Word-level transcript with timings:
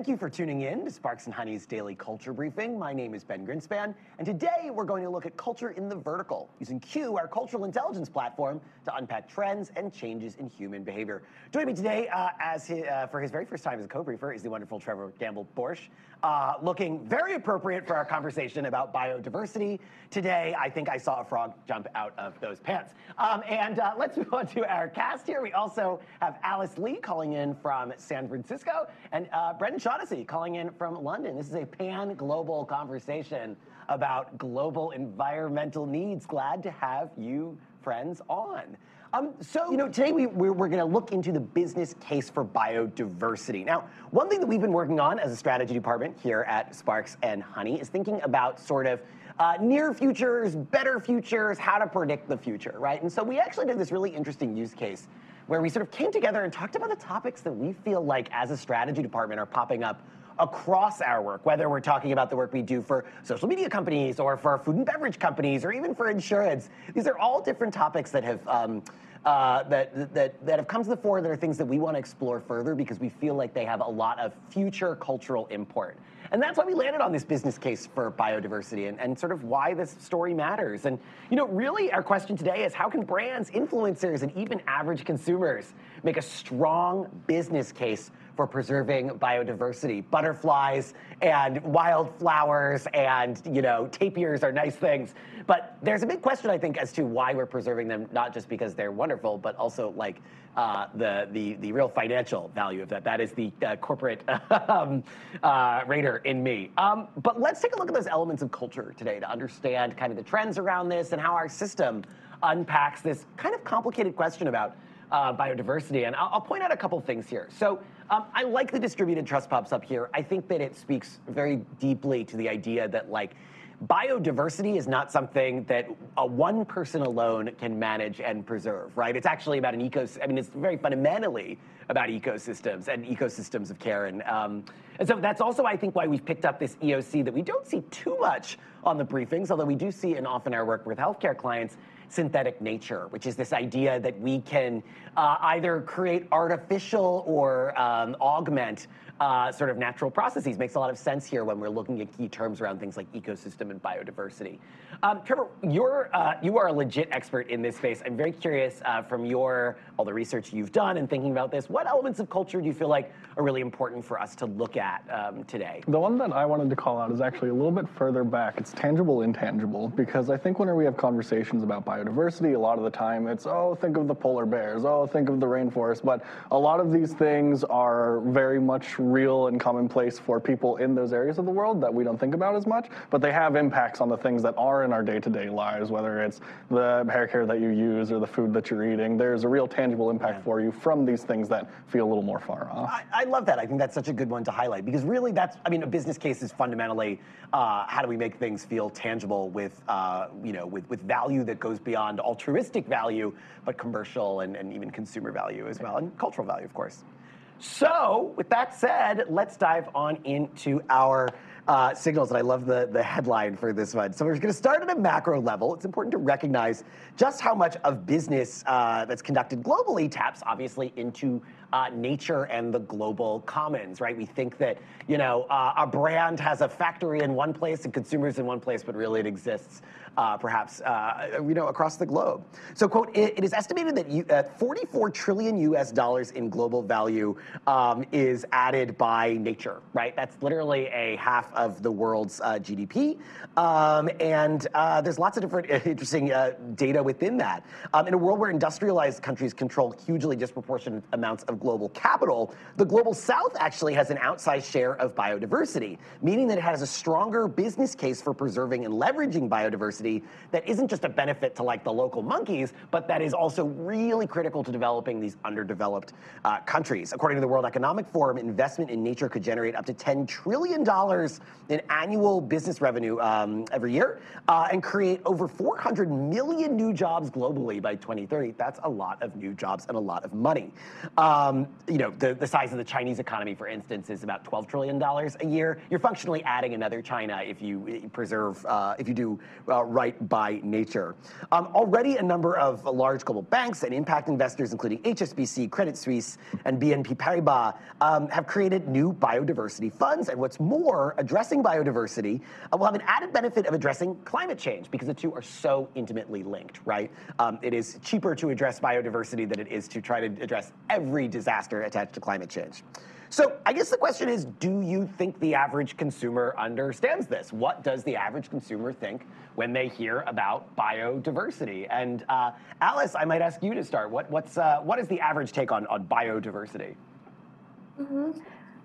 Thank 0.00 0.08
you 0.08 0.16
for 0.16 0.30
tuning 0.30 0.62
in 0.62 0.86
to 0.86 0.90
Sparks 0.90 1.26
and 1.26 1.34
Honey's 1.34 1.66
daily 1.66 1.94
culture 1.94 2.32
briefing. 2.32 2.78
My 2.78 2.94
name 2.94 3.12
is 3.12 3.22
Ben 3.22 3.46
Grinspan, 3.46 3.94
and 4.16 4.24
today 4.24 4.70
we're 4.72 4.86
going 4.86 5.02
to 5.02 5.10
look 5.10 5.26
at 5.26 5.36
culture 5.36 5.72
in 5.72 5.90
the 5.90 5.94
vertical 5.94 6.48
using 6.58 6.80
Q, 6.80 7.18
our 7.18 7.28
cultural 7.28 7.66
intelligence 7.66 8.08
platform, 8.08 8.62
to 8.86 8.96
unpack 8.96 9.28
trends 9.28 9.70
and 9.76 9.92
changes 9.92 10.36
in 10.36 10.48
human 10.48 10.84
behavior. 10.84 11.20
Joining 11.52 11.66
me 11.66 11.74
today, 11.74 12.08
uh, 12.08 12.30
as 12.40 12.70
uh, 12.70 13.08
for 13.10 13.20
his 13.20 13.30
very 13.30 13.44
first 13.44 13.62
time 13.62 13.78
as 13.78 13.84
a 13.84 13.88
co-briefer, 13.88 14.32
is 14.32 14.42
the 14.42 14.48
wonderful 14.48 14.80
Trevor 14.80 15.12
Gamble 15.18 15.46
Borsch, 15.54 15.90
uh, 16.22 16.54
looking 16.62 17.06
very 17.08 17.34
appropriate 17.34 17.86
for 17.86 17.96
our 17.96 18.04
conversation 18.04 18.66
about 18.66 18.92
biodiversity. 18.92 19.78
Today, 20.10 20.54
I 20.58 20.68
think 20.68 20.88
I 20.88 20.96
saw 20.96 21.20
a 21.20 21.24
frog 21.24 21.54
jump 21.66 21.86
out 21.94 22.12
of 22.18 22.38
those 22.40 22.60
pants. 22.60 22.94
Um, 23.18 23.42
and 23.48 23.78
uh, 23.78 23.92
let's 23.98 24.16
move 24.18 24.32
on 24.32 24.46
to 24.48 24.70
our 24.70 24.88
cast 24.88 25.26
here. 25.26 25.40
We 25.42 25.52
also 25.52 26.00
have 26.20 26.38
Alice 26.42 26.78
Lee 26.78 26.96
calling 26.96 27.34
in 27.34 27.54
from 27.54 27.92
San 27.96 28.28
Francisco, 28.28 28.88
and 29.12 29.28
uh, 29.32 29.52
Brendan 29.54 29.80
Shaughnessy 29.80 30.24
calling 30.24 30.56
in 30.56 30.70
from 30.70 31.02
London. 31.02 31.36
This 31.36 31.48
is 31.48 31.54
a 31.54 31.66
pan 31.66 32.14
global 32.14 32.64
conversation 32.64 33.56
about 33.88 34.36
global 34.38 34.92
environmental 34.92 35.86
needs. 35.86 36.26
Glad 36.26 36.62
to 36.62 36.70
have 36.70 37.10
you, 37.16 37.58
friends, 37.82 38.20
on. 38.28 38.76
Um, 39.12 39.34
so, 39.40 39.68
you 39.72 39.76
know, 39.76 39.88
today 39.88 40.12
we, 40.12 40.26
we're, 40.26 40.52
we're 40.52 40.68
going 40.68 40.78
to 40.78 40.84
look 40.84 41.10
into 41.10 41.32
the 41.32 41.40
business 41.40 41.96
case 42.00 42.30
for 42.30 42.44
biodiversity. 42.44 43.64
Now, 43.64 43.88
one 44.12 44.28
thing 44.28 44.38
that 44.38 44.46
we've 44.46 44.60
been 44.60 44.72
working 44.72 45.00
on 45.00 45.18
as 45.18 45.32
a 45.32 45.36
strategy 45.36 45.74
department 45.74 46.16
here 46.22 46.42
at 46.46 46.76
Sparks 46.76 47.16
and 47.24 47.42
Honey 47.42 47.80
is 47.80 47.88
thinking 47.88 48.22
about 48.22 48.60
sort 48.60 48.86
of 48.86 49.00
uh, 49.40 49.54
near 49.60 49.92
futures, 49.92 50.54
better 50.54 51.00
futures, 51.00 51.58
how 51.58 51.78
to 51.78 51.88
predict 51.88 52.28
the 52.28 52.36
future, 52.36 52.76
right? 52.78 53.02
And 53.02 53.12
so 53.12 53.24
we 53.24 53.40
actually 53.40 53.66
did 53.66 53.78
this 53.78 53.90
really 53.90 54.10
interesting 54.10 54.56
use 54.56 54.74
case 54.74 55.08
where 55.48 55.60
we 55.60 55.68
sort 55.68 55.84
of 55.84 55.90
came 55.90 56.12
together 56.12 56.44
and 56.44 56.52
talked 56.52 56.76
about 56.76 56.90
the 56.90 57.04
topics 57.04 57.40
that 57.40 57.52
we 57.52 57.72
feel 57.72 58.04
like 58.04 58.28
as 58.30 58.52
a 58.52 58.56
strategy 58.56 59.02
department 59.02 59.40
are 59.40 59.46
popping 59.46 59.82
up 59.82 60.06
across 60.40 61.00
our 61.00 61.22
work, 61.22 61.46
whether 61.46 61.68
we're 61.68 61.80
talking 61.80 62.12
about 62.12 62.30
the 62.30 62.36
work 62.36 62.52
we 62.52 62.62
do 62.62 62.82
for 62.82 63.04
social 63.22 63.46
media 63.46 63.68
companies 63.68 64.18
or 64.18 64.36
for 64.36 64.58
food 64.58 64.76
and 64.76 64.86
beverage 64.86 65.18
companies 65.18 65.64
or 65.64 65.72
even 65.72 65.94
for 65.94 66.10
insurance. 66.10 66.70
These 66.94 67.06
are 67.06 67.18
all 67.18 67.40
different 67.40 67.72
topics 67.72 68.10
that 68.10 68.24
have. 68.24 68.46
Um, 68.48 68.82
uh, 69.24 69.62
that, 69.64 70.14
that, 70.14 70.46
that 70.46 70.58
have 70.58 70.66
come 70.66 70.82
to 70.82 70.88
the 70.88 70.96
fore 70.96 71.20
that 71.20 71.30
are 71.30 71.36
things 71.36 71.58
that 71.58 71.66
we 71.66 71.78
want 71.78 71.94
to 71.94 71.98
explore 71.98 72.40
further 72.40 72.74
because 72.74 72.98
we 72.98 73.10
feel 73.10 73.34
like 73.34 73.52
they 73.52 73.66
have 73.66 73.82
a 73.82 73.86
lot 73.86 74.18
of 74.18 74.32
future 74.48 74.96
cultural 74.96 75.46
import. 75.48 75.98
And 76.32 76.40
that's 76.40 76.56
why 76.56 76.64
we 76.64 76.74
landed 76.74 77.02
on 77.02 77.12
this 77.12 77.24
business 77.24 77.58
case 77.58 77.86
for 77.94 78.10
biodiversity 78.10 78.88
and, 78.88 78.98
and 79.00 79.18
sort 79.18 79.32
of 79.32 79.44
why 79.44 79.74
this 79.74 79.96
story 80.00 80.32
matters. 80.32 80.86
And, 80.86 80.98
you 81.28 81.36
know, 81.36 81.46
really 81.48 81.92
our 81.92 82.02
question 82.02 82.36
today 82.36 82.64
is 82.64 82.72
how 82.72 82.88
can 82.88 83.02
brands, 83.02 83.50
influencers, 83.50 84.22
and 84.22 84.34
even 84.36 84.62
average 84.66 85.04
consumers 85.04 85.74
make 86.02 86.16
a 86.16 86.22
strong 86.22 87.08
business 87.26 87.72
case 87.72 88.10
for 88.40 88.46
preserving 88.46 89.10
biodiversity. 89.10 90.02
Butterflies 90.10 90.94
and 91.20 91.62
wildflowers 91.62 92.86
and, 92.94 93.38
you 93.44 93.60
know, 93.60 93.86
tapirs 93.92 94.42
are 94.42 94.50
nice 94.50 94.76
things. 94.76 95.12
But 95.46 95.76
there's 95.82 96.02
a 96.02 96.06
big 96.06 96.22
question, 96.22 96.48
I 96.48 96.56
think, 96.56 96.78
as 96.78 96.90
to 96.92 97.02
why 97.02 97.34
we're 97.34 97.44
preserving 97.44 97.86
them, 97.86 98.08
not 98.12 98.32
just 98.32 98.48
because 98.48 98.74
they're 98.74 98.92
wonderful, 98.92 99.36
but 99.36 99.56
also 99.56 99.92
like 99.94 100.22
uh, 100.56 100.86
the, 100.94 101.28
the, 101.32 101.56
the 101.56 101.70
real 101.70 101.86
financial 101.86 102.50
value 102.54 102.80
of 102.80 102.88
that. 102.88 103.04
That 103.04 103.20
is 103.20 103.32
the 103.32 103.52
uh, 103.62 103.76
corporate 103.76 104.24
um, 104.70 105.04
uh, 105.42 105.82
raider 105.86 106.22
in 106.24 106.42
me. 106.42 106.70
Um, 106.78 107.08
but 107.22 107.38
let's 107.42 107.60
take 107.60 107.74
a 107.74 107.78
look 107.78 107.88
at 107.88 107.94
those 107.94 108.06
elements 108.06 108.40
of 108.40 108.50
culture 108.50 108.94
today 108.96 109.20
to 109.20 109.30
understand 109.30 109.98
kind 109.98 110.10
of 110.12 110.16
the 110.16 110.24
trends 110.24 110.56
around 110.56 110.88
this 110.88 111.12
and 111.12 111.20
how 111.20 111.34
our 111.34 111.46
system 111.50 112.04
unpacks 112.42 113.02
this 113.02 113.26
kind 113.36 113.54
of 113.54 113.62
complicated 113.64 114.16
question 114.16 114.48
about 114.48 114.78
uh, 115.12 115.32
biodiversity. 115.34 116.06
And 116.06 116.14
I'll, 116.16 116.30
I'll, 116.32 116.40
point 116.40 116.62
out 116.62 116.72
a 116.72 116.76
couple 116.76 117.00
things 117.00 117.28
here. 117.28 117.48
So 117.50 117.80
um, 118.10 118.24
I 118.34 118.42
like 118.42 118.72
the 118.72 118.78
distributed 118.78 119.24
trust 119.24 119.48
pops 119.48 119.72
up 119.72 119.84
here. 119.84 120.10
I 120.12 120.22
think 120.22 120.48
that 120.48 120.60
it 120.60 120.76
speaks 120.76 121.20
very 121.28 121.56
deeply 121.78 122.24
to 122.24 122.36
the 122.36 122.48
idea 122.48 122.88
that 122.88 123.10
like 123.10 123.32
biodiversity 123.86 124.76
is 124.76 124.86
not 124.86 125.10
something 125.10 125.64
that 125.64 125.88
a 126.18 126.26
one 126.26 126.64
person 126.64 127.02
alone 127.02 127.50
can 127.58 127.78
manage 127.78 128.20
and 128.20 128.44
preserve, 128.44 128.94
right? 128.96 129.16
It's 129.16 129.26
actually 129.26 129.58
about 129.58 129.74
an 129.74 129.88
ecosystem. 129.88 130.24
I 130.24 130.26
mean, 130.26 130.38
it's 130.38 130.48
very 130.48 130.76
fundamentally 130.76 131.58
about 131.88 132.08
ecosystems 132.08 132.88
and 132.88 133.06
ecosystems 133.06 133.70
of 133.70 133.78
care. 133.78 134.06
And, 134.06 134.22
um, 134.24 134.64
and 134.98 135.08
so 135.08 135.16
that's 135.16 135.40
also, 135.40 135.64
I 135.64 135.76
think, 135.76 135.94
why 135.94 136.06
we've 136.06 136.24
picked 136.24 136.44
up 136.44 136.58
this 136.58 136.76
EOC 136.76 137.24
that 137.24 137.32
we 137.32 137.42
don't 137.42 137.66
see 137.66 137.80
too 137.90 138.18
much 138.20 138.58
on 138.84 138.98
the 138.98 139.04
briefings, 139.04 139.50
although 139.50 139.64
we 139.64 139.74
do 139.74 139.90
see 139.90 140.16
in 140.16 140.26
often 140.26 140.52
our 140.52 140.64
work 140.64 140.84
with 140.84 140.98
healthcare 140.98 141.36
clients 141.36 141.76
synthetic 142.10 142.60
nature, 142.60 143.06
which 143.08 143.26
is 143.26 143.36
this 143.36 143.52
idea 143.52 144.00
that 144.00 144.18
we 144.20 144.40
can 144.40 144.82
uh, 145.16 145.36
either 145.40 145.80
create 145.82 146.26
artificial 146.32 147.24
or 147.26 147.78
um, 147.80 148.16
augment 148.20 148.88
uh, 149.20 149.52
sort 149.52 149.68
of 149.68 149.76
natural 149.76 150.10
processes. 150.10 150.58
Makes 150.58 150.74
a 150.74 150.80
lot 150.80 150.90
of 150.90 150.98
sense 150.98 151.26
here 151.26 151.44
when 151.44 151.60
we're 151.60 151.68
looking 151.68 152.00
at 152.00 152.16
key 152.16 152.28
terms 152.28 152.60
around 152.60 152.80
things 152.80 152.96
like 152.96 153.10
ecosystem 153.12 153.70
and 153.70 153.82
biodiversity. 153.82 154.58
Um, 155.02 155.20
Trevor, 155.24 155.48
you're, 155.62 156.10
uh, 156.14 156.34
you 156.42 156.58
are 156.58 156.68
a 156.68 156.72
legit 156.72 157.08
expert 157.12 157.48
in 157.50 157.60
this 157.62 157.76
space. 157.76 158.02
I'm 158.04 158.16
very 158.16 158.32
curious 158.32 158.80
uh, 158.84 159.02
from 159.02 159.26
your 159.26 159.76
all 159.98 160.04
the 160.04 160.14
research 160.14 160.52
you've 160.52 160.72
done 160.72 160.96
and 160.96 161.08
thinking 161.08 161.32
about 161.32 161.50
this. 161.50 161.68
What 161.68 161.86
elements 161.86 162.18
of 162.18 162.30
culture 162.30 162.60
do 162.60 162.66
you 162.66 162.74
feel 162.74 162.88
like 162.88 163.12
really 163.42 163.60
important 163.60 164.04
for 164.04 164.20
us 164.20 164.34
to 164.36 164.46
look 164.46 164.76
at 164.76 165.04
um, 165.10 165.44
today? 165.44 165.82
The 165.88 165.98
one 165.98 166.18
that 166.18 166.32
I 166.32 166.44
wanted 166.46 166.70
to 166.70 166.76
call 166.76 167.00
out 167.00 167.10
is 167.10 167.20
actually 167.20 167.50
a 167.50 167.54
little 167.54 167.70
bit 167.70 167.88
further 167.88 168.24
back. 168.24 168.58
It's 168.58 168.72
tangible, 168.72 169.22
intangible, 169.22 169.88
because 169.88 170.30
I 170.30 170.36
think 170.36 170.58
whenever 170.58 170.76
we 170.76 170.84
have 170.84 170.96
conversations 170.96 171.62
about 171.62 171.84
biodiversity, 171.84 172.54
a 172.54 172.58
lot 172.58 172.78
of 172.78 172.84
the 172.84 172.90
time 172.90 173.26
it's 173.26 173.46
oh, 173.46 173.76
think 173.80 173.96
of 173.96 174.06
the 174.06 174.14
polar 174.14 174.46
bears, 174.46 174.84
oh, 174.84 175.06
think 175.06 175.28
of 175.28 175.40
the 175.40 175.46
rainforest. 175.46 176.04
But 176.04 176.24
a 176.50 176.58
lot 176.58 176.80
of 176.80 176.92
these 176.92 177.12
things 177.12 177.64
are 177.64 178.20
very 178.20 178.60
much 178.60 178.98
real 178.98 179.48
and 179.48 179.60
commonplace 179.60 180.18
for 180.18 180.40
people 180.40 180.76
in 180.76 180.94
those 180.94 181.12
areas 181.12 181.38
of 181.38 181.44
the 181.44 181.50
world 181.50 181.80
that 181.80 181.92
we 181.92 182.04
don't 182.04 182.18
think 182.18 182.34
about 182.34 182.54
as 182.54 182.66
much, 182.66 182.88
but 183.10 183.20
they 183.20 183.32
have 183.32 183.56
impacts 183.56 184.00
on 184.00 184.08
the 184.08 184.16
things 184.16 184.42
that 184.42 184.54
are 184.56 184.84
in 184.84 184.92
our 184.92 185.02
day-to-day 185.02 185.48
lives, 185.48 185.90
whether 185.90 186.22
it's 186.22 186.40
the 186.70 187.06
hair 187.10 187.26
care 187.26 187.46
that 187.46 187.60
you 187.60 187.68
use 187.68 188.12
or 188.12 188.18
the 188.18 188.26
food 188.26 188.52
that 188.52 188.70
you're 188.70 188.92
eating. 188.92 189.16
There's 189.16 189.44
a 189.44 189.48
real 189.48 189.66
tangible 189.66 190.10
impact 190.10 190.38
yeah. 190.38 190.44
for 190.44 190.60
you 190.60 190.72
from 190.72 191.04
these 191.04 191.22
things 191.22 191.48
that 191.48 191.70
feel 191.88 192.06
a 192.06 192.08
little 192.08 192.22
more 192.22 192.40
far 192.40 192.70
off. 192.70 192.90
I, 192.90 193.02
I, 193.12 193.24
love 193.30 193.46
that. 193.46 193.58
I 193.58 193.66
think 193.66 193.78
that's 193.78 193.94
such 193.94 194.08
a 194.08 194.12
good 194.12 194.28
one 194.28 194.44
to 194.44 194.50
highlight 194.50 194.84
because 194.84 195.02
really 195.02 195.32
that's, 195.32 195.56
I 195.64 195.70
mean, 195.70 195.82
a 195.82 195.86
business 195.86 196.18
case 196.18 196.42
is 196.42 196.52
fundamentally 196.52 197.20
uh, 197.52 197.84
how 197.86 198.02
do 198.02 198.08
we 198.08 198.16
make 198.16 198.36
things 198.36 198.64
feel 198.64 198.90
tangible 198.90 199.48
with, 199.50 199.80
uh, 199.88 200.28
you 200.44 200.52
know, 200.52 200.66
with, 200.66 200.88
with 200.90 201.00
value 201.00 201.44
that 201.44 201.58
goes 201.58 201.78
beyond 201.78 202.20
altruistic 202.20 202.86
value, 202.86 203.32
but 203.64 203.78
commercial 203.78 204.40
and, 204.40 204.56
and 204.56 204.72
even 204.72 204.90
consumer 204.90 205.32
value 205.32 205.66
as 205.68 205.80
well, 205.80 205.96
and 205.96 206.16
cultural 206.18 206.46
value, 206.46 206.64
of 206.64 206.74
course. 206.74 207.04
So, 207.58 208.32
with 208.36 208.48
that 208.48 208.74
said, 208.74 209.24
let's 209.28 209.56
dive 209.56 209.88
on 209.94 210.18
into 210.24 210.80
our 210.88 211.28
uh, 211.68 211.94
signals. 211.94 212.30
And 212.30 212.38
I 212.38 212.40
love 212.40 212.66
the, 212.66 212.88
the 212.90 213.02
headline 213.02 213.56
for 213.56 213.72
this 213.72 213.94
one. 213.94 214.12
So, 214.12 214.24
we're 214.24 214.34
going 214.34 214.48
to 214.48 214.52
start 214.52 214.82
at 214.82 214.90
a 214.90 214.98
macro 214.98 215.40
level. 215.40 215.74
It's 215.74 215.84
important 215.84 216.12
to 216.12 216.18
recognize 216.18 216.84
just 217.16 217.40
how 217.40 217.54
much 217.54 217.76
of 217.84 218.06
business 218.06 218.64
uh, 218.66 219.04
that's 219.04 219.22
conducted 219.22 219.62
globally 219.62 220.10
taps, 220.10 220.42
obviously, 220.46 220.92
into 220.96 221.42
uh, 221.72 221.88
nature 221.94 222.44
and 222.44 222.74
the 222.74 222.80
global 222.80 223.40
commons, 223.40 224.00
right? 224.00 224.16
We 224.16 224.26
think 224.26 224.58
that, 224.58 224.78
you 225.06 225.18
know, 225.18 225.42
uh, 225.44 225.74
a 225.76 225.86
brand 225.86 226.40
has 226.40 226.60
a 226.60 226.68
factory 226.68 227.20
in 227.20 227.34
one 227.34 227.52
place 227.52 227.84
and 227.84 227.94
consumers 227.94 228.38
in 228.38 228.46
one 228.46 228.60
place, 228.60 228.82
but 228.82 228.94
really 228.94 229.20
it 229.20 229.26
exists 229.26 229.82
uh, 230.16 230.36
perhaps, 230.36 230.80
uh, 230.80 231.40
you 231.46 231.54
know, 231.54 231.68
across 231.68 231.96
the 231.96 232.06
globe. 232.06 232.44
So, 232.74 232.88
quote, 232.88 233.16
it, 233.16 233.34
it 233.38 233.44
is 233.44 233.52
estimated 233.52 233.94
that 233.96 234.10
you, 234.10 234.24
uh, 234.30 234.42
44 234.42 235.10
trillion 235.10 235.58
US 235.72 235.92
dollars 235.92 236.30
in 236.32 236.48
global 236.48 236.82
value 236.82 237.36
um, 237.66 238.04
is 238.12 238.44
added 238.52 238.96
by 238.98 239.34
nature, 239.34 239.80
right? 239.92 240.14
That's 240.16 240.40
literally 240.42 240.86
a 240.86 241.16
half 241.16 241.52
of 241.54 241.82
the 241.82 241.90
world's 241.90 242.40
uh, 242.40 242.54
GDP. 242.54 243.18
Um, 243.56 244.10
and 244.20 244.66
uh, 244.74 245.00
there's 245.00 245.18
lots 245.18 245.36
of 245.36 245.42
different 245.42 245.70
interesting 245.86 246.32
uh, 246.32 246.52
data 246.74 247.02
within 247.02 247.36
that. 247.38 247.64
Um, 247.94 248.06
in 248.06 248.14
a 248.14 248.18
world 248.18 248.38
where 248.38 248.50
industrialized 248.50 249.22
countries 249.22 249.52
control 249.52 249.92
hugely 250.06 250.36
disproportionate 250.36 251.04
amounts 251.12 251.44
of 251.44 251.60
global 251.60 251.88
capital, 251.90 252.54
the 252.76 252.84
global 252.84 253.14
south 253.14 253.56
actually 253.58 253.94
has 253.94 254.10
an 254.10 254.16
outsized 254.18 254.70
share 254.70 254.94
of 254.96 255.14
biodiversity, 255.14 255.98
meaning 256.22 256.46
that 256.48 256.58
it 256.58 256.64
has 256.64 256.82
a 256.82 256.86
stronger 256.86 257.48
business 257.48 257.94
case 257.94 258.20
for 258.22 258.34
preserving 258.34 258.84
and 258.84 258.94
leveraging 258.94 259.48
biodiversity 259.48 259.99
biodiversity 260.00 260.22
that 260.50 260.68
isn't 260.68 260.88
just 260.88 261.04
a 261.04 261.08
benefit 261.08 261.54
to 261.56 261.62
like 261.62 261.84
the 261.84 261.92
local 261.92 262.22
monkeys, 262.22 262.72
but 262.90 263.06
that 263.08 263.22
is 263.22 263.32
also 263.32 263.64
really 263.64 264.26
critical 264.26 264.64
to 264.64 264.72
developing 264.72 265.20
these 265.20 265.36
underdeveloped 265.44 266.12
uh, 266.44 266.60
countries. 266.60 267.12
According 267.12 267.36
to 267.36 267.40
the 267.40 267.48
World 267.48 267.64
Economic 267.64 268.06
Forum, 268.08 268.38
investment 268.38 268.90
in 268.90 269.02
nature 269.02 269.28
could 269.28 269.42
generate 269.42 269.74
up 269.74 269.86
to 269.86 269.94
$10 269.94 270.26
trillion 270.26 270.84
in 271.68 271.82
annual 271.90 272.40
business 272.40 272.80
revenue 272.80 273.18
um, 273.20 273.64
every 273.72 273.92
year 273.92 274.20
uh, 274.48 274.68
and 274.72 274.82
create 274.82 275.20
over 275.24 275.46
400 275.46 276.10
million 276.10 276.76
new 276.76 276.92
jobs 276.92 277.30
globally 277.30 277.80
by 277.80 277.94
2030. 277.94 278.52
That's 278.52 278.80
a 278.82 278.88
lot 278.88 279.22
of 279.22 279.36
new 279.36 279.54
jobs 279.54 279.86
and 279.88 279.96
a 279.96 280.00
lot 280.00 280.24
of 280.24 280.32
money. 280.34 280.72
Um, 281.16 281.68
you 281.86 281.98
know, 281.98 282.10
the, 282.18 282.34
the 282.34 282.46
size 282.46 282.72
of 282.72 282.78
the 282.78 282.84
Chinese 282.84 283.18
economy, 283.18 283.54
for 283.54 283.68
instance, 283.68 284.10
is 284.10 284.24
about 284.24 284.44
$12 284.44 284.66
trillion 284.66 285.00
a 285.00 285.46
year. 285.46 285.80
You're 285.90 286.00
functionally 286.00 286.42
adding 286.44 286.74
another 286.74 287.02
China 287.02 287.40
if 287.44 287.62
you 287.62 288.10
preserve, 288.12 288.64
uh, 288.66 288.94
if 288.98 289.08
you 289.08 289.14
do 289.14 289.38
uh, 289.68 289.84
right 289.90 290.28
by 290.28 290.60
nature. 290.62 291.14
Um, 291.52 291.66
already, 291.74 292.16
a 292.16 292.22
number 292.22 292.56
of 292.56 292.84
large 292.84 293.24
global 293.24 293.42
banks 293.42 293.82
and 293.82 293.92
impact 293.92 294.28
investors, 294.28 294.72
including 294.72 295.02
HSBC, 295.02 295.70
Credit 295.70 295.96
Suisse, 295.96 296.38
and 296.64 296.80
BNP 296.80 297.16
Paribas, 297.16 297.76
um, 298.00 298.28
have 298.28 298.46
created 298.46 298.88
new 298.88 299.12
biodiversity 299.12 299.92
funds. 299.92 300.28
And 300.28 300.38
what's 300.38 300.60
more, 300.60 301.14
addressing 301.18 301.62
biodiversity 301.62 302.40
uh, 302.72 302.76
will 302.76 302.86
have 302.86 302.94
an 302.94 303.02
added 303.06 303.32
benefit 303.32 303.66
of 303.66 303.74
addressing 303.74 304.14
climate 304.24 304.58
change 304.58 304.90
because 304.90 305.08
the 305.08 305.14
two 305.14 305.32
are 305.34 305.42
so 305.42 305.88
intimately 305.94 306.42
linked, 306.42 306.80
right? 306.84 307.10
Um, 307.38 307.58
it 307.62 307.74
is 307.74 307.98
cheaper 308.02 308.34
to 308.36 308.50
address 308.50 308.78
biodiversity 308.78 309.48
than 309.48 309.58
it 309.58 309.68
is 309.68 309.88
to 309.88 310.00
try 310.00 310.26
to 310.26 310.42
address 310.42 310.72
every 310.88 311.28
disaster 311.28 311.82
attached 311.82 312.12
to 312.14 312.20
climate 312.20 312.48
change. 312.48 312.84
So 313.30 313.56
I 313.64 313.72
guess 313.72 313.90
the 313.90 313.96
question 313.96 314.28
is, 314.28 314.44
do 314.44 314.80
you 314.80 315.08
think 315.16 315.38
the 315.38 315.54
average 315.54 315.96
consumer 315.96 316.52
understands 316.58 317.28
this? 317.28 317.52
What 317.52 317.84
does 317.84 318.02
the 318.02 318.16
average 318.16 318.50
consumer 318.50 318.92
think 318.92 319.24
when 319.54 319.72
they 319.72 319.86
hear 319.86 320.24
about 320.26 320.74
biodiversity? 320.74 321.86
And 321.90 322.24
uh, 322.28 322.50
Alice, 322.80 323.14
I 323.14 323.24
might 323.24 323.40
ask 323.40 323.62
you 323.62 323.72
to 323.72 323.84
start. 323.84 324.10
What, 324.10 324.28
what's, 324.32 324.58
uh, 324.58 324.80
what 324.82 324.98
is 324.98 325.06
the 325.06 325.20
average 325.20 325.52
take 325.52 325.70
on, 325.70 325.86
on 325.86 326.06
biodiversity? 326.06 326.96
Mm-hmm. 328.00 328.40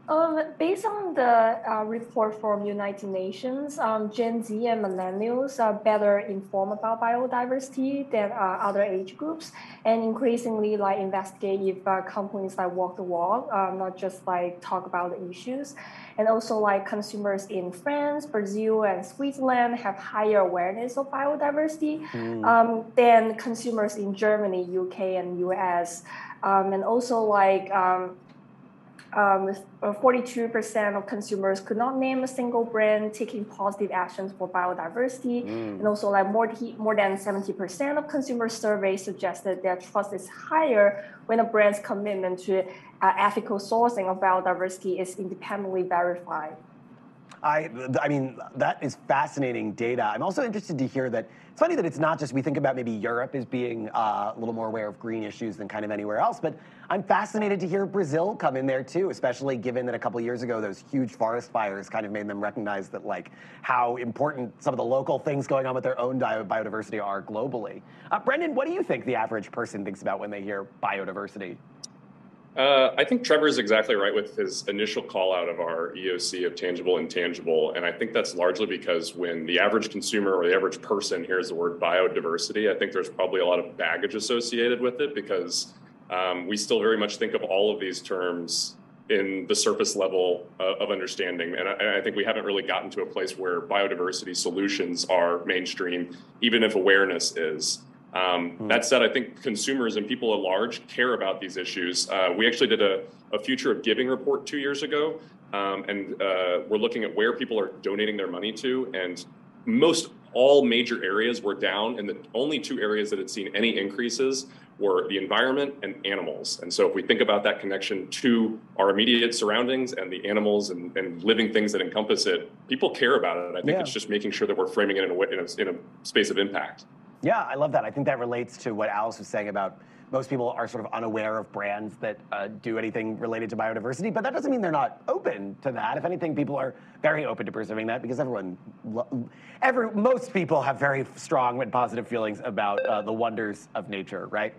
Um, 0.07 0.39
based 0.59 0.85
on 0.85 1.15
the 1.15 1.57
uh, 1.67 1.83
report 1.83 2.39
from 2.39 2.63
United 2.63 3.09
Nations, 3.09 3.79
um, 3.79 4.11
Gen 4.11 4.43
Z 4.43 4.67
and 4.67 4.85
millennials 4.85 5.59
are 5.59 5.73
better 5.73 6.19
informed 6.19 6.73
about 6.73 7.01
biodiversity 7.01 8.09
than 8.11 8.31
uh, 8.31 8.59
other 8.61 8.83
age 8.83 9.17
groups, 9.17 9.51
and 9.83 10.03
increasingly 10.03 10.77
like 10.77 10.99
investigate 10.99 11.59
if 11.61 11.87
uh, 11.87 12.03
companies 12.03 12.55
like 12.55 12.71
walk 12.71 12.97
the 12.97 13.03
walk, 13.03 13.49
uh, 13.51 13.73
not 13.73 13.97
just 13.97 14.27
like 14.27 14.61
talk 14.61 14.85
about 14.85 15.09
the 15.09 15.29
issues. 15.29 15.73
And 16.19 16.27
also 16.27 16.59
like 16.59 16.85
consumers 16.85 17.47
in 17.47 17.71
France, 17.71 18.27
Brazil, 18.27 18.83
and 18.83 19.03
Switzerland 19.03 19.75
have 19.79 19.97
higher 19.97 20.39
awareness 20.39 20.97
of 20.97 21.09
biodiversity 21.09 22.07
mm. 22.11 22.45
um, 22.45 22.85
than 22.95 23.35
consumers 23.35 23.95
in 23.95 24.13
Germany, 24.13 24.69
UK, 24.77 24.99
and 25.17 25.39
US. 25.39 26.03
Um, 26.43 26.73
and 26.73 26.83
also 26.83 27.21
like 27.21 27.71
um, 29.15 29.55
um, 29.81 29.95
42% 29.95 30.97
of 30.97 31.07
consumers 31.07 31.61
could 31.61 31.77
not 31.77 31.97
name 31.97 32.23
a 32.23 32.27
single 32.27 32.65
brand 32.65 33.13
taking 33.13 33.45
positive 33.45 33.91
actions 33.91 34.33
for 34.37 34.47
biodiversity. 34.47 35.45
Mm. 35.45 35.79
And 35.79 35.87
also, 35.87 36.09
like 36.09 36.29
more, 36.29 36.51
more 36.77 36.95
than 36.95 37.17
70% 37.17 37.97
of 37.97 38.07
consumer 38.09 38.49
surveys 38.49 39.03
suggested 39.03 39.45
that 39.45 39.63
their 39.63 39.77
trust 39.77 40.11
is 40.13 40.27
higher 40.27 41.15
when 41.27 41.39
a 41.39 41.45
brand's 41.45 41.79
commitment 41.79 42.39
to 42.39 42.65
uh, 43.01 43.13
ethical 43.17 43.57
sourcing 43.57 44.07
of 44.07 44.19
biodiversity 44.19 44.99
is 44.99 45.15
independently 45.17 45.83
verified. 45.83 46.57
I, 47.45 47.69
I 48.01 48.07
mean, 48.07 48.39
that 48.55 48.81
is 48.81 48.97
fascinating 49.07 49.73
data. 49.73 50.03
I'm 50.03 50.23
also 50.23 50.43
interested 50.43 50.79
to 50.79 50.87
hear 50.87 51.11
that 51.11 51.29
it's 51.51 51.59
funny 51.59 51.75
that 51.75 51.85
it's 51.85 51.99
not 51.99 52.19
just 52.19 52.33
we 52.33 52.41
think 52.41 52.57
about 52.57 52.75
maybe 52.75 52.89
Europe 52.89 53.35
as 53.35 53.45
being 53.45 53.87
uh, 53.89 54.33
a 54.35 54.39
little 54.39 54.53
more 54.53 54.65
aware 54.65 54.87
of 54.87 54.99
green 54.99 55.23
issues 55.23 55.55
than 55.55 55.67
kind 55.67 55.85
of 55.85 55.91
anywhere 55.91 56.17
else, 56.17 56.39
but 56.39 56.57
I'm 56.89 57.03
fascinated 57.03 57.59
to 57.59 57.67
hear 57.67 57.85
Brazil 57.85 58.35
come 58.35 58.57
in 58.57 58.65
there 58.65 58.83
too, 58.83 59.11
especially 59.11 59.57
given 59.57 59.85
that 59.85 59.93
a 59.93 59.99
couple 59.99 60.19
years 60.19 60.41
ago 60.41 60.59
those 60.59 60.83
huge 60.89 61.11
forest 61.11 61.51
fires 61.51 61.87
kind 61.87 62.03
of 62.03 62.11
made 62.11 62.27
them 62.27 62.41
recognize 62.41 62.89
that 62.89 63.05
like 63.05 63.29
how 63.61 63.97
important 63.97 64.51
some 64.61 64.73
of 64.73 64.77
the 64.77 64.83
local 64.83 65.19
things 65.19 65.45
going 65.45 65.67
on 65.67 65.75
with 65.75 65.83
their 65.83 65.99
own 65.99 66.19
biodiversity 66.19 67.01
are 67.01 67.21
globally. 67.21 67.83
Uh, 68.09 68.19
Brendan, 68.19 68.55
what 68.55 68.65
do 68.65 68.73
you 68.73 68.81
think 68.81 69.05
the 69.05 69.15
average 69.15 69.51
person 69.51 69.85
thinks 69.85 70.01
about 70.01 70.19
when 70.19 70.31
they 70.31 70.41
hear 70.41 70.65
biodiversity? 70.81 71.57
Uh, 72.55 72.91
I 72.97 73.03
think 73.03 73.25
Trevor 73.25 73.47
is 73.47 73.57
exactly 73.57 73.95
right 73.95 74.15
with 74.15 74.37
his 74.37 74.65
initial 74.69 75.03
call 75.03 75.35
out 75.35 75.49
of 75.49 75.59
our 75.59 75.93
EOC 75.97 76.47
of 76.47 76.55
tangible 76.55 76.99
and 76.99 77.11
tangible. 77.11 77.73
And 77.73 77.85
I 77.85 77.91
think 77.91 78.13
that's 78.13 78.33
largely 78.33 78.65
because 78.65 79.13
when 79.13 79.45
the 79.45 79.59
average 79.59 79.89
consumer 79.89 80.35
or 80.35 80.47
the 80.47 80.55
average 80.55 80.81
person 80.81 81.25
hears 81.25 81.49
the 81.49 81.55
word 81.55 81.81
biodiversity, 81.81 82.73
I 82.73 82.79
think 82.79 82.93
there's 82.93 83.09
probably 83.09 83.41
a 83.41 83.45
lot 83.45 83.59
of 83.59 83.75
baggage 83.75 84.15
associated 84.15 84.79
with 84.79 85.01
it 85.01 85.13
because 85.13 85.73
um, 86.09 86.47
we 86.47 86.55
still 86.55 86.79
very 86.79 86.97
much 86.97 87.17
think 87.17 87.33
of 87.33 87.43
all 87.43 87.73
of 87.73 87.79
these 87.81 88.01
terms 88.01 88.77
in 89.09 89.45
the 89.47 89.55
surface 89.55 89.95
level 89.95 90.47
uh, 90.59 90.75
of 90.75 90.91
understanding. 90.91 91.55
And 91.55 91.67
I, 91.67 91.97
I, 91.97 92.01
think 92.01 92.15
we 92.15 92.23
haven't 92.23 92.45
really 92.45 92.63
gotten 92.63 92.89
to 92.91 93.01
a 93.01 93.05
place 93.05 93.37
where 93.37 93.61
biodiversity 93.61 94.35
solutions 94.35 95.05
are 95.05 95.43
mainstream, 95.45 96.17
even 96.41 96.63
if 96.63 96.75
awareness 96.75 97.35
is. 97.37 97.81
Um, 98.15 98.57
mm. 98.57 98.69
That 98.69 98.85
said, 98.85 99.03
I 99.03 99.09
think 99.09 99.41
consumers 99.41 99.97
and 99.97 100.07
people 100.07 100.33
at 100.33 100.39
large 100.39 100.87
care 100.87 101.13
about 101.13 101.41
these 101.41 101.57
issues. 101.57 102.09
Uh, 102.09 102.33
we 102.35 102.47
actually 102.47 102.67
did 102.67 102.81
a, 102.81 103.03
a, 103.33 103.39
future 103.39 103.71
of 103.71 103.83
giving 103.83 104.07
report 104.07 104.47
two 104.47 104.57
years 104.57 104.83
ago, 104.83 105.19
um, 105.51 105.83
and 105.89 106.21
uh, 106.21 106.61
we're 106.69 106.77
looking 106.77 107.03
at 107.03 107.13
where 107.13 107.33
people 107.33 107.59
are 107.59 107.73
donating 107.81 108.15
their 108.15 108.31
money 108.31 108.53
to. 108.53 108.89
And 108.93 109.23
most 109.65 110.11
all 110.31 110.63
major 110.63 111.03
areas 111.03 111.41
were 111.41 111.55
down, 111.55 111.99
and 111.99 112.07
the 112.07 112.17
only 112.33 112.57
two 112.57 112.79
areas 112.79 113.09
that 113.09 113.19
had 113.19 113.29
seen 113.29 113.53
any 113.53 113.77
increases 113.77 114.47
were 114.79 115.07
the 115.09 115.17
environment 115.17 115.73
and 115.83 115.95
animals. 116.05 116.59
And 116.61 116.73
so, 116.73 116.87
if 116.87 116.95
we 116.95 117.01
think 117.01 117.19
about 117.19 117.43
that 117.43 117.59
connection 117.59 118.07
to 118.07 118.59
our 118.77 118.91
immediate 118.91 119.35
surroundings 119.35 119.91
and 119.91 120.11
the 120.11 120.25
animals 120.27 120.69
and, 120.69 120.95
and 120.97 121.21
living 121.23 121.51
things 121.51 121.73
that 121.73 121.81
encompass 121.81 122.27
it, 122.27 122.49
people 122.69 122.91
care 122.91 123.17
about 123.17 123.37
it. 123.37 123.51
I 123.51 123.61
think 123.61 123.75
yeah. 123.75 123.79
it's 123.81 123.91
just 123.91 124.09
making 124.09 124.31
sure 124.31 124.47
that 124.47 124.57
we're 124.57 124.67
framing 124.67 124.97
it 124.97 125.03
in 125.03 125.11
a, 125.11 125.21
in 125.21 125.39
a, 125.39 125.61
in 125.61 125.75
a 125.75 125.77
space 126.03 126.29
of 126.29 126.37
impact. 126.37 126.85
Yeah, 127.25 127.41
I 127.41 127.55
love 127.55 127.71
that. 127.71 127.83
I 127.83 127.89
think 127.89 128.05
that 128.05 128.19
relates 128.19 128.55
to 128.57 128.75
what 128.75 128.87
Alice 128.87 129.17
was 129.17 129.27
saying 129.27 129.47
about 129.47 129.81
most 130.11 130.29
people 130.29 130.51
are 130.51 130.67
sort 130.67 130.85
of 130.85 130.93
unaware 130.93 131.39
of 131.39 131.51
brands 131.51 131.97
that 131.97 132.19
uh, 132.31 132.49
do 132.61 132.77
anything 132.77 133.17
related 133.17 133.49
to 133.49 133.55
biodiversity, 133.55 134.13
but 134.13 134.23
that 134.23 134.31
doesn't 134.31 134.51
mean 134.51 134.61
they're 134.61 134.71
not 134.71 135.01
open 135.07 135.55
to 135.63 135.71
that. 135.71 135.97
If 135.97 136.05
anything, 136.05 136.35
people 136.35 136.55
are 136.55 136.75
very 137.01 137.25
open 137.25 137.47
to 137.47 137.51
preserving 137.51 137.87
that 137.87 138.03
because 138.03 138.19
everyone, 138.19 138.59
every, 139.63 139.89
most 139.95 140.33
people 140.33 140.61
have 140.61 140.79
very 140.79 141.03
strong 141.15 141.59
and 141.63 141.71
positive 141.71 142.07
feelings 142.07 142.41
about 142.43 142.85
uh, 142.85 143.01
the 143.01 143.11
wonders 143.11 143.69
of 143.73 143.89
nature, 143.89 144.27
right? 144.27 144.53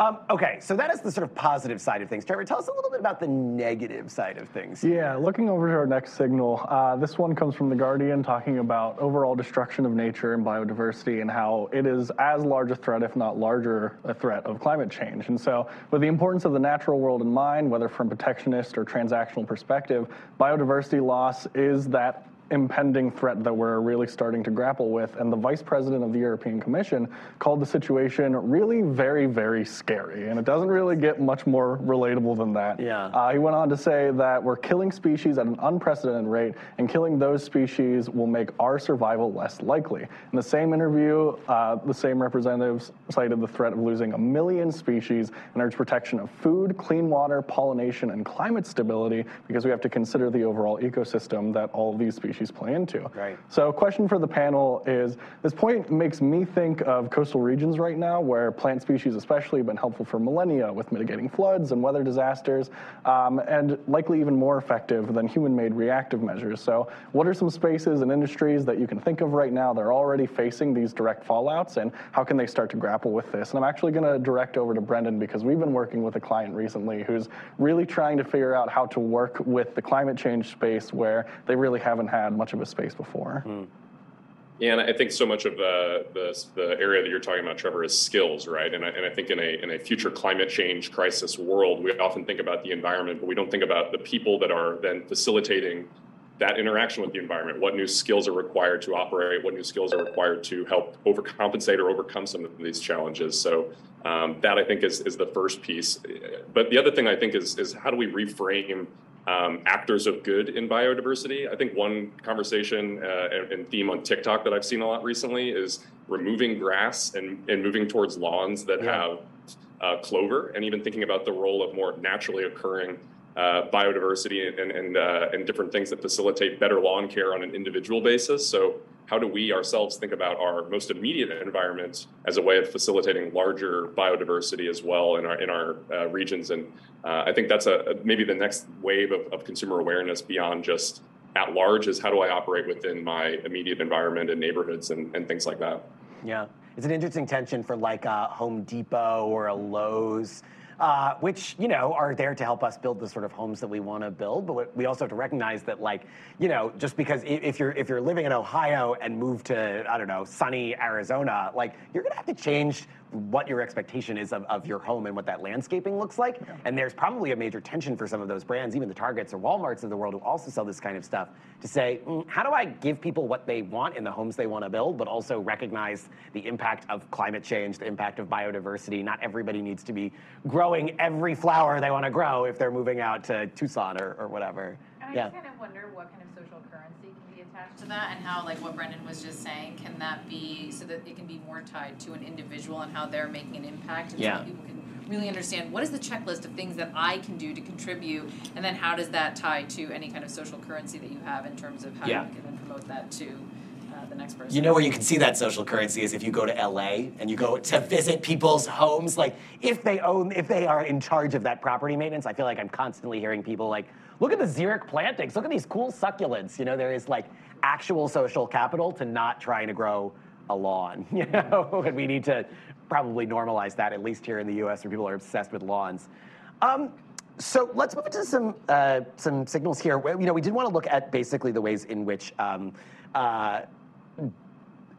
Um, 0.00 0.18
okay, 0.30 0.58
so 0.60 0.76
that 0.76 0.94
is 0.94 1.00
the 1.00 1.10
sort 1.10 1.24
of 1.24 1.34
positive 1.34 1.80
side 1.80 2.02
of 2.02 2.08
things. 2.08 2.24
Trevor, 2.24 2.44
tell 2.44 2.58
us 2.58 2.68
a 2.68 2.72
little 2.72 2.90
bit 2.90 3.00
about 3.00 3.18
the 3.18 3.26
negative 3.26 4.12
side 4.12 4.38
of 4.38 4.48
things. 4.50 4.84
Yeah, 4.84 5.16
looking 5.16 5.48
over 5.48 5.66
to 5.66 5.74
our 5.74 5.86
next 5.88 6.12
signal, 6.12 6.64
uh, 6.68 6.94
this 6.94 7.18
one 7.18 7.34
comes 7.34 7.56
from 7.56 7.68
The 7.68 7.74
Guardian 7.74 8.22
talking 8.22 8.58
about 8.58 8.96
overall 9.00 9.34
destruction 9.34 9.84
of 9.84 9.92
nature 9.92 10.34
and 10.34 10.46
biodiversity 10.46 11.20
and 11.20 11.28
how 11.28 11.68
it 11.72 11.84
is 11.84 12.12
as 12.20 12.44
large 12.44 12.70
a 12.70 12.76
threat, 12.76 13.02
if 13.02 13.16
not 13.16 13.38
larger, 13.38 13.98
a 14.04 14.14
threat 14.14 14.46
of 14.46 14.60
climate 14.60 14.88
change. 14.88 15.26
And 15.26 15.40
so, 15.40 15.68
with 15.90 16.00
the 16.00 16.06
importance 16.06 16.44
of 16.44 16.52
the 16.52 16.60
natural 16.60 17.00
world 17.00 17.20
in 17.20 17.32
mind, 17.32 17.68
whether 17.68 17.88
from 17.88 18.08
protectionist 18.08 18.78
or 18.78 18.84
transactional 18.84 19.44
perspective, 19.44 20.06
biodiversity 20.38 21.04
loss 21.04 21.48
is 21.56 21.88
that 21.88 22.28
impending 22.50 23.10
threat 23.10 23.42
that 23.44 23.54
we're 23.54 23.80
really 23.80 24.06
starting 24.06 24.42
to 24.42 24.50
grapple 24.50 24.90
with. 24.90 25.16
And 25.16 25.32
the 25.32 25.36
vice 25.36 25.62
president 25.62 26.02
of 26.02 26.12
the 26.12 26.18
European 26.18 26.60
Commission 26.60 27.08
called 27.38 27.60
the 27.60 27.66
situation 27.66 28.34
really 28.36 28.82
very, 28.82 29.26
very 29.26 29.64
scary. 29.64 30.28
And 30.28 30.38
it 30.38 30.44
doesn't 30.44 30.68
really 30.68 30.96
get 30.96 31.20
much 31.20 31.46
more 31.46 31.78
relatable 31.78 32.36
than 32.36 32.52
that. 32.54 32.80
Yeah. 32.80 33.06
Uh, 33.06 33.32
he 33.32 33.38
went 33.38 33.54
on 33.54 33.68
to 33.68 33.76
say 33.76 34.10
that 34.12 34.42
we're 34.42 34.56
killing 34.56 34.90
species 34.90 35.38
at 35.38 35.46
an 35.46 35.56
unprecedented 35.62 36.26
rate, 36.26 36.54
and 36.78 36.88
killing 36.88 37.18
those 37.18 37.44
species 37.44 38.08
will 38.08 38.26
make 38.26 38.50
our 38.58 38.78
survival 38.78 39.32
less 39.32 39.60
likely. 39.60 40.02
In 40.02 40.36
the 40.36 40.42
same 40.42 40.72
interview, 40.72 41.36
uh, 41.48 41.76
the 41.76 41.94
same 41.94 42.20
representatives 42.20 42.92
cited 43.10 43.40
the 43.40 43.48
threat 43.48 43.72
of 43.72 43.78
losing 43.78 44.14
a 44.14 44.18
million 44.18 44.72
species 44.72 45.30
and 45.54 45.62
urged 45.62 45.76
protection 45.76 46.18
of 46.18 46.30
food, 46.30 46.76
clean 46.78 47.10
water, 47.10 47.42
pollination, 47.42 48.10
and 48.10 48.24
climate 48.24 48.66
stability 48.66 49.24
because 49.46 49.64
we 49.64 49.70
have 49.70 49.80
to 49.80 49.88
consider 49.88 50.30
the 50.30 50.42
overall 50.42 50.78
ecosystem 50.80 51.52
that 51.52 51.70
all 51.70 51.92
of 51.92 51.98
these 51.98 52.14
species 52.14 52.37
species 52.38 52.50
play 52.50 52.74
into. 52.74 53.00
Right. 53.14 53.38
So, 53.48 53.72
question 53.72 54.08
for 54.08 54.18
the 54.18 54.26
panel 54.26 54.82
is: 54.86 55.16
This 55.42 55.52
point 55.52 55.90
makes 55.90 56.20
me 56.20 56.44
think 56.44 56.82
of 56.82 57.10
coastal 57.10 57.40
regions 57.40 57.78
right 57.78 57.96
now, 57.96 58.20
where 58.20 58.52
plant 58.52 58.82
species, 58.82 59.14
especially, 59.14 59.58
have 59.58 59.66
been 59.66 59.76
helpful 59.76 60.04
for 60.04 60.18
millennia 60.18 60.72
with 60.72 60.90
mitigating 60.92 61.28
floods 61.28 61.72
and 61.72 61.82
weather 61.82 62.04
disasters, 62.04 62.70
um, 63.04 63.40
and 63.40 63.78
likely 63.88 64.20
even 64.20 64.36
more 64.36 64.58
effective 64.58 65.12
than 65.14 65.26
human-made 65.26 65.74
reactive 65.74 66.22
measures. 66.22 66.60
So, 66.60 66.88
what 67.12 67.26
are 67.26 67.34
some 67.34 67.50
spaces 67.50 68.00
and 68.02 68.12
industries 68.12 68.64
that 68.64 68.78
you 68.78 68.86
can 68.86 69.00
think 69.00 69.20
of 69.20 69.32
right 69.32 69.52
now 69.52 69.72
that 69.74 69.80
are 69.80 69.92
already 69.92 70.26
facing 70.26 70.72
these 70.72 70.92
direct 70.92 71.26
fallouts, 71.26 71.76
and 71.76 71.90
how 72.12 72.24
can 72.24 72.36
they 72.36 72.46
start 72.46 72.70
to 72.70 72.76
grapple 72.76 73.12
with 73.12 73.30
this? 73.32 73.50
And 73.50 73.58
I'm 73.58 73.68
actually 73.68 73.92
going 73.92 74.04
to 74.04 74.18
direct 74.18 74.56
over 74.56 74.74
to 74.74 74.80
Brendan 74.80 75.18
because 75.18 75.44
we've 75.44 75.58
been 75.58 75.72
working 75.72 76.02
with 76.02 76.16
a 76.16 76.20
client 76.20 76.54
recently 76.54 77.02
who's 77.02 77.28
really 77.58 77.86
trying 77.86 78.16
to 78.18 78.24
figure 78.24 78.54
out 78.54 78.70
how 78.70 78.86
to 78.86 79.00
work 79.00 79.40
with 79.44 79.74
the 79.74 79.82
climate 79.82 80.16
change 80.16 80.50
space 80.50 80.92
where 80.92 81.26
they 81.46 81.56
really 81.56 81.80
haven't 81.80 82.08
had 82.08 82.27
had 82.28 82.36
much 82.36 82.52
of 82.52 82.60
a 82.60 82.66
space 82.66 82.94
before. 82.94 83.42
Mm. 83.46 83.66
Yeah, 84.60 84.72
and 84.72 84.80
I 84.80 84.92
think 84.92 85.12
so 85.12 85.24
much 85.24 85.44
of 85.44 85.56
the, 85.56 86.06
the, 86.12 86.44
the 86.56 86.80
area 86.80 87.00
that 87.02 87.08
you're 87.08 87.20
talking 87.20 87.44
about, 87.44 87.58
Trevor, 87.58 87.84
is 87.84 87.96
skills, 87.96 88.48
right? 88.48 88.74
And 88.74 88.84
I, 88.84 88.88
and 88.88 89.06
I 89.06 89.10
think 89.10 89.30
in 89.30 89.38
a 89.38 89.62
in 89.62 89.70
a 89.70 89.78
future 89.78 90.10
climate 90.10 90.48
change 90.48 90.90
crisis 90.90 91.38
world, 91.38 91.82
we 91.82 91.96
often 91.98 92.24
think 92.24 92.40
about 92.40 92.64
the 92.64 92.72
environment, 92.72 93.20
but 93.20 93.28
we 93.28 93.36
don't 93.36 93.50
think 93.50 93.62
about 93.62 93.92
the 93.92 93.98
people 93.98 94.38
that 94.40 94.50
are 94.50 94.78
then 94.82 95.06
facilitating 95.06 95.88
that 96.40 96.58
interaction 96.58 97.02
with 97.02 97.12
the 97.12 97.20
environment. 97.20 97.60
What 97.60 97.76
new 97.76 97.86
skills 97.86 98.26
are 98.26 98.32
required 98.32 98.82
to 98.82 98.96
operate? 98.96 99.44
What 99.44 99.54
new 99.54 99.62
skills 99.62 99.92
are 99.92 100.04
required 100.04 100.42
to 100.44 100.64
help 100.64 100.96
overcompensate 101.04 101.78
or 101.78 101.88
overcome 101.88 102.26
some 102.26 102.44
of 102.44 102.58
these 102.58 102.80
challenges? 102.80 103.40
So 103.40 103.72
um, 104.04 104.40
that 104.40 104.58
I 104.58 104.64
think 104.64 104.82
is 104.82 105.00
is 105.02 105.16
the 105.16 105.26
first 105.26 105.62
piece. 105.62 106.00
But 106.52 106.70
the 106.70 106.78
other 106.78 106.90
thing 106.90 107.06
I 107.06 107.14
think 107.14 107.36
is 107.36 107.58
is 107.58 107.74
how 107.74 107.92
do 107.92 107.96
we 107.96 108.08
reframe 108.08 108.88
um, 109.28 109.60
actors 109.66 110.06
of 110.06 110.22
good 110.22 110.48
in 110.50 110.68
biodiversity. 110.68 111.52
I 111.52 111.54
think 111.54 111.76
one 111.76 112.12
conversation 112.22 113.02
uh, 113.04 113.28
and, 113.30 113.52
and, 113.52 113.70
theme 113.70 113.90
on 113.90 114.02
TikTok 114.02 114.42
that 114.44 114.54
I've 114.54 114.64
seen 114.64 114.80
a 114.80 114.86
lot 114.86 115.04
recently 115.04 115.50
is 115.50 115.80
removing 116.06 116.58
grass 116.58 117.14
and, 117.14 117.44
and 117.50 117.62
moving 117.62 117.86
towards 117.86 118.16
lawns 118.16 118.64
that 118.64 118.82
yeah. 118.82 119.08
have 119.08 119.18
uh, 119.82 119.98
clover, 119.98 120.48
and 120.48 120.64
even 120.64 120.82
thinking 120.82 121.02
about 121.02 121.26
the 121.26 121.32
role 121.32 121.62
of 121.62 121.74
more 121.74 121.94
naturally 121.98 122.44
occurring 122.44 122.98
uh, 123.38 123.68
biodiversity 123.72 124.60
and, 124.60 124.72
and, 124.72 124.96
uh, 124.96 125.28
and 125.32 125.46
different 125.46 125.70
things 125.70 125.90
that 125.90 126.02
facilitate 126.02 126.58
better 126.58 126.80
lawn 126.80 127.06
care 127.06 127.34
on 127.34 127.42
an 127.44 127.54
individual 127.54 128.00
basis. 128.00 128.44
So 128.46 128.80
how 129.06 129.16
do 129.16 129.28
we 129.28 129.52
ourselves 129.52 129.96
think 129.96 130.12
about 130.12 130.40
our 130.40 130.68
most 130.68 130.90
immediate 130.90 131.30
environment 131.40 132.08
as 132.26 132.36
a 132.36 132.42
way 132.42 132.58
of 132.58 132.68
facilitating 132.68 133.32
larger 133.32 133.88
biodiversity 133.96 134.68
as 134.68 134.82
well 134.82 135.16
in 135.16 135.24
our 135.24 135.40
in 135.40 135.50
our 135.50 135.76
uh, 135.92 136.08
regions? 136.08 136.50
And 136.50 136.66
uh, 137.04 137.22
I 137.26 137.32
think 137.32 137.48
that's 137.48 137.66
a, 137.66 137.96
maybe 138.02 138.24
the 138.24 138.34
next 138.34 138.66
wave 138.82 139.12
of, 139.12 139.32
of 139.32 139.44
consumer 139.44 139.78
awareness 139.78 140.20
beyond 140.20 140.64
just 140.64 141.02
at 141.36 141.52
large 141.52 141.86
is 141.86 142.00
how 142.00 142.10
do 142.10 142.18
I 142.18 142.30
operate 142.30 142.66
within 142.66 143.04
my 143.04 143.38
immediate 143.44 143.80
environment 143.80 144.30
and 144.30 144.40
neighborhoods 144.40 144.90
and, 144.90 145.14
and 145.14 145.28
things 145.28 145.46
like 145.46 145.60
that. 145.60 145.84
Yeah, 146.24 146.46
it's 146.76 146.86
an 146.86 146.92
interesting 146.92 147.24
tension 147.24 147.62
for 147.62 147.76
like 147.76 148.04
a 148.04 148.24
Home 148.24 148.64
Depot 148.64 149.26
or 149.28 149.46
a 149.46 149.54
Lowe's 149.54 150.42
uh, 150.80 151.14
which 151.20 151.56
you 151.58 151.68
know 151.68 151.92
are 151.92 152.14
there 152.14 152.34
to 152.34 152.44
help 152.44 152.62
us 152.62 152.78
build 152.78 153.00
the 153.00 153.08
sort 153.08 153.24
of 153.24 153.32
homes 153.32 153.60
that 153.60 153.68
we 153.68 153.80
want 153.80 154.04
to 154.04 154.10
build. 154.10 154.46
But 154.46 154.76
we 154.76 154.86
also 154.86 155.04
have 155.04 155.10
to 155.10 155.16
recognize 155.16 155.62
that, 155.64 155.80
like, 155.80 156.02
you 156.38 156.48
know, 156.48 156.72
just 156.78 156.96
because 156.96 157.22
if 157.24 157.58
you're 157.58 157.72
if 157.72 157.88
you're 157.88 158.00
living 158.00 158.26
in 158.26 158.32
Ohio 158.32 158.94
and 159.00 159.18
move 159.18 159.42
to 159.44 159.84
I 159.88 159.98
don't 159.98 160.08
know 160.08 160.24
sunny 160.24 160.74
Arizona, 160.76 161.50
like 161.54 161.74
you're 161.92 162.02
gonna 162.02 162.14
have 162.16 162.26
to 162.26 162.34
change 162.34 162.86
what 163.12 163.48
your 163.48 163.60
expectation 163.60 164.18
is 164.18 164.32
of, 164.32 164.44
of 164.44 164.66
your 164.66 164.78
home 164.78 165.06
and 165.06 165.16
what 165.16 165.26
that 165.26 165.42
landscaping 165.42 165.98
looks 165.98 166.18
like. 166.18 166.38
Yeah. 166.40 166.56
And 166.64 166.76
there's 166.76 166.94
probably 166.94 167.32
a 167.32 167.36
major 167.36 167.60
tension 167.60 167.96
for 167.96 168.06
some 168.06 168.20
of 168.20 168.28
those 168.28 168.44
brands, 168.44 168.76
even 168.76 168.88
the 168.88 168.94
Targets 168.94 169.32
or 169.32 169.38
Walmarts 169.38 169.84
of 169.84 169.90
the 169.90 169.96
world 169.96 170.14
who 170.14 170.20
also 170.20 170.50
sell 170.50 170.64
this 170.64 170.80
kind 170.80 170.96
of 170.96 171.04
stuff, 171.04 171.28
to 171.60 171.68
say, 171.68 172.00
mm, 172.06 172.26
how 172.28 172.42
do 172.42 172.50
I 172.50 172.66
give 172.66 173.00
people 173.00 173.26
what 173.26 173.46
they 173.46 173.62
want 173.62 173.96
in 173.96 174.04
the 174.04 174.10
homes 174.10 174.36
they 174.36 174.46
want 174.46 174.64
to 174.64 174.70
build, 174.70 174.98
but 174.98 175.08
also 175.08 175.40
recognize 175.40 176.08
the 176.32 176.46
impact 176.46 176.88
of 176.90 177.10
climate 177.10 177.42
change, 177.42 177.78
the 177.78 177.86
impact 177.86 178.18
of 178.18 178.28
biodiversity. 178.28 179.02
Not 179.02 179.18
everybody 179.22 179.62
needs 179.62 179.82
to 179.84 179.92
be 179.92 180.12
growing 180.46 180.98
every 181.00 181.34
flower 181.34 181.80
they 181.80 181.90
want 181.90 182.04
to 182.04 182.10
grow 182.10 182.44
if 182.44 182.58
they're 182.58 182.70
moving 182.70 183.00
out 183.00 183.24
to 183.24 183.46
Tucson 183.48 184.00
or, 184.00 184.14
or 184.18 184.28
whatever. 184.28 184.76
And 185.00 185.10
I 185.10 185.14
yeah. 185.14 185.22
just 185.24 185.34
kind 185.36 185.46
of 185.46 185.58
wonder 185.60 185.90
what 185.94 186.10
kind 186.10 186.22
of 186.22 186.28
social 186.34 186.60
currency 186.70 186.88
can 186.88 186.97
be 186.97 186.97
attached 187.58 187.78
to 187.80 187.86
that 187.86 188.16
and 188.16 188.24
how, 188.24 188.44
like 188.44 188.62
what 188.62 188.74
Brendan 188.74 189.04
was 189.06 189.22
just 189.22 189.42
saying, 189.42 189.76
can 189.82 189.98
that 189.98 190.28
be 190.28 190.70
so 190.70 190.84
that 190.86 191.06
it 191.06 191.16
can 191.16 191.26
be 191.26 191.40
more 191.46 191.62
tied 191.62 191.98
to 192.00 192.12
an 192.12 192.22
individual 192.22 192.80
and 192.80 192.92
how 192.92 193.06
they're 193.06 193.28
making 193.28 193.56
an 193.56 193.64
impact 193.64 194.12
and 194.12 194.20
yeah. 194.20 194.38
so 194.38 194.44
people 194.44 194.64
can 194.64 194.82
really 195.08 195.28
understand 195.28 195.72
what 195.72 195.82
is 195.82 195.90
the 195.90 195.98
checklist 195.98 196.44
of 196.44 196.52
things 196.52 196.76
that 196.76 196.90
I 196.94 197.18
can 197.18 197.38
do 197.38 197.54
to 197.54 197.60
contribute 197.60 198.30
and 198.54 198.64
then 198.64 198.74
how 198.74 198.94
does 198.94 199.08
that 199.10 199.36
tie 199.36 199.62
to 199.64 199.90
any 199.90 200.10
kind 200.10 200.22
of 200.22 200.30
social 200.30 200.58
currency 200.58 200.98
that 200.98 201.10
you 201.10 201.18
have 201.24 201.46
in 201.46 201.56
terms 201.56 201.84
of 201.84 201.96
how 201.96 202.06
yeah. 202.06 202.28
you 202.28 202.34
can 202.34 202.44
then 202.44 202.58
promote 202.58 202.86
that 202.88 203.10
to 203.12 203.32
uh, 203.98 204.06
the 204.06 204.14
next 204.14 204.38
person. 204.38 204.54
You 204.54 204.62
know 204.62 204.72
where 204.72 204.82
you 204.82 204.90
can 204.90 205.02
see 205.02 205.18
that 205.18 205.36
social 205.36 205.64
currency 205.64 206.02
is 206.02 206.12
if 206.12 206.22
you 206.22 206.30
go 206.30 206.46
to 206.46 206.52
LA 206.52 207.10
and 207.18 207.30
you 207.30 207.36
go 207.36 207.58
to 207.58 207.80
visit 207.80 208.22
people's 208.22 208.66
homes. 208.66 209.18
Like 209.18 209.36
if 209.60 209.82
they 209.82 209.98
own, 210.00 210.32
if 210.32 210.46
they 210.48 210.66
are 210.66 210.84
in 210.84 211.00
charge 211.00 211.34
of 211.34 211.42
that 211.42 211.60
property 211.60 211.96
maintenance, 211.96 212.26
I 212.26 212.32
feel 212.32 212.46
like 212.46 212.58
I'm 212.58 212.68
constantly 212.68 213.20
hearing 213.20 213.42
people 213.42 213.68
like, 213.68 213.86
look 214.20 214.32
at 214.32 214.38
the 214.38 214.44
xeric 214.44 214.86
plantings, 214.86 215.36
look 215.36 215.44
at 215.44 215.50
these 215.50 215.66
cool 215.66 215.90
succulents. 215.90 216.58
You 216.58 216.64
know, 216.64 216.76
there 216.76 216.92
is 216.92 217.08
like 217.08 217.26
actual 217.62 218.08
social 218.08 218.46
capital 218.46 218.92
to 218.92 219.04
not 219.04 219.40
trying 219.40 219.66
to 219.68 219.74
grow 219.74 220.12
a 220.50 220.54
lawn, 220.54 221.06
you 221.12 221.26
know, 221.26 221.82
and 221.86 221.96
we 221.96 222.06
need 222.06 222.24
to 222.24 222.46
probably 222.88 223.26
normalize 223.26 223.76
that, 223.76 223.92
at 223.92 224.02
least 224.02 224.24
here 224.24 224.38
in 224.38 224.46
the 224.46 224.54
US 224.66 224.84
where 224.84 224.90
people 224.90 225.08
are 225.08 225.14
obsessed 225.14 225.52
with 225.52 225.62
lawns. 225.62 226.08
Um, 226.62 226.90
so 227.38 227.70
let's 227.74 227.94
move 227.94 228.06
into 228.06 228.24
some 228.24 228.54
uh, 228.68 229.02
some 229.16 229.46
signals 229.46 229.78
here. 229.78 230.02
You 230.06 230.26
know, 230.26 230.32
we 230.32 230.40
did 230.40 230.52
want 230.52 230.68
to 230.68 230.74
look 230.74 230.88
at 230.88 231.12
basically 231.12 231.52
the 231.52 231.60
ways 231.60 231.84
in 231.84 232.04
which 232.04 232.32
um, 232.38 232.72
uh, 233.14 233.62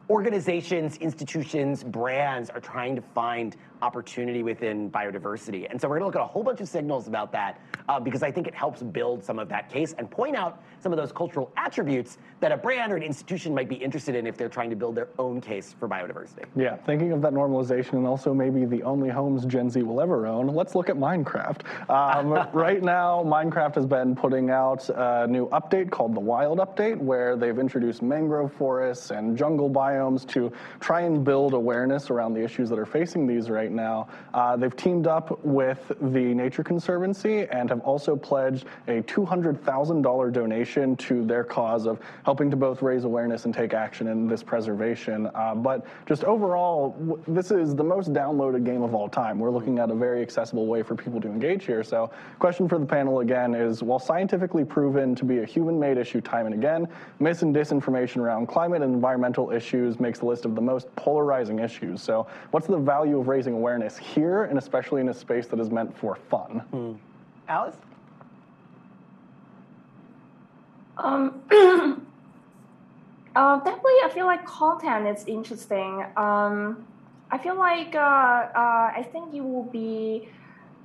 organizations, 0.09 0.97
institutions, 0.97 1.83
brands 1.83 2.49
are 2.49 2.59
trying 2.59 2.95
to 2.95 3.01
find 3.01 3.55
opportunity 3.81 4.41
within 4.41 4.89
biodiversity. 4.89 5.69
And 5.69 5.79
so 5.79 5.87
we're 5.87 5.99
going 5.99 6.11
to 6.11 6.17
look 6.17 6.23
at 6.23 6.27
a 6.27 6.31
whole 6.33 6.43
bunch 6.43 6.61
of 6.61 6.67
signals 6.67 7.07
about 7.07 7.31
that 7.33 7.61
uh, 7.89 7.99
because 7.99 8.21
I 8.21 8.31
think 8.31 8.47
it 8.47 8.53
helps 8.53 8.83
build 8.83 9.25
some 9.25 9.39
of 9.39 9.49
that 9.49 9.67
case 9.67 9.93
and 9.97 10.09
point 10.09 10.35
out 10.35 10.61
some 10.79 10.93
of 10.93 10.97
those 10.97 11.11
cultural 11.11 11.51
attributes 11.57 12.19
that 12.39 12.51
a 12.51 12.57
brand 12.57 12.93
or 12.93 12.95
an 12.95 13.03
institution 13.03 13.53
might 13.53 13.67
be 13.67 13.75
interested 13.75 14.15
in 14.15 14.27
if 14.27 14.37
they're 14.37 14.47
trying 14.47 14.69
to 14.69 14.75
build 14.75 14.95
their 14.95 15.09
own 15.17 15.41
case 15.41 15.75
for 15.77 15.89
biodiversity. 15.89 16.45
Yeah, 16.55 16.77
thinking 16.77 17.11
of 17.11 17.21
that 17.23 17.33
normalization 17.33 17.93
and 17.93 18.05
also 18.05 18.33
maybe 18.33 18.63
the 18.65 18.83
only 18.83 19.09
homes 19.09 19.43
Gen 19.45 19.69
Z 19.71 19.81
will 19.81 19.99
ever 19.99 20.27
own, 20.27 20.47
let's 20.47 20.75
look 20.75 20.89
at 20.89 20.95
Minecraft. 20.95 21.89
Um, 21.89 22.47
right 22.53 22.83
now, 22.83 23.23
Minecraft 23.23 23.73
has 23.75 23.87
been 23.87 24.15
putting 24.15 24.51
out 24.51 24.87
a 24.89 25.25
new 25.27 25.49
update 25.49 25.89
called 25.89 26.15
the 26.15 26.19
Wild 26.19 26.59
Update 26.59 26.97
where 26.97 27.35
they've 27.35 27.57
introduced 27.57 28.03
mangrove 28.03 28.53
forests 28.53 29.09
and 29.09 29.35
jungle 29.35 29.69
biomes 29.69 30.27
to 30.27 30.51
try 30.79 31.01
and 31.01 31.23
build 31.23 31.55
awareness 31.55 32.11
around 32.11 32.35
the 32.35 32.43
issues 32.43 32.69
that 32.69 32.77
are 32.77 32.85
facing 32.85 33.25
these 33.25 33.49
right 33.49 33.71
now. 33.71 34.07
Uh, 34.35 34.55
they've 34.55 34.75
teamed 34.75 35.07
up 35.07 35.43
with 35.43 35.91
the 35.99 36.35
Nature 36.35 36.63
Conservancy 36.63 37.47
and 37.47 37.69
have 37.69 37.78
also 37.81 38.15
pledged 38.15 38.65
a 38.87 39.01
$200,000 39.03 40.33
donation 40.33 40.95
to 40.97 41.25
their 41.25 41.43
cause 41.43 41.85
of 41.85 41.99
helping 42.23 42.49
to 42.51 42.57
both 42.57 42.81
raise 42.81 43.03
awareness 43.03 43.45
and 43.45 43.53
take 43.53 43.73
action 43.73 44.07
in 44.07 44.27
this 44.27 44.43
preservation. 44.43 45.29
Uh, 45.33 45.55
but 45.55 45.85
just 46.05 46.23
overall, 46.23 47.19
this 47.27 47.51
is 47.51 47.75
the 47.75 47.83
most 47.83 48.13
downloaded 48.13 48.65
game 48.65 48.81
of 48.81 48.93
all 48.93 49.07
time. 49.07 49.39
We're 49.39 49.51
looking 49.51 49.79
at 49.79 49.89
a 49.89 49.95
very 49.95 50.21
accessible 50.21 50.67
way 50.67 50.83
for 50.83 50.95
people 50.95 51.21
to 51.21 51.27
engage 51.27 51.65
here. 51.65 51.83
So, 51.83 52.11
question 52.39 52.67
for 52.67 52.79
the 52.79 52.85
panel 52.85 53.19
again 53.19 53.55
is 53.55 53.81
while 53.83 53.99
scientifically 53.99 54.65
proven 54.65 55.15
to 55.15 55.25
be 55.25 55.39
a 55.39 55.45
human 55.45 55.79
made 55.79 55.97
issue 55.97 56.21
time 56.21 56.45
and 56.45 56.55
again, 56.55 56.87
mis 57.19 57.41
and 57.41 57.55
disinformation 57.55 58.17
around 58.17 58.47
climate 58.47 58.81
and 58.81 58.93
environmental 58.93 59.51
issues 59.51 59.99
makes 59.99 60.19
the 60.19 60.25
list 60.25 60.45
of 60.45 60.55
the 60.55 60.61
most 60.61 60.93
polarizing 60.95 61.59
issues. 61.59 62.01
So, 62.01 62.27
what's 62.51 62.67
the 62.67 62.77
value 62.77 63.19
of 63.19 63.27
raising 63.27 63.53
awareness 63.53 63.97
here, 63.97 64.45
and 64.45 64.57
especially 64.57 65.01
in 65.01 65.09
a 65.09 65.13
space 65.13 65.47
that 65.47 65.59
is 65.59 65.69
meant 65.69 65.95
for 65.97 66.15
fun. 66.15 66.59
Hmm. 66.71 66.93
Alice? 67.49 67.75
Um, 70.97 71.41
uh, 73.35 73.57
definitely, 73.57 73.97
I 74.03 74.11
feel 74.13 74.27
like 74.27 74.45
content 74.45 75.07
is 75.07 75.25
interesting. 75.25 76.05
Um, 76.15 76.85
I 77.31 77.37
feel 77.37 77.55
like 77.55 77.95
uh, 77.95 77.99
uh, 77.99 78.91
I 78.95 79.07
think 79.11 79.33
it 79.33 79.41
will 79.41 79.63
be 79.63 80.29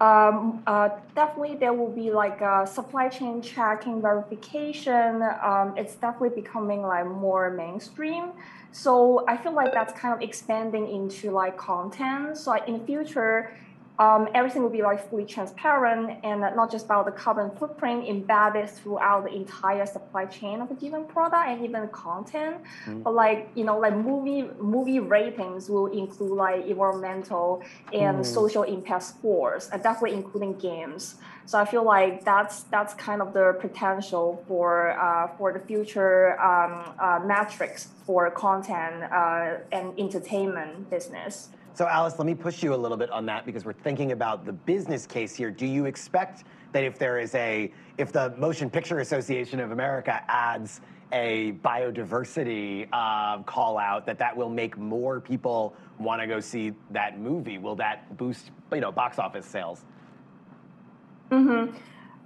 um, 0.00 0.62
uh, 0.66 0.88
definitely 1.14 1.56
there 1.56 1.72
will 1.72 1.90
be 1.90 2.10
like 2.10 2.40
a 2.40 2.66
supply 2.66 3.08
chain 3.08 3.40
tracking 3.42 4.00
verification. 4.02 5.22
Um, 5.42 5.74
it's 5.76 5.94
definitely 5.94 6.40
becoming 6.42 6.82
like 6.82 7.06
more 7.06 7.50
mainstream. 7.50 8.32
So 8.72 9.24
I 9.28 9.36
feel 9.36 9.52
like 9.52 9.72
that's 9.72 9.92
kind 9.98 10.14
of 10.14 10.20
expanding 10.20 10.88
into 10.88 11.30
like 11.30 11.56
content. 11.56 12.36
So 12.36 12.54
in 12.64 12.78
the 12.80 12.84
future, 12.84 13.52
um, 13.98 14.28
everything 14.34 14.62
will 14.62 14.70
be 14.70 14.82
like 14.82 15.08
fully 15.08 15.24
transparent 15.24 16.18
and 16.24 16.40
not 16.40 16.70
just 16.70 16.86
about 16.86 17.06
the 17.06 17.12
carbon 17.12 17.50
footprint 17.56 18.08
embedded 18.08 18.68
throughout 18.68 19.24
the 19.24 19.32
entire 19.32 19.86
supply 19.86 20.24
chain 20.26 20.60
of 20.60 20.70
a 20.70 20.74
given 20.74 21.04
product 21.04 21.46
and 21.48 21.64
even 21.64 21.86
content. 21.88 22.56
Mm. 22.86 23.04
But 23.04 23.14
like 23.14 23.50
you 23.54 23.64
know, 23.64 23.78
like 23.78 23.96
movie 23.96 24.50
movie 24.58 24.98
ratings 24.98 25.68
will 25.68 25.86
include 25.86 26.32
like 26.32 26.66
environmental 26.66 27.62
and 27.92 28.18
mm. 28.18 28.26
social 28.26 28.64
impact 28.64 29.04
scores, 29.04 29.68
and 29.70 29.80
definitely 29.80 30.16
including 30.16 30.58
games. 30.58 31.16
So 31.46 31.60
I 31.60 31.64
feel 31.64 31.84
like 31.84 32.24
that's 32.24 32.62
that's 32.64 32.94
kind 32.94 33.22
of 33.22 33.32
the 33.32 33.56
potential 33.60 34.42
for 34.48 34.98
uh, 34.98 35.28
for 35.36 35.52
the 35.52 35.60
future 35.60 36.40
um, 36.40 36.94
uh, 36.98 37.20
metrics 37.24 37.90
for 38.06 38.28
content 38.32 39.04
uh, 39.04 39.58
and 39.70 39.96
entertainment 39.98 40.90
business. 40.90 41.50
So 41.74 41.88
Alice, 41.88 42.20
let 42.20 42.26
me 42.26 42.36
push 42.36 42.62
you 42.62 42.72
a 42.72 42.76
little 42.76 42.96
bit 42.96 43.10
on 43.10 43.26
that 43.26 43.44
because 43.44 43.64
we're 43.64 43.72
thinking 43.72 44.12
about 44.12 44.44
the 44.44 44.52
business 44.52 45.08
case 45.08 45.34
here. 45.34 45.50
Do 45.50 45.66
you 45.66 45.86
expect 45.86 46.44
that 46.70 46.84
if 46.84 47.00
there 47.00 47.18
is 47.18 47.34
a, 47.34 47.72
if 47.98 48.12
the 48.12 48.32
Motion 48.38 48.70
Picture 48.70 49.00
Association 49.00 49.58
of 49.58 49.72
America 49.72 50.22
adds 50.28 50.80
a 51.10 51.52
biodiversity 51.64 52.88
uh, 52.92 53.42
call 53.42 53.76
out, 53.76 54.06
that 54.06 54.20
that 54.20 54.36
will 54.36 54.48
make 54.48 54.78
more 54.78 55.20
people 55.20 55.74
want 55.98 56.20
to 56.20 56.28
go 56.28 56.38
see 56.38 56.72
that 56.92 57.18
movie? 57.18 57.58
Will 57.58 57.76
that 57.76 58.16
boost, 58.16 58.52
you 58.72 58.80
know, 58.80 58.92
box 58.92 59.18
office 59.18 59.44
sales? 59.44 59.84
Mm-hmm. 61.32 61.76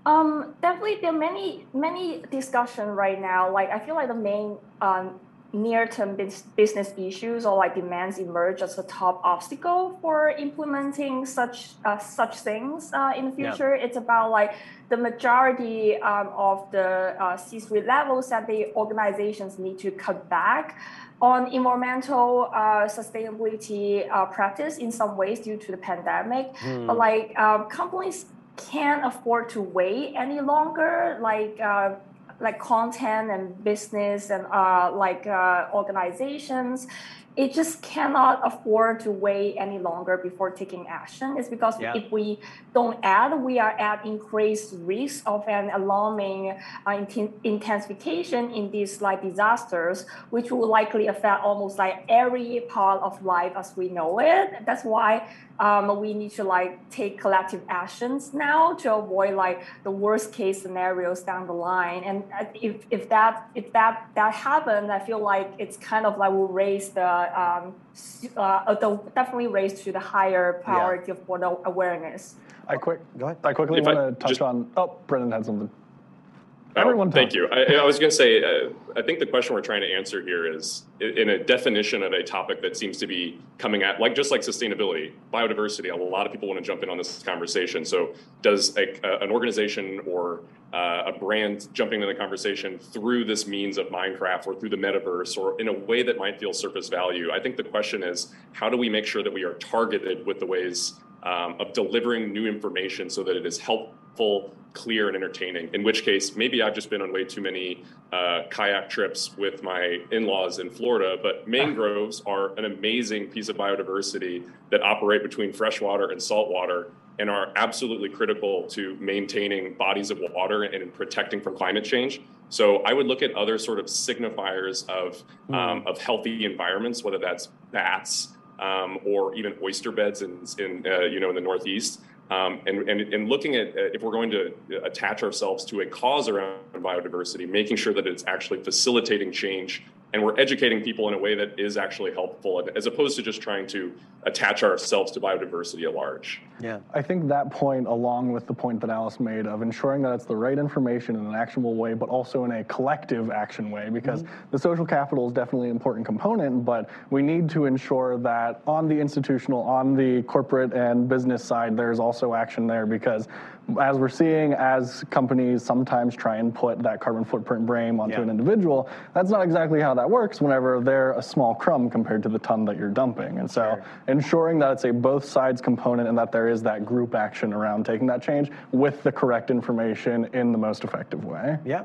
Um, 0.04 0.54
definitely, 0.60 0.98
there 1.00 1.10
are 1.10 1.18
many 1.18 1.66
many 1.72 2.22
discussion 2.30 2.88
right 2.88 3.20
now. 3.20 3.50
Like 3.50 3.70
I 3.70 3.78
feel 3.78 3.94
like 3.94 4.08
the 4.08 4.14
main 4.14 4.58
um, 4.82 5.18
near-term 5.52 6.14
business 6.56 6.92
issues 6.98 7.46
or 7.46 7.56
like 7.56 7.74
demands 7.74 8.18
emerge 8.18 8.60
as 8.60 8.78
a 8.78 8.82
top 8.82 9.20
obstacle 9.24 9.98
for 10.02 10.28
implementing 10.30 11.24
such 11.24 11.70
uh, 11.86 11.96
such 11.98 12.36
things 12.40 12.92
uh, 12.92 13.12
in 13.16 13.30
the 13.30 13.32
future. 13.32 13.74
Yeah. 13.74 13.84
It's 13.84 13.96
about 13.96 14.30
like 14.30 14.54
the 14.90 14.98
majority 14.98 15.96
um, 16.02 16.28
of 16.36 16.70
the 16.70 17.16
uh, 17.18 17.36
C-suite 17.36 17.86
levels 17.86 18.28
that 18.28 18.46
the 18.46 18.72
organizations 18.74 19.58
need 19.58 19.78
to 19.78 19.90
cut 19.90 20.28
back 20.28 20.78
on 21.20 21.52
environmental 21.52 22.50
uh, 22.54 22.84
sustainability 22.84 24.08
uh, 24.10 24.26
practice 24.26 24.76
in 24.76 24.92
some 24.92 25.16
ways 25.16 25.40
due 25.40 25.56
to 25.56 25.72
the 25.72 25.78
pandemic. 25.78 26.54
Mm. 26.56 26.86
But 26.86 26.96
like 26.98 27.38
um, 27.38 27.70
companies 27.70 28.26
can't 28.58 29.04
afford 29.04 29.48
to 29.50 29.62
wait 29.62 30.14
any 30.14 30.40
longer. 30.40 31.18
Like 31.20 31.58
uh, 31.58 31.94
like 32.40 32.59
content 32.59 33.30
and 33.30 33.62
business 33.64 34.30
and 34.30 34.47
uh, 34.47 34.90
like 34.95 35.26
uh, 35.26 35.68
organizations 35.73 36.87
it 37.38 37.54
just 37.54 37.80
cannot 37.83 38.40
afford 38.45 38.99
to 38.99 39.12
wait 39.12 39.54
any 39.59 39.78
longer 39.78 40.16
before 40.16 40.50
taking 40.50 40.88
action. 40.88 41.37
It's 41.38 41.49
because 41.49 41.80
yeah. 41.80 41.92
if 41.95 42.11
we 42.11 42.40
don't 42.75 42.99
add, 43.04 43.33
we 43.40 43.61
are 43.61 43.78
at 43.78 44.04
increased 44.04 44.75
risk 44.78 45.23
of 45.25 45.47
an 45.47 45.71
alarming 45.71 46.59
uh, 46.85 47.07
intensification 47.45 48.50
in 48.50 48.73
these 48.73 49.00
like 49.00 49.23
disasters, 49.23 50.04
which 50.30 50.50
will 50.50 50.66
likely 50.66 51.07
affect 51.07 51.45
almost 51.45 51.78
like 51.78 52.04
every 52.09 52.66
part 52.68 53.00
of 53.02 53.25
life 53.25 53.52
as 53.54 53.76
we 53.76 53.88
know 53.88 54.18
it. 54.18 54.66
That's 54.66 54.83
why 54.83 55.28
um, 55.60 56.00
we 56.00 56.14
need 56.14 56.30
to 56.32 56.44
like 56.44 56.88
take 56.90 57.20
collective 57.20 57.62
actions 57.68 58.32
now 58.32 58.74
to 58.74 58.94
avoid 58.94 59.34
like 59.34 59.64
the 59.82 59.90
worst 59.90 60.32
case 60.32 60.62
scenarios 60.62 61.22
down 61.22 61.46
the 61.46 61.52
line. 61.52 62.04
And 62.04 62.22
uh, 62.38 62.44
if, 62.54 62.86
if 62.90 63.08
that 63.08 63.50
if 63.54 63.72
that 63.72 64.08
that 64.14 64.34
happens, 64.34 64.90
I 64.90 65.00
feel 65.00 65.18
like 65.18 65.52
it's 65.58 65.76
kind 65.76 66.06
of 66.06 66.16
like 66.16 66.30
will 66.30 66.46
raise 66.46 66.90
the 66.90 67.40
um, 67.40 67.74
uh, 68.36 68.74
definitely 69.14 69.48
raise 69.48 69.82
to 69.82 69.92
the 69.92 70.00
higher 70.00 70.60
priority 70.64 71.12
yeah. 71.12 71.18
for 71.26 71.38
the 71.38 71.58
awareness. 71.64 72.36
I 72.68 72.76
quick 72.76 73.00
go 73.18 73.26
ahead. 73.26 73.38
I 73.42 73.52
quickly 73.52 73.80
want 73.80 73.98
to 73.98 74.20
touch 74.20 74.30
just, 74.30 74.42
on. 74.42 74.70
Oh, 74.76 74.96
Brendan 75.06 75.32
had 75.32 75.44
something. 75.44 75.70
Everyone, 76.80 77.11
thank 77.11 77.35
you. 77.35 77.49
I, 77.49 77.75
I 77.75 77.85
was 77.85 77.99
going 77.99 78.11
to 78.11 78.16
say, 78.16 78.42
uh, 78.42 78.70
I 78.97 79.02
think 79.02 79.18
the 79.18 79.26
question 79.26 79.54
we're 79.54 79.61
trying 79.61 79.80
to 79.80 79.92
answer 79.92 80.23
here 80.23 80.52
is 80.52 80.85
in 81.00 81.28
a 81.30 81.42
definition 81.42 82.02
of 82.02 82.12
a 82.12 82.23
topic 82.23 82.62
that 82.62 82.76
seems 82.76 82.99
to 82.99 83.06
be 83.06 83.40
coming 83.58 83.82
at, 83.82 84.00
like 84.00 84.14
just 84.14 84.30
like 84.30 84.42
sustainability, 84.42 85.12
biodiversity. 85.32 85.92
A 85.92 85.97
lot 85.97 86.26
of 86.26 86.32
people 86.32 86.49
want 86.49 86.61
to 86.61 86.66
jump 86.66 86.82
in 86.82 86.90
on 86.90 86.97
this 86.97 87.23
conversation. 87.23 87.85
So, 87.85 88.14
does 88.42 88.76
a, 88.76 89.23
an 89.23 89.30
organization 89.30 90.00
or 90.06 90.40
uh, 90.73 91.04
a 91.06 91.18
brand 91.18 91.68
jumping 91.73 92.02
in 92.02 92.08
the 92.08 92.14
conversation 92.14 92.78
through 92.78 93.25
this 93.25 93.47
means 93.47 93.78
of 93.78 93.87
Minecraft 93.87 94.47
or 94.47 94.54
through 94.54 94.68
the 94.68 94.76
metaverse 94.76 95.37
or 95.38 95.61
in 95.61 95.68
a 95.68 95.73
way 95.73 96.02
that 96.02 96.18
might 96.18 96.38
feel 96.38 96.52
surface 96.52 96.88
value? 96.88 97.30
I 97.32 97.40
think 97.40 97.56
the 97.56 97.64
question 97.64 98.02
is, 98.02 98.35
how 98.52 98.68
do 98.68 98.76
we 98.76 98.88
make 98.88 99.06
sure 99.06 99.23
that 99.23 99.32
we 99.32 99.44
are 99.44 99.54
targeted 99.54 100.26
with 100.26 100.38
the 100.38 100.47
ways 100.47 100.94
um, 101.22 101.56
of 101.60 101.72
delivering 101.72 102.32
new 102.32 102.46
information 102.46 103.10
so 103.10 103.22
that 103.22 103.37
it 103.37 103.46
is 103.46 103.58
helpful 103.58 104.54
clear 104.75 105.08
and 105.08 105.16
entertaining. 105.16 105.70
In 105.75 105.82
which 105.82 106.04
case, 106.04 106.37
maybe 106.37 106.62
I've 106.62 106.75
just 106.75 106.90
been 106.90 107.02
on 107.02 107.12
way 107.12 107.25
too 107.25 107.40
many 107.40 107.84
uh, 108.12 108.42
kayak 108.50 108.88
trips 108.88 109.37
with 109.37 109.62
my 109.62 109.98
in 110.10 110.26
laws 110.26 110.58
in 110.58 110.70
Florida, 110.70 111.16
but 111.20 111.48
mangroves 111.48 112.22
are 112.26 112.56
an 112.58 112.64
amazing 112.64 113.26
piece 113.28 113.48
of 113.48 113.56
biodiversity 113.56 114.48
that 114.70 114.82
operate 114.82 115.22
between 115.22 115.52
freshwater 115.52 116.10
and 116.10 116.22
saltwater 116.22 116.90
and 117.18 117.28
are 117.28 117.52
absolutely 117.56 118.08
critical 118.08 118.64
to 118.68 118.96
maintaining 119.00 119.75
bodies 119.75 120.10
of 120.10 120.20
water 120.32 120.62
and 120.62 120.94
protecting 120.94 121.40
from 121.40 121.56
climate 121.56 121.84
change. 121.84 122.20
So 122.48 122.78
I 122.78 122.92
would 122.92 123.06
look 123.06 123.22
at 123.22 123.34
other 123.34 123.58
sort 123.58 123.78
of 123.78 123.87
signifiers 123.87 124.88
of, 124.88 125.20
hmm. 125.48 125.54
um, 125.54 125.84
of 125.87 125.98
healthy 125.98 126.44
environments, 126.44 127.02
whether 127.02 127.18
that's 127.18 127.48
bats 127.72 128.28
um, 128.58 128.98
or 129.04 129.34
even 129.34 129.54
oyster 129.62 129.92
beds 129.92 130.22
in, 130.22 130.38
in 130.58 130.84
uh, 130.86 131.00
you 131.00 131.20
know 131.20 131.28
in 131.28 131.34
the 131.34 131.40
Northeast. 131.40 132.00
Um, 132.30 132.60
and, 132.66 132.86
and, 132.90 133.00
and, 133.00 133.26
looking 133.26 133.56
at 133.56 133.72
if 133.74 134.02
we're 134.02 134.12
going 134.12 134.30
to 134.32 134.52
attach 134.84 135.22
ourselves 135.22 135.64
to 135.64 135.80
a 135.80 135.86
cause 135.86 136.28
around 136.28 136.58
biodiversity, 136.74 137.48
making 137.48 137.78
sure 137.78 137.94
that 137.94 138.06
it's 138.06 138.22
actually 138.26 138.62
facilitating 138.62 139.32
change 139.32 139.82
and 140.12 140.22
we're 140.22 140.38
educating 140.38 140.82
people 140.82 141.08
in 141.08 141.14
a 141.14 141.18
way 141.18 141.34
that 141.34 141.58
is 141.58 141.76
actually 141.76 142.12
helpful 142.12 142.66
as 142.74 142.86
opposed 142.86 143.16
to 143.16 143.22
just 143.22 143.42
trying 143.42 143.66
to 143.66 143.92
attach 144.24 144.62
ourselves 144.62 145.12
to 145.12 145.20
biodiversity 145.20 145.84
at 145.84 145.94
large. 145.94 146.40
Yeah. 146.60 146.80
I 146.92 147.02
think 147.02 147.28
that 147.28 147.50
point, 147.50 147.86
along 147.86 148.32
with 148.32 148.46
the 148.46 148.54
point 148.54 148.80
that 148.80 148.90
Alice 148.90 149.20
made 149.20 149.46
of 149.46 149.62
ensuring 149.62 150.02
that 150.02 150.14
it's 150.14 150.24
the 150.24 150.36
right 150.36 150.58
information 150.58 151.14
in 151.14 151.26
an 151.26 151.34
actionable 151.34 151.74
way, 151.74 151.94
but 151.94 152.08
also 152.08 152.44
in 152.44 152.52
a 152.52 152.64
collective 152.64 153.30
action 153.30 153.70
way, 153.70 153.90
because 153.90 154.22
mm-hmm. 154.22 154.50
the 154.50 154.58
social 154.58 154.84
capital 154.84 155.28
is 155.28 155.32
definitely 155.32 155.68
an 155.68 155.76
important 155.76 156.04
component, 156.04 156.64
but 156.64 156.88
we 157.10 157.22
need 157.22 157.48
to 157.50 157.66
ensure 157.66 158.18
that 158.18 158.62
on 158.66 158.88
the 158.88 158.98
institutional, 158.98 159.62
on 159.62 159.94
the 159.94 160.22
corporate 160.22 160.72
and 160.72 161.08
business 161.08 161.44
side, 161.44 161.76
there's 161.76 162.00
also 162.00 162.34
action 162.34 162.66
there 162.66 162.86
because 162.86 163.28
as 163.80 163.98
we're 163.98 164.08
seeing, 164.08 164.54
as 164.54 165.04
companies 165.10 165.62
sometimes 165.62 166.16
try 166.16 166.37
and 166.37 166.54
put 166.54 166.83
that 166.83 167.00
carbon 167.00 167.24
footprint 167.24 167.66
blame 167.66 168.00
onto 168.00 168.16
yeah. 168.16 168.22
an 168.22 168.30
individual, 168.30 168.88
that's 169.14 169.30
not 169.30 169.42
exactly 169.42 169.80
how 169.80 169.94
that 169.98 170.08
works 170.08 170.40
whenever 170.40 170.80
they're 170.80 171.12
a 171.12 171.22
small 171.22 171.54
crumb 171.54 171.90
compared 171.90 172.22
to 172.22 172.28
the 172.28 172.38
ton 172.38 172.64
that 172.64 172.76
you're 172.76 172.88
dumping. 172.88 173.38
And 173.38 173.50
so 173.50 173.62
sure. 173.62 173.84
ensuring 174.06 174.58
that 174.61 174.72
it's 174.72 174.84
a 174.84 174.92
both 174.92 175.24
sides 175.24 175.61
component 175.61 176.08
and 176.08 176.16
that 176.16 176.30
there 176.30 176.48
is 176.48 176.62
that 176.62 176.87
group 176.87 177.14
action 177.16 177.52
around 177.52 177.84
taking 177.84 178.06
that 178.06 178.22
change 178.22 178.50
with 178.70 179.02
the 179.02 179.11
correct 179.11 179.50
information 179.50 180.28
in 180.34 180.52
the 180.52 180.58
most 180.58 180.84
effective 180.84 181.24
way. 181.24 181.58
Yeah. 181.64 181.84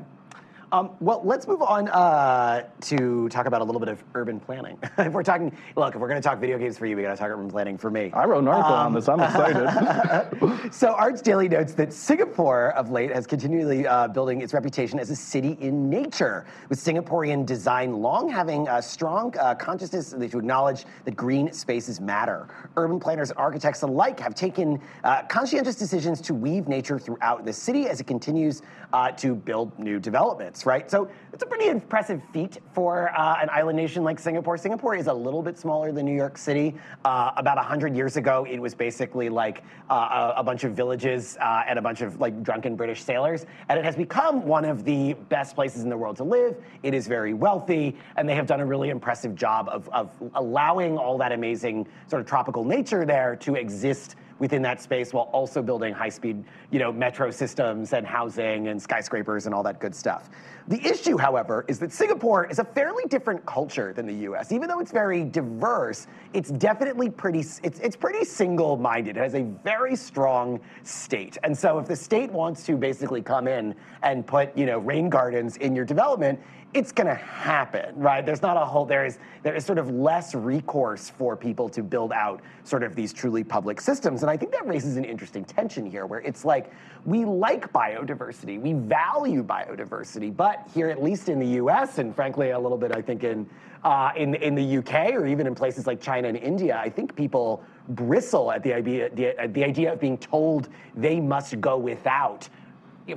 Um, 0.72 0.90
well, 1.00 1.20
let's 1.24 1.46
move 1.46 1.62
on 1.62 1.88
uh, 1.88 2.68
to 2.82 3.28
talk 3.28 3.46
about 3.46 3.60
a 3.60 3.64
little 3.64 3.80
bit 3.80 3.88
of 3.88 4.02
urban 4.14 4.40
planning. 4.40 4.78
if 4.98 5.12
we're 5.12 5.22
talking, 5.22 5.56
look, 5.76 5.94
if 5.94 6.00
we're 6.00 6.08
going 6.08 6.20
to 6.20 6.26
talk 6.26 6.38
video 6.38 6.58
games 6.58 6.78
for 6.78 6.86
you, 6.86 6.96
we 6.96 7.02
got 7.02 7.10
to 7.10 7.16
talk 7.16 7.28
urban 7.28 7.48
planning 7.48 7.78
for 7.78 7.90
me. 7.90 8.10
I 8.12 8.24
wrote 8.24 8.40
an 8.40 8.48
article 8.48 8.74
um, 8.74 8.86
on 8.86 8.92
this. 8.94 9.08
I'm 9.08 9.20
excited. 9.20 10.72
so, 10.72 10.94
ArchDaily 10.94 11.50
notes 11.50 11.74
that 11.74 11.92
Singapore 11.92 12.72
of 12.72 12.90
late 12.90 13.10
has 13.12 13.26
continually 13.26 13.86
uh, 13.86 14.08
building 14.08 14.40
its 14.40 14.54
reputation 14.54 14.98
as 14.98 15.10
a 15.10 15.16
city 15.16 15.56
in 15.60 15.88
nature, 15.88 16.46
with 16.68 16.78
Singaporean 16.78 17.46
design 17.46 17.94
long 17.94 18.28
having 18.28 18.66
a 18.68 18.82
strong 18.82 19.34
uh, 19.38 19.54
consciousness 19.54 20.10
to 20.10 20.22
acknowledge 20.22 20.84
that 21.04 21.16
green 21.16 21.52
spaces 21.52 22.00
matter. 22.00 22.48
Urban 22.76 22.98
planners 22.98 23.30
and 23.30 23.38
architects 23.38 23.82
alike 23.82 24.18
have 24.20 24.34
taken 24.34 24.80
uh, 25.04 25.22
conscientious 25.24 25.76
decisions 25.76 26.20
to 26.20 26.34
weave 26.34 26.68
nature 26.68 26.98
throughout 26.98 27.44
the 27.44 27.52
city 27.52 27.88
as 27.88 28.00
it 28.00 28.06
continues 28.06 28.62
uh, 28.94 29.10
to 29.10 29.34
build 29.34 29.76
new 29.78 29.98
developments 29.98 30.64
right? 30.64 30.90
So 30.90 31.08
it's 31.32 31.42
a 31.42 31.46
pretty 31.46 31.66
impressive 31.66 32.22
feat 32.32 32.58
for 32.72 33.10
uh, 33.18 33.42
an 33.42 33.48
island 33.50 33.76
nation 33.76 34.04
like 34.04 34.18
Singapore. 34.18 34.56
Singapore 34.56 34.94
is 34.94 35.08
a 35.08 35.12
little 35.12 35.42
bit 35.42 35.58
smaller 35.58 35.90
than 35.90 36.06
New 36.06 36.14
York 36.14 36.38
City. 36.38 36.74
Uh, 37.04 37.32
about 37.36 37.56
100 37.56 37.96
years 37.96 38.16
ago, 38.16 38.46
it 38.48 38.58
was 38.58 38.74
basically 38.74 39.28
like 39.28 39.64
uh, 39.90 40.32
a, 40.36 40.40
a, 40.40 40.42
bunch 40.44 40.62
of 40.62 40.72
villages 40.72 41.36
uh, 41.40 41.64
and 41.66 41.78
a 41.78 41.82
bunch 41.82 42.02
of 42.02 42.20
like 42.20 42.42
drunken 42.42 42.76
British 42.76 43.02
sailors. 43.02 43.46
And 43.68 43.78
it 43.78 43.84
has 43.84 43.96
become 43.96 44.46
one 44.46 44.64
of 44.64 44.84
the 44.84 45.14
best 45.28 45.56
places 45.56 45.82
in 45.82 45.88
the 45.88 45.96
world 45.96 46.16
to 46.18 46.24
live. 46.24 46.56
It 46.84 46.94
is 46.94 47.08
very 47.08 47.34
wealthy, 47.34 47.96
and 48.16 48.28
they 48.28 48.36
have 48.36 48.46
done 48.46 48.60
a 48.60 48.66
really 48.66 48.90
impressive 48.90 49.34
job 49.34 49.68
of, 49.70 49.88
of 49.88 50.10
allowing 50.34 50.96
all 50.96 51.18
that 51.18 51.32
amazing 51.32 51.88
sort 52.06 52.20
of 52.20 52.28
tropical 52.28 52.64
nature 52.64 53.04
there 53.04 53.36
to 53.36 53.56
exist 53.56 54.16
within 54.38 54.62
that 54.62 54.80
space 54.80 55.12
while 55.12 55.30
also 55.32 55.62
building 55.62 55.92
high-speed, 55.92 56.44
you 56.70 56.78
know, 56.78 56.92
metro 56.92 57.30
systems 57.30 57.92
and 57.92 58.06
housing 58.06 58.68
and 58.68 58.80
skyscrapers 58.80 59.46
and 59.46 59.54
all 59.54 59.62
that 59.62 59.80
good 59.80 59.94
stuff. 59.94 60.30
The 60.66 60.80
issue, 60.86 61.18
however, 61.18 61.64
is 61.68 61.78
that 61.80 61.92
Singapore 61.92 62.46
is 62.46 62.58
a 62.58 62.64
fairly 62.64 63.04
different 63.04 63.44
culture 63.44 63.92
than 63.92 64.06
the 64.06 64.14
U.S. 64.14 64.50
Even 64.50 64.68
though 64.68 64.80
it's 64.80 64.92
very 64.92 65.22
diverse, 65.22 66.06
it's 66.32 66.50
definitely 66.50 67.10
pretty 67.10 67.40
it's 67.40 67.80
it's 67.80 67.96
pretty 67.96 68.24
single-minded. 68.24 69.16
It 69.16 69.20
has 69.20 69.34
a 69.34 69.42
very 69.42 69.94
strong 69.94 70.58
state, 70.82 71.36
and 71.44 71.56
so 71.56 71.78
if 71.78 71.86
the 71.86 71.96
state 71.96 72.30
wants 72.32 72.64
to 72.64 72.76
basically 72.76 73.20
come 73.20 73.46
in 73.46 73.74
and 74.02 74.26
put 74.26 74.56
you 74.56 74.64
know 74.64 74.78
rain 74.78 75.10
gardens 75.10 75.58
in 75.58 75.76
your 75.76 75.84
development, 75.84 76.40
it's 76.74 76.90
going 76.90 77.06
to 77.06 77.14
happen, 77.14 77.94
right? 77.94 78.26
There's 78.26 78.42
not 78.42 78.56
a 78.56 78.64
whole, 78.64 78.84
there 78.84 79.06
is, 79.06 79.18
there 79.44 79.54
is 79.54 79.64
sort 79.64 79.78
of 79.78 79.90
less 79.90 80.34
recourse 80.34 81.08
for 81.08 81.36
people 81.36 81.68
to 81.68 81.84
build 81.84 82.12
out 82.12 82.42
sort 82.64 82.82
of 82.82 82.96
these 82.96 83.12
truly 83.12 83.44
public 83.44 83.80
systems. 83.80 84.22
And 84.22 84.30
I 84.30 84.36
think 84.36 84.50
that 84.50 84.66
raises 84.66 84.96
an 84.96 85.04
interesting 85.04 85.44
tension 85.44 85.86
here 85.86 86.04
where 86.04 86.18
it's 86.20 86.44
like, 86.44 86.72
we 87.06 87.24
like 87.24 87.72
biodiversity, 87.72 88.60
we 88.60 88.72
value 88.72 89.44
biodiversity, 89.44 90.36
but 90.36 90.68
here, 90.74 90.88
at 90.88 91.00
least 91.00 91.28
in 91.28 91.38
the 91.38 91.62
US, 91.62 91.98
and 91.98 92.14
frankly, 92.14 92.50
a 92.50 92.58
little 92.58 92.78
bit, 92.78 92.90
I 92.90 93.00
think, 93.00 93.22
in, 93.22 93.48
uh, 93.84 94.10
in, 94.16 94.34
in 94.34 94.56
the 94.56 94.78
UK 94.78 95.12
or 95.12 95.26
even 95.26 95.46
in 95.46 95.54
places 95.54 95.86
like 95.86 96.00
China 96.00 96.26
and 96.26 96.36
India, 96.36 96.76
I 96.76 96.90
think 96.90 97.14
people 97.14 97.62
bristle 97.90 98.50
at 98.50 98.64
the 98.64 98.74
idea, 98.74 99.10
the, 99.10 99.34
the 99.52 99.62
idea 99.62 99.92
of 99.92 100.00
being 100.00 100.18
told 100.18 100.68
they 100.96 101.20
must 101.20 101.60
go 101.60 101.76
without 101.76 102.48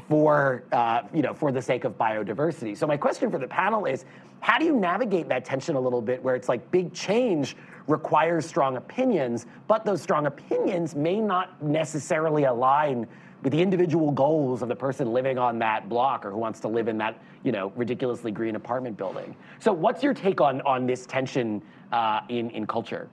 for 0.07 0.63
uh, 0.71 1.03
you 1.13 1.21
know 1.21 1.33
for 1.33 1.51
the 1.51 1.61
sake 1.61 1.83
of 1.83 1.97
biodiversity. 1.97 2.75
So 2.75 2.87
my 2.87 2.97
question 2.97 3.31
for 3.31 3.37
the 3.37 3.47
panel 3.47 3.85
is, 3.85 4.05
how 4.39 4.57
do 4.57 4.65
you 4.65 4.75
navigate 4.75 5.29
that 5.29 5.45
tension 5.45 5.75
a 5.75 5.79
little 5.79 6.01
bit, 6.01 6.21
where 6.21 6.35
it's 6.35 6.49
like 6.49 6.69
big 6.71 6.93
change 6.93 7.55
requires 7.87 8.45
strong 8.45 8.77
opinions, 8.77 9.45
but 9.67 9.85
those 9.85 10.01
strong 10.01 10.25
opinions 10.25 10.93
may 10.93 11.19
not 11.19 11.61
necessarily 11.63 12.43
align 12.43 13.07
with 13.43 13.53
the 13.53 13.61
individual 13.61 14.11
goals 14.11 14.61
of 14.61 14.67
the 14.67 14.75
person 14.75 15.13
living 15.13 15.37
on 15.37 15.59
that 15.59 15.87
block 15.87 16.25
or 16.25 16.31
who 16.31 16.37
wants 16.37 16.59
to 16.59 16.67
live 16.67 16.87
in 16.87 16.97
that 16.97 17.21
you 17.43 17.51
know 17.51 17.71
ridiculously 17.75 18.31
green 18.31 18.55
apartment 18.55 18.97
building. 18.97 19.35
So 19.59 19.71
what's 19.71 20.03
your 20.03 20.13
take 20.13 20.41
on 20.41 20.61
on 20.61 20.85
this 20.85 21.05
tension 21.05 21.61
uh, 21.91 22.21
in 22.29 22.49
in 22.49 22.67
culture? 22.67 23.09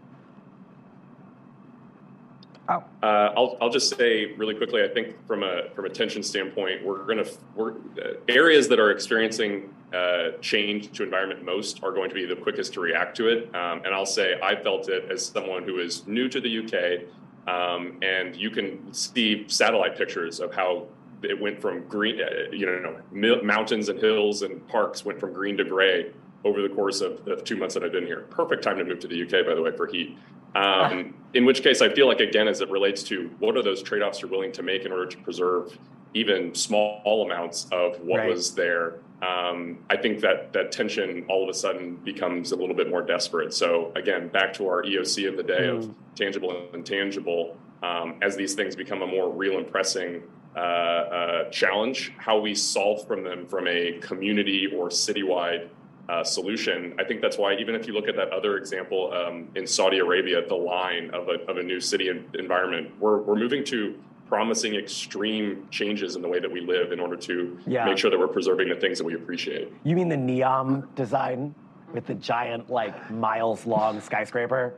Oh. 2.69 2.83
Uh, 3.03 3.33
I'll, 3.37 3.59
I'll 3.61 3.71
just 3.71 3.95
say 3.97 4.33
really 4.37 4.55
quickly. 4.55 4.83
I 4.83 4.89
think 4.89 5.15
from 5.27 5.43
a 5.43 5.69
from 5.75 5.85
a 5.85 5.91
tension 5.91 6.23
standpoint, 6.23 6.85
we're 6.85 7.05
going 7.05 7.23
to 7.23 7.31
we're 7.55 7.73
uh, 7.73 8.15
areas 8.29 8.69
that 8.69 8.81
are 8.81 8.91
experiencing 8.91 9.75
uh, 9.93 10.31
change 10.41 10.91
to 10.93 11.03
environment 11.03 11.45
most 11.45 11.83
are 11.83 11.93
going 11.93 12.09
to 12.09 12.15
be 12.15 12.25
the 12.25 12.37
quickest 12.37 12.73
to 12.75 12.81
react 12.81 13.17
to 13.19 13.29
it. 13.29 13.55
Um, 13.55 13.83
and 13.85 13.89
I'll 13.89 14.07
say 14.07 14.39
I 14.43 14.57
felt 14.57 14.89
it 14.89 15.11
as 15.11 15.27
someone 15.27 15.65
who 15.65 15.79
is 15.79 16.07
new 16.07 16.29
to 16.29 16.41
the 16.41 16.59
UK, 16.61 17.07
Um, 17.47 17.99
and 18.03 18.35
you 18.35 18.51
can 18.51 18.93
see 18.93 19.45
satellite 19.49 19.97
pictures 19.99 20.41
of 20.41 20.55
how 20.55 20.87
it 21.23 21.39
went 21.39 21.61
from 21.61 21.87
green, 21.87 22.21
uh, 22.21 22.51
you 22.51 22.67
know, 22.67 23.01
mountains 23.43 23.89
and 23.89 23.99
hills 23.99 24.43
and 24.43 24.67
parks 24.69 25.05
went 25.05 25.21
from 25.21 25.33
green 25.33 25.57
to 25.59 25.65
gray 25.65 26.11
over 26.45 26.61
the 26.61 26.69
course 26.69 27.01
of 27.01 27.25
the 27.25 27.37
two 27.37 27.57
months 27.57 27.75
that 27.75 27.83
I've 27.83 27.93
been 27.93 28.07
here. 28.07 28.21
Perfect 28.31 28.63
time 28.63 28.79
to 28.79 28.85
move 28.85 29.01
to 29.01 29.09
the 29.09 29.23
UK, 29.23 29.47
by 29.47 29.55
the 29.55 29.63
way, 29.63 29.75
for 29.77 29.87
heat. 29.87 30.19
Um, 30.55 31.15
in 31.35 31.45
which 31.45 31.63
case, 31.63 31.83
I 31.83 31.93
feel 31.93 32.07
like 32.07 32.21
again, 32.21 32.47
as 32.47 32.61
it 32.61 32.71
relates 32.71 33.03
to 33.05 33.31
what 33.41 33.57
are 33.57 33.63
those 33.63 33.83
trade-offs 33.83 34.23
you're 34.23 34.31
willing 34.31 34.53
to 34.53 34.63
make 34.63 34.85
in 34.85 34.93
order 34.93 35.07
to 35.07 35.17
preserve 35.19 35.77
even 36.15 36.55
small 36.55 37.27
amounts 37.27 37.67
of 37.73 37.99
what 38.01 38.19
right. 38.19 38.31
was 38.31 38.55
there. 38.55 39.01
Um, 39.21 39.79
I 39.91 39.97
think 39.97 40.21
that 40.21 40.53
that 40.53 40.71
tension 40.71 41.25
all 41.29 41.43
of 41.43 41.49
a 41.49 41.55
sudden 41.55 41.97
becomes 41.97 42.53
a 42.53 42.57
little 42.57 42.75
bit 42.75 42.89
more 42.89 43.03
desperate. 43.03 43.53
So 43.53 43.91
again, 43.97 44.29
back 44.29 44.53
to 44.55 44.69
our 44.69 44.85
EOC 44.85 45.29
of 45.29 45.37
the 45.37 45.43
day 45.43 45.63
mm. 45.63 45.79
of 45.79 45.95
tangible 46.15 46.57
and 46.57 46.75
intangible. 46.75 47.57
Um, 47.83 48.17
as 48.23 48.37
these 48.37 48.55
things 48.55 48.77
become 48.77 49.03
a 49.03 49.07
more 49.07 49.31
real 49.31 49.59
and 49.59 49.71
pressing 49.71 50.23
uh, 50.57 50.59
uh, 50.59 51.51
challenge, 51.51 52.13
how 52.17 52.39
we 52.39 52.55
solve 52.55 53.07
from 53.07 53.25
them 53.25 53.47
from 53.47 53.67
a 53.67 53.99
community 54.01 54.69
or 54.75 54.89
citywide 54.89 55.69
uh, 56.09 56.23
solution. 56.23 56.95
I 56.99 57.05
think 57.05 57.21
that's 57.21 57.39
why, 57.39 57.55
even 57.57 57.75
if 57.75 57.87
you 57.87 57.95
look 57.95 58.09
at 58.09 58.17
that 58.17 58.31
other 58.31 58.57
example 58.57 59.13
um, 59.13 59.49
in 59.55 59.67
Saudi 59.67 59.99
Arabia, 59.99 60.47
the 60.47 60.55
line 60.55 61.11
of 61.11 61.29
a, 61.29 61.51
of 61.51 61.57
a 61.57 61.63
new 61.63 61.81
city 61.81 62.11
environment, 62.35 62.91
we're, 63.01 63.19
we're 63.19 63.37
moving 63.37 63.65
to 63.65 63.95
promising 64.29 64.75
extreme 64.75 65.67
changes 65.71 66.17
in 66.17 66.23
the 66.23 66.29
way 66.29 66.41
that 66.41 66.51
we 66.51 66.61
live 66.61 66.93
in 66.93 67.01
order 67.01 67.17
to 67.17 67.59
yeah. 67.67 67.85
make 67.85 67.99
sure 67.99 68.11
that 68.11 68.19
we're 68.19 68.27
preserving 68.27 68.69
the 68.69 68.75
things 68.75 68.99
that 68.99 69.05
we 69.05 69.15
appreciate. 69.15 69.73
You 69.85 69.97
mean 69.97 70.09
the 70.09 70.17
Neom 70.17 70.93
design 70.95 71.55
with 71.93 72.07
the 72.07 72.15
giant, 72.15 72.69
like 72.71 73.11
miles 73.11 73.67
long 73.67 74.01
skyscraper? 74.01 74.75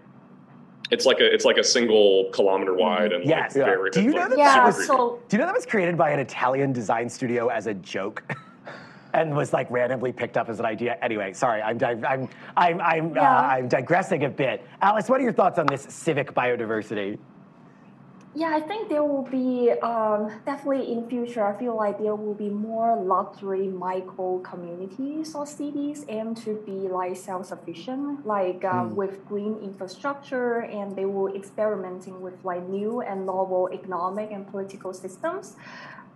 It's 0.91 1.05
like 1.05 1.19
a 1.19 1.35
it's 1.35 1.45
like 1.45 1.57
a 1.57 1.65
single 1.65 2.31
kilometer 2.33 2.75
wide 2.75 3.13
and 3.13 3.25
yes. 3.25 3.57
Like 3.57 3.61
yeah. 3.61 3.65
very, 3.65 3.91
do 3.91 4.03
you 4.03 4.11
know 4.11 4.21
like, 4.21 4.31
that? 4.31 4.39
Yeah, 4.39 4.71
so, 4.71 5.21
do 5.29 5.37
you 5.37 5.41
know 5.41 5.47
that 5.47 5.55
was 5.55 5.67
created 5.67 5.97
by 5.97 6.11
an 6.11 6.21
Italian 6.21 6.73
design 6.73 7.09
studio 7.09 7.49
as 7.49 7.67
a 7.67 7.75
joke? 7.75 8.23
and 9.17 9.35
was 9.35 9.53
like 9.53 9.71
randomly 9.71 10.13
picked 10.13 10.37
up 10.37 10.49
as 10.49 10.61
an 10.61 10.67
idea. 10.67 10.99
Anyway, 11.01 11.33
sorry, 11.33 11.63
I'm 11.63 11.83
I'm 11.83 12.29
I'm 12.57 12.81
I'm, 12.81 13.11
uh, 13.13 13.15
yeah. 13.15 13.39
uh, 13.39 13.43
I'm 13.43 13.69
digressing 13.69 14.25
a 14.25 14.29
bit. 14.29 14.65
Alice, 14.83 15.09
what 15.09 15.21
are 15.21 15.25
your 15.25 15.33
thoughts 15.33 15.59
on 15.59 15.67
this 15.67 15.83
civic 15.83 16.35
biodiversity? 16.35 17.19
Yeah, 18.37 18.55
I 18.55 18.61
think 18.61 18.91
there 18.91 19.03
will 19.03 19.23
be 19.23 19.71
um, 19.81 20.31
definitely 20.45 20.93
in 20.93 21.09
future. 21.09 21.43
I 21.43 21.59
feel 21.59 21.75
like 21.75 21.97
there 21.97 22.15
will 22.15 22.35
be 22.35 22.51
more 22.51 22.95
luxury 22.95 23.67
micro 23.67 24.41
communities 24.41 25.35
or 25.35 25.47
cities 25.47 26.05
aim 26.09 26.35
to 26.45 26.61
be 26.67 26.87
like 27.01 27.17
self-sufficient, 27.17 28.27
like 28.27 28.63
uh, 28.63 28.85
mm. 28.85 28.91
with 28.91 29.27
green 29.27 29.57
infrastructure, 29.63 30.59
and 30.59 30.95
they 30.95 31.07
will 31.07 31.35
experimenting 31.35 32.21
with 32.21 32.35
like 32.45 32.63
new 32.69 33.01
and 33.01 33.25
novel 33.25 33.71
economic 33.73 34.31
and 34.31 34.47
political 34.47 34.93
systems. 34.93 35.57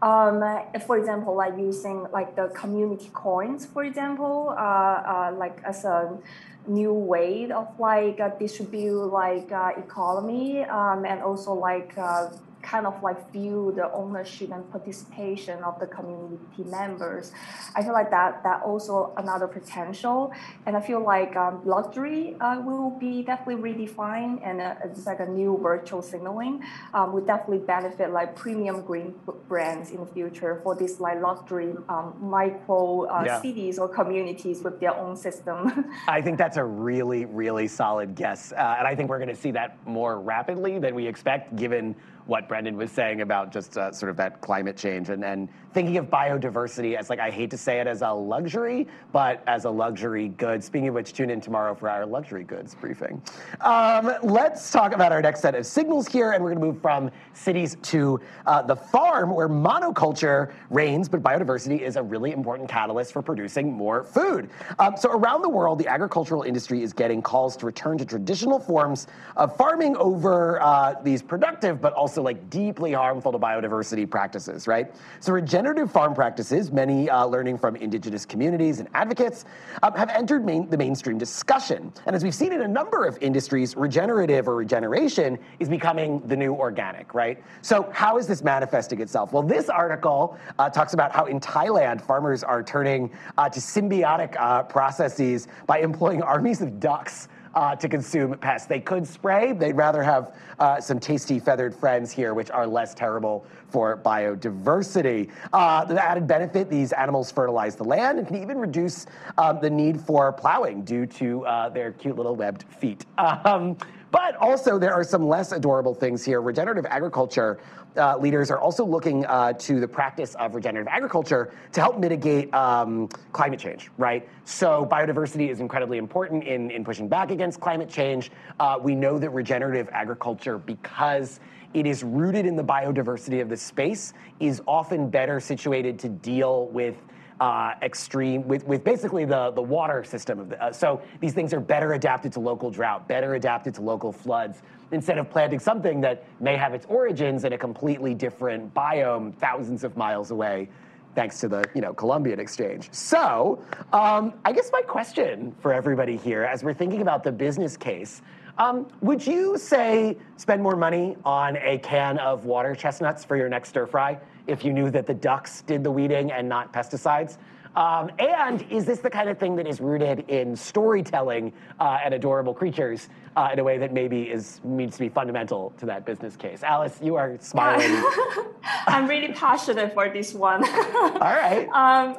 Um, 0.02 0.44
for 0.86 0.98
example, 0.98 1.34
like 1.34 1.56
using 1.56 2.06
like 2.12 2.36
the 2.36 2.48
community 2.48 3.08
coins, 3.14 3.64
for 3.64 3.82
example, 3.82 4.54
uh, 4.58 4.60
uh, 4.60 5.34
like 5.38 5.62
as 5.64 5.86
a 5.86 6.18
new 6.66 6.92
way 6.92 7.50
of 7.50 7.68
like 7.78 8.20
uh, 8.20 8.28
distribute 8.38 9.06
like 9.06 9.50
uh, 9.52 9.72
economy 9.76 10.62
um, 10.64 11.04
and 11.04 11.22
also 11.22 11.52
like 11.52 11.96
uh, 11.98 12.28
kind 12.70 12.86
of 12.86 13.02
like 13.02 13.18
feel 13.32 13.72
the 13.72 13.92
ownership 13.92 14.50
and 14.52 14.70
participation 14.70 15.58
of 15.64 15.78
the 15.80 15.86
community 15.86 16.62
members. 16.64 17.32
I 17.74 17.82
feel 17.82 17.92
like 17.92 18.10
that 18.10 18.42
that 18.44 18.62
also 18.62 19.12
another 19.16 19.48
potential, 19.48 20.32
and 20.66 20.76
I 20.76 20.80
feel 20.80 21.02
like 21.14 21.34
um, 21.36 21.62
luxury 21.64 22.36
uh, 22.40 22.60
will 22.60 22.90
be 22.90 23.22
definitely 23.22 23.60
redefined, 23.68 24.40
and 24.44 24.60
uh, 24.60 24.74
it's 24.84 25.06
like 25.06 25.20
a 25.20 25.26
new 25.26 25.58
virtual 25.60 26.02
signaling 26.02 26.62
um, 26.94 27.12
will 27.12 27.24
definitely 27.24 27.58
benefit 27.58 28.10
like 28.12 28.36
premium 28.36 28.82
green 28.82 29.14
brands 29.48 29.90
in 29.90 30.00
the 30.00 30.06
future 30.06 30.60
for 30.62 30.76
these 30.76 31.00
like 31.00 31.20
luxury 31.20 31.74
um, 31.88 32.14
micro 32.20 33.06
uh, 33.06 33.24
yeah. 33.26 33.42
cities 33.42 33.78
or 33.78 33.88
communities 33.88 34.62
with 34.62 34.78
their 34.78 34.94
own 34.94 35.16
system. 35.16 35.92
I 36.06 36.20
think 36.20 36.38
that's 36.38 36.56
a 36.56 36.64
really 36.64 37.24
really 37.24 37.66
solid 37.66 38.14
guess, 38.14 38.52
uh, 38.52 38.76
and 38.78 38.86
I 38.86 38.94
think 38.94 39.10
we're 39.10 39.22
going 39.24 39.36
to 39.36 39.42
see 39.46 39.50
that 39.52 39.76
more 39.86 40.20
rapidly 40.20 40.78
than 40.78 40.94
we 40.94 41.06
expect, 41.06 41.56
given 41.56 41.96
what 42.30 42.48
Brendan 42.48 42.76
was 42.76 42.92
saying 42.92 43.22
about 43.22 43.50
just 43.50 43.76
uh, 43.76 43.90
sort 43.90 44.08
of 44.08 44.16
that 44.16 44.40
climate 44.40 44.76
change 44.76 45.08
and, 45.08 45.24
and 45.24 45.48
thinking 45.74 45.96
of 45.96 46.06
biodiversity 46.06 46.96
as 46.96 47.10
like, 47.10 47.18
I 47.18 47.28
hate 47.28 47.50
to 47.50 47.58
say 47.58 47.80
it 47.80 47.88
as 47.88 48.02
a 48.02 48.08
luxury, 48.08 48.86
but 49.10 49.42
as 49.48 49.64
a 49.64 49.70
luxury 49.70 50.28
good. 50.28 50.62
Speaking 50.62 50.86
of 50.86 50.94
which, 50.94 51.12
tune 51.12 51.28
in 51.28 51.40
tomorrow 51.40 51.74
for 51.74 51.90
our 51.90 52.06
luxury 52.06 52.44
goods 52.44 52.76
briefing. 52.76 53.20
Um, 53.60 54.14
let's 54.22 54.70
talk 54.70 54.94
about 54.94 55.10
our 55.10 55.20
next 55.20 55.40
set 55.40 55.56
of 55.56 55.66
signals 55.66 56.06
here, 56.06 56.30
and 56.30 56.44
we're 56.44 56.54
gonna 56.54 56.64
move 56.64 56.80
from 56.80 57.10
cities 57.32 57.76
to 57.82 58.20
uh, 58.46 58.62
the 58.62 58.76
farm 58.76 59.34
where 59.34 59.48
monoculture 59.48 60.52
reigns, 60.70 61.08
but 61.08 61.24
biodiversity 61.24 61.80
is 61.80 61.96
a 61.96 62.02
really 62.02 62.30
important 62.30 62.68
catalyst 62.68 63.12
for 63.12 63.22
producing 63.22 63.72
more 63.72 64.04
food. 64.04 64.50
Um, 64.78 64.96
so 64.96 65.10
around 65.10 65.42
the 65.42 65.48
world, 65.48 65.80
the 65.80 65.88
agricultural 65.88 66.44
industry 66.44 66.84
is 66.84 66.92
getting 66.92 67.22
calls 67.22 67.56
to 67.56 67.66
return 67.66 67.98
to 67.98 68.04
traditional 68.04 68.60
forms 68.60 69.08
of 69.36 69.56
farming 69.56 69.96
over 69.96 70.62
uh, 70.62 70.94
these 71.02 71.22
productive, 71.22 71.80
but 71.80 71.92
also 71.94 72.19
also 72.20 72.24
like 72.24 72.50
deeply 72.50 72.92
harmful 72.92 73.32
to 73.32 73.38
biodiversity 73.38 74.08
practices, 74.08 74.66
right? 74.66 74.94
So 75.20 75.32
regenerative 75.32 75.90
farm 75.90 76.14
practices, 76.14 76.70
many 76.70 77.08
uh, 77.08 77.24
learning 77.24 77.58
from 77.58 77.76
indigenous 77.76 78.26
communities 78.26 78.78
and 78.78 78.88
advocates, 78.94 79.44
um, 79.82 79.94
have 79.94 80.10
entered 80.10 80.44
main, 80.44 80.68
the 80.68 80.76
mainstream 80.76 81.18
discussion. 81.18 81.92
And 82.06 82.14
as 82.14 82.22
we've 82.22 82.34
seen 82.34 82.52
in 82.52 82.62
a 82.62 82.68
number 82.68 83.04
of 83.04 83.16
industries, 83.20 83.76
regenerative 83.76 84.48
or 84.48 84.56
regeneration 84.56 85.38
is 85.58 85.68
becoming 85.68 86.20
the 86.26 86.36
new 86.36 86.54
organic, 86.54 87.14
right? 87.14 87.42
So 87.62 87.90
how 87.92 88.18
is 88.18 88.26
this 88.26 88.42
manifesting 88.42 89.00
itself? 89.00 89.32
Well, 89.32 89.42
this 89.42 89.68
article 89.68 90.38
uh, 90.58 90.68
talks 90.68 90.94
about 90.94 91.12
how 91.12 91.24
in 91.24 91.40
Thailand, 91.40 92.00
farmers 92.00 92.44
are 92.44 92.62
turning 92.62 93.10
uh, 93.38 93.48
to 93.48 93.60
symbiotic 93.60 94.36
uh, 94.38 94.62
processes 94.64 95.48
by 95.66 95.78
employing 95.78 96.22
armies 96.22 96.60
of 96.60 96.80
ducks 96.80 97.28
uh, 97.54 97.74
to 97.76 97.88
consume 97.88 98.36
pests. 98.38 98.66
They 98.66 98.80
could 98.80 99.06
spray. 99.06 99.52
They'd 99.52 99.76
rather 99.76 100.02
have 100.02 100.36
uh, 100.58 100.80
some 100.80 100.98
tasty 100.98 101.38
feathered 101.38 101.74
friends 101.74 102.10
here, 102.10 102.34
which 102.34 102.50
are 102.50 102.66
less 102.66 102.94
terrible 102.94 103.44
for 103.68 103.96
biodiversity. 103.98 105.30
Uh, 105.52 105.84
the 105.84 106.02
added 106.02 106.26
benefit, 106.26 106.70
these 106.70 106.92
animals 106.92 107.30
fertilize 107.30 107.76
the 107.76 107.84
land 107.84 108.18
and 108.18 108.26
can 108.26 108.40
even 108.40 108.58
reduce 108.58 109.06
um, 109.38 109.58
the 109.60 109.70
need 109.70 110.00
for 110.00 110.32
plowing 110.32 110.82
due 110.84 111.06
to 111.06 111.44
uh, 111.46 111.68
their 111.68 111.92
cute 111.92 112.16
little 112.16 112.36
webbed 112.36 112.64
feet. 112.64 113.06
Um, 113.44 113.76
but 114.10 114.34
also, 114.36 114.78
there 114.78 114.92
are 114.92 115.04
some 115.04 115.28
less 115.28 115.52
adorable 115.52 115.94
things 115.94 116.24
here. 116.24 116.42
Regenerative 116.42 116.84
agriculture 116.86 117.60
uh, 117.96 118.16
leaders 118.18 118.50
are 118.50 118.58
also 118.58 118.84
looking 118.84 119.24
uh, 119.26 119.52
to 119.54 119.80
the 119.80 119.88
practice 119.88 120.34
of 120.36 120.54
regenerative 120.54 120.88
agriculture 120.88 121.52
to 121.72 121.80
help 121.80 121.98
mitigate 121.98 122.52
um, 122.54 123.08
climate 123.32 123.58
change, 123.58 123.90
right? 123.98 124.28
So 124.44 124.86
biodiversity 124.90 125.48
is 125.50 125.60
incredibly 125.60 125.98
important 125.98 126.44
in, 126.44 126.70
in 126.70 126.84
pushing 126.84 127.08
back 127.08 127.30
against 127.30 127.60
climate 127.60 127.88
change. 127.88 128.30
Uh, 128.58 128.78
we 128.80 128.94
know 128.94 129.18
that 129.18 129.30
regenerative 129.30 129.88
agriculture, 129.92 130.58
because 130.58 131.40
it 131.74 131.86
is 131.86 132.02
rooted 132.02 132.46
in 132.46 132.56
the 132.56 132.64
biodiversity 132.64 133.40
of 133.40 133.48
the 133.48 133.56
space, 133.56 134.12
is 134.40 134.60
often 134.66 135.08
better 135.08 135.40
situated 135.40 135.98
to 136.00 136.08
deal 136.08 136.66
with 136.68 136.96
uh, 137.40 137.72
extreme 137.80 138.46
with, 138.46 138.66
with 138.66 138.84
basically 138.84 139.24
the, 139.24 139.50
the 139.52 139.62
water 139.62 140.04
system 140.04 140.38
of 140.38 140.50
the, 140.50 140.62
uh, 140.62 140.70
so 140.70 141.00
these 141.20 141.32
things 141.32 141.54
are 141.54 141.60
better 141.60 141.94
adapted 141.94 142.30
to 142.30 142.38
local 142.38 142.70
drought 142.70 143.08
better 143.08 143.34
adapted 143.34 143.74
to 143.74 143.80
local 143.80 144.12
floods 144.12 144.60
instead 144.92 145.18
of 145.18 145.30
planting 145.30 145.58
something 145.58 146.00
that 146.00 146.24
may 146.40 146.56
have 146.56 146.74
its 146.74 146.86
origins 146.86 147.44
in 147.44 147.52
a 147.52 147.58
completely 147.58 148.14
different 148.14 148.72
biome 148.74 149.34
thousands 149.36 149.84
of 149.84 149.96
miles 149.96 150.30
away 150.30 150.68
thanks 151.14 151.40
to 151.40 151.48
the 151.48 151.64
you 151.74 151.80
know 151.80 151.92
Columbian 151.92 152.38
exchange. 152.38 152.88
So 152.92 153.62
um, 153.92 154.34
I 154.44 154.52
guess 154.52 154.70
my 154.72 154.82
question 154.82 155.54
for 155.60 155.72
everybody 155.72 156.16
here, 156.16 156.44
as 156.44 156.62
we're 156.62 156.74
thinking 156.74 157.02
about 157.02 157.24
the 157.24 157.32
business 157.32 157.76
case, 157.76 158.22
um, 158.58 158.86
would 159.00 159.26
you 159.26 159.56
say 159.58 160.16
spend 160.36 160.62
more 160.62 160.76
money 160.76 161.16
on 161.24 161.56
a 161.56 161.78
can 161.78 162.18
of 162.18 162.44
water 162.44 162.74
chestnuts 162.74 163.24
for 163.24 163.36
your 163.36 163.48
next 163.48 163.70
stir 163.70 163.86
fry 163.86 164.18
if 164.46 164.64
you 164.64 164.72
knew 164.72 164.90
that 164.90 165.06
the 165.06 165.14
ducks 165.14 165.62
did 165.62 165.82
the 165.82 165.90
weeding 165.90 166.32
and 166.32 166.48
not 166.48 166.72
pesticides? 166.72 167.38
Um, 167.76 168.10
and 168.18 168.64
is 168.70 168.84
this 168.84 168.98
the 168.98 169.10
kind 169.10 169.28
of 169.28 169.38
thing 169.38 169.56
that 169.56 169.66
is 169.66 169.80
rooted 169.80 170.28
in 170.28 170.56
storytelling 170.56 171.52
uh, 171.78 171.98
and 172.04 172.14
adorable 172.14 172.52
creatures 172.52 173.08
uh, 173.36 173.50
in 173.52 173.58
a 173.58 173.64
way 173.64 173.78
that 173.78 173.92
maybe 173.92 174.22
is 174.22 174.60
needs 174.64 174.96
to 174.96 175.00
be 175.00 175.08
fundamental 175.08 175.72
to 175.78 175.86
that 175.86 176.04
business 176.04 176.36
case? 176.36 176.62
Alice, 176.62 176.98
you 177.02 177.14
are 177.16 177.36
smiling. 177.40 177.90
Yeah. 177.90 178.42
I'm 178.86 179.06
really 179.06 179.32
passionate 179.32 179.94
for 179.94 180.08
this 180.08 180.34
one. 180.34 180.64
All 180.64 181.18
right. 181.20 181.68
Um, 181.80 182.16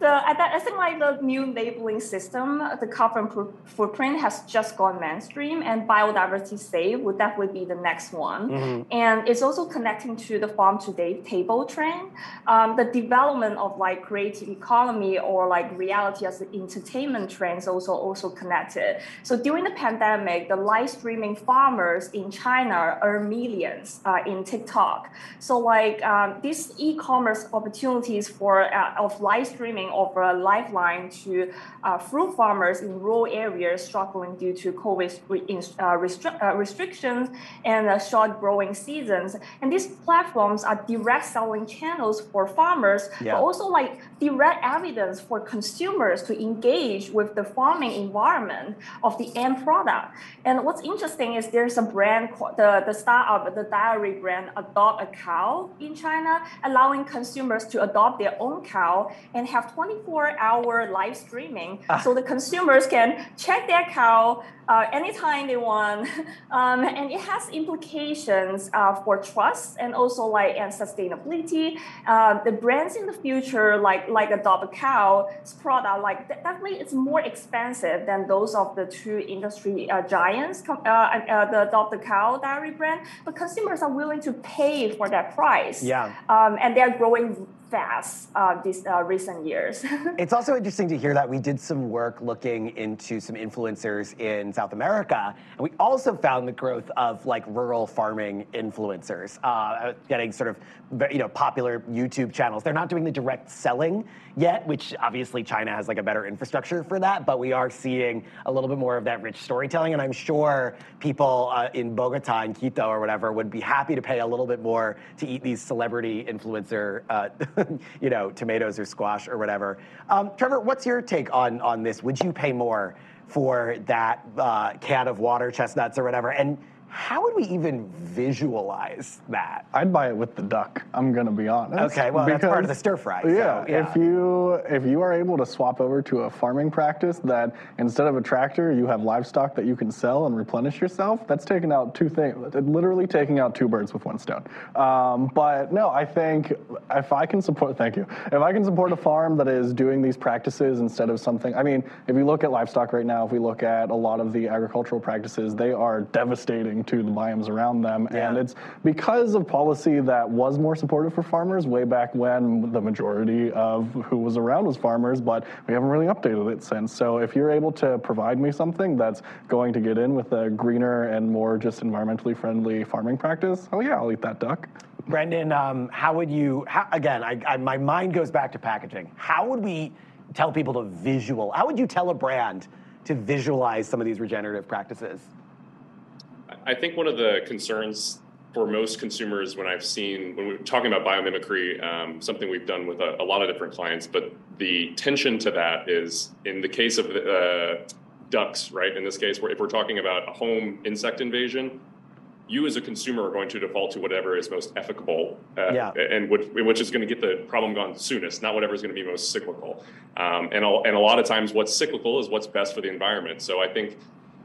the, 0.00 0.08
I, 0.08 0.58
think 0.58 0.76
like 0.78 0.98
the 0.98 1.18
new 1.20 1.46
labeling 1.46 2.00
system, 2.00 2.62
the 2.80 2.86
carbon 2.86 3.28
footprint 3.66 4.18
has 4.20 4.42
just 4.46 4.76
gone 4.76 4.98
mainstream, 4.98 5.62
and 5.62 5.86
biodiversity 5.86 6.58
save 6.58 7.00
would 7.00 7.18
definitely 7.18 7.60
be 7.60 7.64
the 7.66 7.74
next 7.74 8.12
one. 8.12 8.48
Mm-hmm. 8.48 8.82
And 8.90 9.28
it's 9.28 9.42
also 9.42 9.66
connecting 9.66 10.16
to 10.16 10.38
the 10.38 10.48
farm 10.48 10.78
to 10.80 10.92
table 11.24 11.66
trend. 11.66 12.10
Um, 12.46 12.76
the 12.76 12.84
development 12.84 13.58
of 13.58 13.78
like 13.78 14.02
creative 14.02 14.48
economy 14.48 15.18
or 15.18 15.46
like 15.46 15.76
reality 15.78 16.24
as 16.26 16.40
an 16.40 16.48
entertainment 16.54 17.30
trends 17.30 17.68
also 17.68 17.92
also 17.92 18.30
connected. 18.30 19.00
So 19.22 19.36
during 19.36 19.64
the 19.64 19.70
pandemic, 19.72 20.48
the 20.48 20.56
live 20.56 20.90
streaming 20.90 21.36
farmers 21.36 22.08
in 22.12 22.30
China 22.30 22.98
earn 23.02 23.28
millions 23.28 24.00
uh, 24.04 24.18
in 24.26 24.44
TikTok. 24.44 25.12
So 25.38 25.58
like 25.58 26.02
um, 26.02 26.36
these 26.42 26.72
e-commerce 26.78 27.48
opportunities 27.52 28.28
for 28.28 28.72
uh, 28.72 28.94
of 28.96 29.20
live 29.20 29.46
streaming 29.46 29.89
offer 29.90 30.22
a 30.22 30.32
lifeline 30.32 31.10
to 31.24 31.52
uh, 31.84 31.98
fruit 31.98 32.34
farmers 32.36 32.80
in 32.80 33.00
rural 33.00 33.26
areas 33.30 33.84
struggling 33.84 34.36
due 34.36 34.52
to 34.54 34.72
COVID 34.72 35.20
restri- 35.78 36.56
restrictions 36.56 37.28
and 37.64 38.02
short 38.02 38.40
growing 38.40 38.74
seasons. 38.74 39.36
And 39.60 39.72
these 39.72 39.86
platforms 39.86 40.64
are 40.64 40.84
direct 40.86 41.26
selling 41.26 41.66
channels 41.66 42.20
for 42.32 42.46
farmers, 42.46 43.08
yeah. 43.20 43.34
but 43.34 43.42
also 43.42 43.66
like 43.66 44.00
direct 44.20 44.62
evidence 44.62 45.20
for 45.20 45.40
consumers 45.40 46.22
to 46.24 46.40
engage 46.40 47.10
with 47.10 47.34
the 47.34 47.42
farming 47.42 47.92
environment 47.92 48.76
of 49.02 49.16
the 49.18 49.34
end 49.36 49.64
product. 49.64 50.14
And 50.44 50.64
what's 50.64 50.82
interesting 50.82 51.34
is 51.34 51.48
there's 51.48 51.78
a 51.78 51.82
brand, 51.82 52.30
the, 52.56 52.84
the 52.86 52.92
startup, 52.92 53.54
the 53.54 53.64
dairy 53.64 54.12
brand, 54.12 54.50
Adopt 54.56 55.02
a 55.02 55.06
Cow 55.06 55.70
in 55.80 55.94
China, 55.94 56.42
allowing 56.64 57.04
consumers 57.04 57.64
to 57.68 57.82
adopt 57.82 58.18
their 58.18 58.36
own 58.40 58.64
cow 58.64 59.10
and 59.34 59.46
have 59.48 59.74
24 59.74 60.38
hour 60.38 60.90
live 60.90 61.16
streaming. 61.16 61.80
Ah. 61.88 62.00
So 62.00 62.14
the 62.14 62.22
consumers 62.22 62.86
can 62.86 63.26
check 63.36 63.66
their 63.66 63.84
cow 63.90 64.44
uh, 64.70 64.86
anytime 64.92 65.46
they 65.48 65.56
want. 65.56 66.08
Um, 66.50 66.80
and 66.84 67.12
it 67.12 67.20
has 67.20 67.48
implications 67.50 68.70
uh, 68.74 68.94
for 69.04 69.18
trust 69.18 69.76
and 69.78 69.94
also 69.94 70.26
like 70.26 70.56
and 70.56 70.72
sustainability. 70.72 71.78
Uh, 72.06 72.42
the 72.42 72.50
brands 72.50 72.96
in 72.96 73.06
the 73.06 73.12
future, 73.12 73.78
like 73.78 74.08
like 74.08 74.32
Adopt 74.32 74.64
a 74.64 74.68
Cow's 74.68 75.52
product, 75.62 76.02
like 76.02 76.28
definitely 76.28 76.78
it's 76.82 76.92
more 76.92 77.20
expensive 77.20 78.04
than 78.04 78.26
those 78.26 78.56
of 78.56 78.74
the 78.74 78.86
two 78.86 79.18
industry 79.28 79.88
uh, 79.90 80.02
giants, 80.02 80.64
uh, 80.68 80.72
uh, 80.72 81.50
the 81.52 81.68
Adopt 81.68 81.94
a 81.94 81.98
Cow 81.98 82.38
dairy 82.38 82.72
brand. 82.72 83.06
But 83.24 83.36
consumers 83.36 83.80
are 83.80 83.92
willing 83.92 84.20
to 84.22 84.32
pay 84.32 84.90
for 84.90 85.08
that 85.08 85.36
price. 85.36 85.84
Yeah. 85.84 86.12
Um, 86.28 86.58
and 86.60 86.76
they're 86.76 86.96
growing 86.98 87.46
fast 87.70 88.28
uh, 88.34 88.60
these 88.62 88.84
uh, 88.86 89.02
recent 89.02 89.46
years. 89.46 89.84
it's 90.18 90.32
also 90.32 90.56
interesting 90.56 90.88
to 90.88 90.98
hear 90.98 91.14
that 91.14 91.28
we 91.28 91.38
did 91.38 91.60
some 91.60 91.88
work 91.88 92.20
looking 92.20 92.76
into 92.76 93.20
some 93.20 93.36
influencers 93.36 94.18
in 94.18 94.52
South 94.52 94.72
America, 94.72 95.34
and 95.52 95.60
we 95.60 95.70
also 95.78 96.16
found 96.16 96.48
the 96.48 96.52
growth 96.52 96.90
of 96.96 97.24
like 97.26 97.44
rural 97.46 97.86
farming 97.86 98.46
influencers, 98.52 99.38
uh, 99.44 99.92
getting 100.08 100.32
sort 100.32 100.50
of 100.50 101.12
you 101.12 101.18
know 101.18 101.28
popular 101.28 101.80
YouTube 101.90 102.32
channels. 102.32 102.62
They're 102.62 102.72
not 102.72 102.88
doing 102.88 103.04
the 103.04 103.12
direct 103.12 103.50
selling 103.50 104.04
yet, 104.36 104.66
which 104.66 104.94
obviously 105.00 105.42
China 105.42 105.70
has 105.70 105.88
like 105.88 105.98
a 105.98 106.02
better 106.02 106.26
infrastructure 106.26 106.82
for 106.82 106.98
that, 106.98 107.26
but 107.26 107.38
we 107.38 107.52
are 107.52 107.70
seeing 107.70 108.24
a 108.46 108.52
little 108.52 108.68
bit 108.68 108.78
more 108.78 108.96
of 108.96 109.04
that 109.04 109.22
rich 109.22 109.36
storytelling, 109.36 109.92
and 109.92 110.02
I'm 110.02 110.12
sure 110.12 110.76
people 110.98 111.50
uh, 111.52 111.68
in 111.74 111.94
Bogota 111.94 112.42
and 112.42 112.54
Quito 112.54 112.86
or 112.88 113.00
whatever 113.00 113.32
would 113.32 113.50
be 113.50 113.60
happy 113.60 113.94
to 113.94 114.02
pay 114.02 114.20
a 114.20 114.26
little 114.26 114.46
bit 114.46 114.60
more 114.60 114.96
to 115.18 115.26
eat 115.26 115.42
these 115.42 115.60
celebrity 115.60 116.24
influencer 116.24 117.02
uh, 117.08 117.28
you 118.00 118.10
know, 118.10 118.30
tomatoes 118.30 118.78
or 118.78 118.84
squash 118.84 119.28
or 119.28 119.38
whatever. 119.38 119.78
Um, 120.08 120.30
Trevor, 120.36 120.60
what's 120.60 120.86
your 120.86 121.02
take 121.02 121.32
on 121.34 121.60
on 121.60 121.82
this? 121.82 122.02
Would 122.02 122.22
you 122.22 122.32
pay 122.32 122.52
more 122.52 122.96
for 123.26 123.76
that 123.86 124.26
uh, 124.36 124.74
can 124.80 125.08
of 125.08 125.18
water 125.18 125.50
chestnuts 125.50 125.98
or 125.98 126.04
whatever? 126.04 126.30
And 126.30 126.58
how 126.90 127.22
would 127.22 127.34
we 127.36 127.44
even 127.44 127.88
visualize 127.96 129.20
that? 129.28 129.64
I'd 129.72 129.92
buy 129.92 130.08
it 130.08 130.16
with 130.16 130.34
the 130.34 130.42
duck. 130.42 130.82
I'm 130.92 131.12
gonna 131.12 131.30
be 131.30 131.48
honest. 131.48 131.96
Okay, 131.96 132.10
well 132.10 132.24
because, 132.24 132.40
that's 132.40 132.50
part 132.50 132.64
of 132.64 132.68
the 132.68 132.74
stir 132.74 132.96
fry. 132.96 133.22
Yeah, 133.24 133.64
so, 133.64 133.70
yeah, 133.70 133.88
if 133.88 133.96
you 133.96 134.54
if 134.68 134.84
you 134.84 135.00
are 135.00 135.12
able 135.12 135.38
to 135.38 135.46
swap 135.46 135.80
over 135.80 136.02
to 136.02 136.20
a 136.20 136.30
farming 136.30 136.70
practice 136.70 137.18
that 137.20 137.54
instead 137.78 138.06
of 138.06 138.16
a 138.16 138.20
tractor 138.20 138.72
you 138.72 138.86
have 138.86 139.02
livestock 139.02 139.54
that 139.54 139.64
you 139.64 139.76
can 139.76 139.90
sell 139.90 140.26
and 140.26 140.36
replenish 140.36 140.80
yourself, 140.80 141.26
that's 141.26 141.44
taking 141.44 141.72
out 141.72 141.94
two 141.94 142.08
things. 142.08 142.36
Literally 142.54 143.06
taking 143.06 143.38
out 143.38 143.54
two 143.54 143.68
birds 143.68 143.92
with 143.92 144.04
one 144.04 144.18
stone. 144.18 144.44
Um, 144.74 145.30
but 145.34 145.72
no, 145.72 145.90
I 145.90 146.04
think 146.04 146.52
if 146.90 147.12
I 147.12 147.24
can 147.26 147.40
support, 147.40 147.76
thank 147.76 147.96
you. 147.96 148.06
If 148.26 148.42
I 148.42 148.52
can 148.52 148.64
support 148.64 148.92
a 148.92 148.96
farm 148.96 149.36
that 149.36 149.48
is 149.48 149.72
doing 149.72 150.02
these 150.02 150.16
practices 150.16 150.80
instead 150.80 151.10
of 151.10 151.20
something, 151.20 151.54
I 151.54 151.62
mean, 151.62 151.84
if 152.08 152.16
you 152.16 152.24
look 152.24 152.44
at 152.44 152.50
livestock 152.50 152.92
right 152.92 153.06
now, 153.06 153.24
if 153.24 153.32
we 153.32 153.38
look 153.38 153.62
at 153.62 153.90
a 153.90 153.94
lot 153.94 154.20
of 154.20 154.32
the 154.32 154.48
agricultural 154.48 155.00
practices, 155.00 155.54
they 155.54 155.72
are 155.72 156.02
devastating 156.02 156.79
to 156.84 157.02
the 157.02 157.10
biomes 157.10 157.48
around 157.48 157.82
them. 157.82 158.08
Yeah. 158.10 158.28
And 158.28 158.38
it's 158.38 158.54
because 158.84 159.34
of 159.34 159.46
policy 159.46 160.00
that 160.00 160.28
was 160.28 160.58
more 160.58 160.76
supportive 160.76 161.14
for 161.14 161.22
farmers 161.22 161.66
way 161.66 161.84
back 161.84 162.14
when 162.14 162.72
the 162.72 162.80
majority 162.80 163.50
of 163.52 163.92
who 163.92 164.16
was 164.16 164.36
around 164.36 164.66
was 164.66 164.76
farmers, 164.76 165.20
but 165.20 165.44
we 165.66 165.74
haven't 165.74 165.88
really 165.88 166.06
updated 166.06 166.52
it 166.52 166.62
since. 166.62 166.92
So 166.92 167.18
if 167.18 167.34
you're 167.36 167.50
able 167.50 167.72
to 167.72 167.98
provide 167.98 168.38
me 168.38 168.52
something 168.52 168.96
that's 168.96 169.22
going 169.48 169.72
to 169.72 169.80
get 169.80 169.98
in 169.98 170.14
with 170.14 170.32
a 170.32 170.50
greener 170.50 171.04
and 171.04 171.30
more 171.30 171.58
just 171.58 171.80
environmentally 171.80 172.36
friendly 172.36 172.84
farming 172.84 173.16
practice, 173.16 173.68
oh 173.72 173.80
yeah, 173.80 173.96
I'll 173.96 174.12
eat 174.12 174.22
that 174.22 174.40
duck. 174.40 174.68
Brendan, 175.08 175.50
um, 175.50 175.88
how 175.92 176.14
would 176.14 176.30
you, 176.30 176.64
how, 176.68 176.86
again, 176.92 177.24
I, 177.24 177.40
I, 177.46 177.56
my 177.56 177.76
mind 177.76 178.14
goes 178.14 178.30
back 178.30 178.52
to 178.52 178.58
packaging. 178.58 179.10
How 179.16 179.48
would 179.48 179.60
we 179.60 179.92
tell 180.34 180.52
people 180.52 180.74
to 180.74 180.84
visual, 180.84 181.50
how 181.50 181.66
would 181.66 181.78
you 181.78 181.86
tell 181.86 182.10
a 182.10 182.14
brand 182.14 182.68
to 183.04 183.14
visualize 183.14 183.88
some 183.88 184.00
of 184.00 184.06
these 184.06 184.20
regenerative 184.20 184.68
practices? 184.68 185.20
I 186.70 186.74
think 186.76 186.96
one 186.96 187.08
of 187.08 187.16
the 187.16 187.40
concerns 187.46 188.20
for 188.54 188.64
most 188.64 189.00
consumers 189.00 189.56
when 189.56 189.66
I've 189.66 189.84
seen 189.84 190.36
when 190.36 190.46
we're 190.46 190.58
talking 190.58 190.92
about 190.92 191.04
biomimicry, 191.04 191.82
um, 191.82 192.22
something 192.22 192.48
we've 192.48 192.66
done 192.66 192.86
with 192.86 193.00
a, 193.00 193.20
a, 193.20 193.24
lot 193.24 193.42
of 193.42 193.48
different 193.52 193.74
clients, 193.74 194.06
but 194.06 194.32
the 194.58 194.92
tension 194.94 195.36
to 195.40 195.50
that 195.50 195.88
is 195.88 196.30
in 196.44 196.60
the 196.60 196.68
case 196.68 196.96
of 196.98 197.06
uh, 197.10 197.82
ducks, 198.30 198.70
right? 198.70 198.96
In 198.96 199.02
this 199.02 199.18
case, 199.18 199.40
where 199.40 199.50
if 199.50 199.58
we're 199.58 199.66
talking 199.66 199.98
about 199.98 200.28
a 200.28 200.32
home 200.32 200.78
insect 200.84 201.20
invasion, 201.20 201.80
you 202.48 202.66
as 202.68 202.76
a 202.76 202.80
consumer 202.80 203.28
are 203.28 203.32
going 203.32 203.48
to 203.48 203.58
default 203.58 203.90
to 203.92 204.00
whatever 204.00 204.36
is 204.36 204.48
most 204.48 204.72
efficable 204.74 205.36
uh, 205.58 205.72
yeah. 205.72 205.90
and 205.92 206.30
which, 206.30 206.48
which, 206.54 206.80
is 206.80 206.90
going 206.90 207.06
to 207.06 207.12
get 207.12 207.20
the 207.20 207.44
problem 207.48 207.74
gone 207.74 207.98
soonest, 207.98 208.42
not 208.42 208.54
whatever 208.54 208.74
is 208.74 208.82
going 208.82 208.94
to 208.94 209.00
be 209.00 209.08
most 209.08 209.32
cyclical. 209.32 209.84
Um, 210.16 210.48
and, 210.52 210.64
a, 210.64 210.68
and 210.84 210.94
a 210.96 211.00
lot 211.00 211.18
of 211.18 211.26
times, 211.26 211.52
what's 211.52 211.74
cyclical 211.74 212.20
is 212.20 212.28
what's 212.28 212.46
best 212.46 212.74
for 212.74 212.80
the 212.80 212.88
environment. 212.88 213.42
So 213.42 213.60
I 213.60 213.68
think 213.68 213.96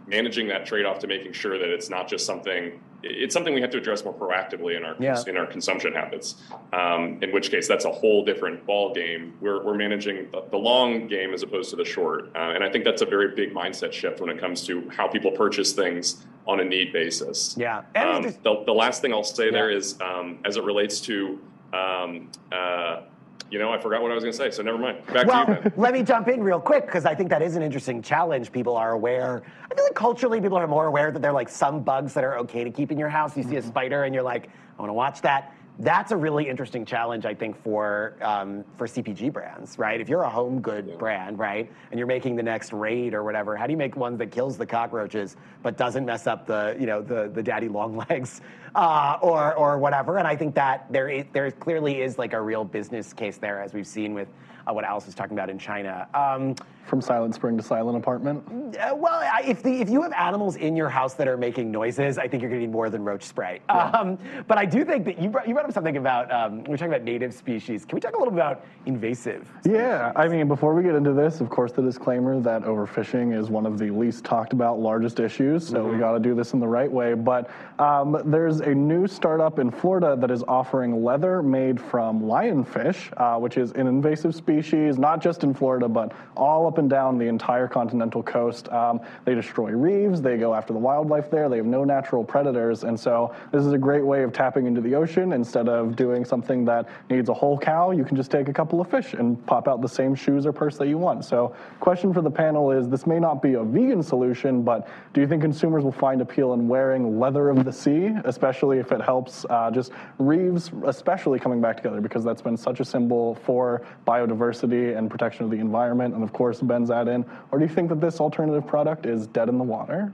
managing 0.08 0.48
that 0.48 0.66
trade-off 0.66 1.00
to 1.00 1.08
making 1.08 1.34
sure 1.34 1.58
that 1.58 1.70
it's 1.70 1.90
not 1.90 2.08
just 2.08 2.26
something 2.26 2.80
it's 3.08 3.36
something 3.36 3.54
we 3.54 3.62
have 3.62 3.70
to 3.70 3.78
address 3.78 4.04
more 4.04 4.14
proactively 4.14 4.76
in 4.76 4.84
our 4.84 4.96
yeah. 5.00 5.22
in 5.28 5.38
our 5.38 5.46
consumption 5.46 5.94
habits. 5.94 6.36
Um, 6.74 7.20
in 7.22 7.32
which 7.32 7.52
case 7.52 7.68
that's 7.68 7.86
a 7.86 7.92
whole 7.92 8.26
different 8.26 8.66
ball 8.66 8.94
game 8.94 9.38
we're, 9.42 9.64
we're 9.64 9.76
managing 9.76 10.30
the, 10.32 10.44
the 10.50 10.58
long 10.58 11.08
game 11.08 11.34
as 11.34 11.44
opposed 11.44 11.70
to 11.70 11.76
the 11.76 11.86
short. 11.86 12.32
Uh, 12.36 12.54
and 12.54 12.64
i 12.64 12.70
think 12.70 12.84
that's 12.84 13.02
a 13.02 13.06
very 13.06 13.36
big 13.36 13.54
mindset 13.54 13.94
shift 13.94 14.20
when 14.22 14.30
it 14.30 14.40
comes 14.40 14.66
to 14.66 14.90
how 14.90 15.08
people 15.08 15.32
purchase 15.32 15.74
things 15.74 16.26
on 16.48 16.60
a 16.60 16.64
need 16.64 16.94
basis. 16.94 17.56
Yeah. 17.58 17.84
Um, 17.96 18.24
the, 18.44 18.64
the 18.66 18.74
last 18.74 19.02
thing 19.02 19.14
i'll 19.14 19.24
say 19.24 19.46
yeah. 19.46 19.52
there 19.52 19.70
is 19.70 20.00
um, 20.02 20.40
as 20.46 20.58
it 20.58 20.64
relates 20.64 21.00
to 21.02 21.40
um, 21.74 22.32
uh, 22.52 23.02
you 23.52 23.60
know, 23.60 23.72
I 23.72 23.78
forgot 23.78 24.02
what 24.02 24.12
I 24.12 24.16
was 24.16 24.24
going 24.24 24.34
to 24.34 24.38
say, 24.38 24.52
so 24.52 24.64
never 24.64 24.78
mind. 24.78 25.06
Back 25.08 25.28
well, 25.28 25.46
to 25.46 25.54
you, 25.54 25.62
Ben. 25.62 25.74
let 25.78 25.94
me 25.94 26.04
jump 26.04 26.28
in 26.28 26.42
real 26.42 26.60
quick 26.60 26.86
because 26.86 27.06
I 27.06 27.14
think 27.14 27.30
that 27.30 27.42
is 27.42 27.56
an 27.56 27.62
interesting 27.62 28.02
challenge. 28.02 28.52
People 28.52 28.76
are 28.76 28.92
aware. 28.92 29.44
I 29.72 29.76
feel 29.76 29.84
like 29.84 29.96
culturally, 29.96 30.42
people 30.42 30.58
are 30.58 30.68
more 30.68 30.88
aware 30.88 31.12
that 31.12 31.22
there 31.22 31.32
are 31.32 31.36
like 31.36 31.50
some 31.50 31.84
bugs 31.84 32.14
that 32.16 32.24
are 32.24 32.38
okay 32.40 32.64
to 32.64 32.72
keep 32.72 32.92
in 32.92 32.98
your 32.98 33.10
house. 33.10 33.38
You 33.38 33.44
see 33.44 33.58
a 33.58 33.62
spider 33.62 34.04
and 34.04 34.14
you're 34.14 34.24
like, 34.24 34.50
I 34.78 34.82
want 34.82 34.90
to 34.90 34.94
watch 34.94 35.22
that 35.22 35.54
that's 35.80 36.12
a 36.12 36.18
really 36.18 36.48
interesting 36.48 36.86
challenge, 36.86 37.26
I 37.26 37.34
think, 37.34 37.62
for 37.62 38.16
um, 38.22 38.64
for 38.78 38.88
CPG 38.88 39.34
brands, 39.34 39.78
right? 39.78 40.00
If 40.00 40.08
you're 40.08 40.24
a 40.24 40.30
home 40.30 40.62
good 40.62 40.88
yeah. 40.88 40.96
brand, 40.96 41.38
right, 41.38 41.70
and 41.92 41.98
you're 41.98 42.08
making 42.08 42.36
the 42.36 42.44
next 42.44 42.72
raid 42.72 43.14
or 43.14 43.24
whatever, 43.24 43.56
how 43.58 43.68
do 43.68 43.72
you 43.72 43.78
make 43.78 43.96
one 43.96 44.18
that 44.18 44.32
kills 44.32 44.58
the 44.58 44.66
cockroaches 44.66 45.36
but 45.64 45.78
doesn't 45.78 46.06
mess 46.06 46.28
up 46.28 46.46
the 46.46 46.76
you 46.80 46.86
know 46.86 47.02
the 47.02 47.30
the 47.34 47.44
daddy 47.44 47.68
long 47.68 47.98
legs 48.10 48.42
uh, 48.76 49.18
or 49.22 49.54
or 49.56 49.78
whatever? 49.78 50.18
And 50.18 50.28
I 50.28 50.36
think 50.36 50.56
that 50.56 50.92
there 50.92 51.10
is, 51.10 51.26
there 51.34 51.52
clearly 51.52 52.02
is 52.02 52.18
like 52.18 52.34
a 52.34 52.42
real 52.42 52.64
business 52.64 53.12
case 53.12 53.38
there, 53.38 53.62
as 53.62 53.74
we've 53.74 53.88
seen 53.88 54.14
with 54.14 54.30
uh, 54.68 54.74
what 54.74 54.86
Alice 54.86 55.06
was 55.06 55.16
talking 55.16 55.38
about 55.38 55.50
in 55.50 55.60
China. 55.60 56.08
Um, 56.14 56.56
From 56.86 57.02
Silent 57.02 57.36
Spring 57.36 57.58
to 57.58 57.64
Silent 57.64 57.98
Apartment? 57.98 58.44
Uh, 58.78 58.96
well, 58.96 59.22
if, 59.44 59.62
the, 59.62 59.82
if 59.82 59.90
you 59.90 60.02
have 60.02 60.14
animals 60.14 60.56
in 60.56 60.76
your 60.76 60.90
house 60.90 61.14
that 61.16 61.28
are 61.28 61.38
making 61.38 61.72
noises, 61.72 62.18
I 62.18 62.28
think 62.28 62.42
you're 62.42 62.50
going 62.50 62.62
to 62.62 62.68
need 62.68 62.72
more 62.72 62.90
than 62.90 63.04
roach 63.04 63.24
spray. 63.24 63.60
Yeah. 63.70 63.90
Um, 63.90 64.18
but 64.48 64.58
I 64.58 64.66
do 64.66 64.86
think 64.86 65.06
that 65.06 65.20
you 65.20 65.30
brought, 65.30 65.48
you 65.48 65.54
brought 65.54 65.66
up 65.66 65.74
something 65.74 65.98
about, 65.98 66.32
um, 66.32 66.64
we're 66.64 66.78
talking 66.78 66.94
about 66.94 67.04
native 67.04 67.34
species. 67.34 67.86
Can 67.86 67.96
we 67.96 68.00
talk 68.02 68.16
a 68.16 68.20
little 68.20 68.34
about 68.34 68.66
invasive? 68.86 69.48
Species? 69.62 69.78
Yeah, 69.78 70.12
I 70.16 70.28
mean, 70.28 70.48
before 70.48 70.74
we 70.74 70.84
get 70.84 70.96
into 70.96 71.14
this, 71.14 71.42
of 71.42 71.50
course, 71.50 71.72
the 71.72 71.82
disclaimer 71.82 72.40
that 72.40 72.64
overfishing 72.64 73.38
is 73.38 73.50
one 73.50 73.66
of 73.66 73.78
the 73.78 73.90
least 73.90 74.24
talked 74.24 74.54
about, 74.54 74.80
largest 74.80 75.20
issues. 75.20 75.68
So 75.68 75.84
mm-hmm. 75.84 75.94
we 75.94 75.98
got 76.00 76.14
to 76.14 76.20
do 76.20 76.36
this 76.36 76.54
in 76.54 76.60
the 76.60 76.68
right 76.68 76.92
way. 76.92 77.14
But 77.14 77.50
um, 77.80 78.22
there's 78.26 78.62
a 78.62 78.74
new 78.74 79.08
startup 79.08 79.60
in 79.60 79.70
Florida 79.72 80.16
that 80.20 80.32
is 80.32 80.44
offering 80.48 81.04
leather 81.04 81.44
made 81.44 81.80
from 81.80 82.22
lionfish, 82.22 83.12
uh, 83.18 83.40
which 83.40 83.58
is 83.58 83.72
an 83.74 83.88
invasive 83.88 84.34
species 84.34 84.56
species, 84.56 84.98
not 84.98 85.22
just 85.22 85.44
in 85.44 85.54
Florida, 85.54 85.88
but 85.88 86.14
all 86.36 86.68
up 86.76 86.80
and 86.80 86.90
down 86.90 87.18
the 87.18 87.28
entire 87.28 87.70
continental 87.70 88.22
coast. 88.22 88.68
Um, 88.68 89.00
they 89.24 89.34
destroy 89.34 89.72
reefs, 89.72 90.20
they 90.20 90.36
go 90.36 90.54
after 90.54 90.74
the 90.74 90.80
wildlife 90.80 91.32
there, 91.32 91.48
they 91.48 91.56
have 91.56 91.66
no 91.66 91.86
natural 91.86 92.22
predators, 92.22 92.84
and 92.84 93.00
so 93.00 93.34
this 93.54 93.66
is 93.66 93.72
a 93.72 93.78
great 93.78 94.06
way 94.06 94.24
of 94.24 94.34
tapping 94.34 94.66
into 94.66 94.82
the 94.82 94.94
ocean 94.94 95.32
instead 95.32 95.70
of 95.70 95.96
doing 95.96 96.26
something 96.26 96.66
that 96.66 96.90
needs 97.10 97.30
a 97.30 97.34
whole 97.34 97.58
cow, 97.58 97.92
you 97.92 98.04
can 98.04 98.18
just 98.18 98.30
take 98.30 98.50
a 98.50 98.54
couple 98.54 98.82
of 98.82 98.90
fish 98.90 99.14
and 99.14 99.44
pop 99.46 99.70
out 99.70 99.82
the 99.82 99.88
same 99.88 100.14
shoes 100.14 100.46
or 100.46 100.52
purse 100.52 100.78
that 100.78 100.90
you 100.90 100.98
want. 100.98 101.24
So, 101.24 101.56
question 101.80 102.14
for 102.14 102.22
the 102.22 102.30
panel 102.30 102.72
is: 102.72 102.90
This 102.90 103.08
may 103.08 103.20
not 103.20 103.42
be 103.42 103.54
a 103.54 103.64
vegan 103.64 104.04
solution, 104.04 104.64
but 104.64 104.90
do 105.14 105.22
you 105.22 105.28
think 105.28 105.42
consumers 105.42 105.86
will 105.86 105.94
find 105.94 106.22
appeal 106.22 106.52
in 106.52 106.68
wearing 106.68 107.22
leather 107.22 107.50
of 107.50 107.64
the 107.64 107.72
sea, 107.72 108.12
especially 108.26 108.80
if 108.80 108.92
it 108.92 109.02
helps 109.02 109.46
uh, 109.50 109.72
just 109.72 109.94
reefs, 110.20 110.72
especially 110.86 111.40
coming 111.40 111.62
back 111.62 111.78
together, 111.78 112.02
because 112.02 112.26
that's 112.26 112.42
been 112.42 112.58
such 112.58 112.82
a 112.82 112.86
symbol 112.86 113.36
for 113.46 113.82
biodiversity 114.06 114.98
and 114.98 115.10
protection 115.10 115.46
of 115.46 115.52
the 115.52 115.58
environment, 115.58 116.14
and 116.14 116.22
of 116.22 116.34
course, 116.34 116.60
benzene. 116.68 117.26
Or 117.52 117.60
do 117.60 117.66
you 117.66 117.74
think 117.74 117.90
that 117.90 118.02
this 118.02 118.20
alternative 118.20 118.66
product 118.66 119.06
is 119.06 119.28
dead 119.28 119.50
in 119.50 119.58
the 119.58 119.64
water? 119.64 120.14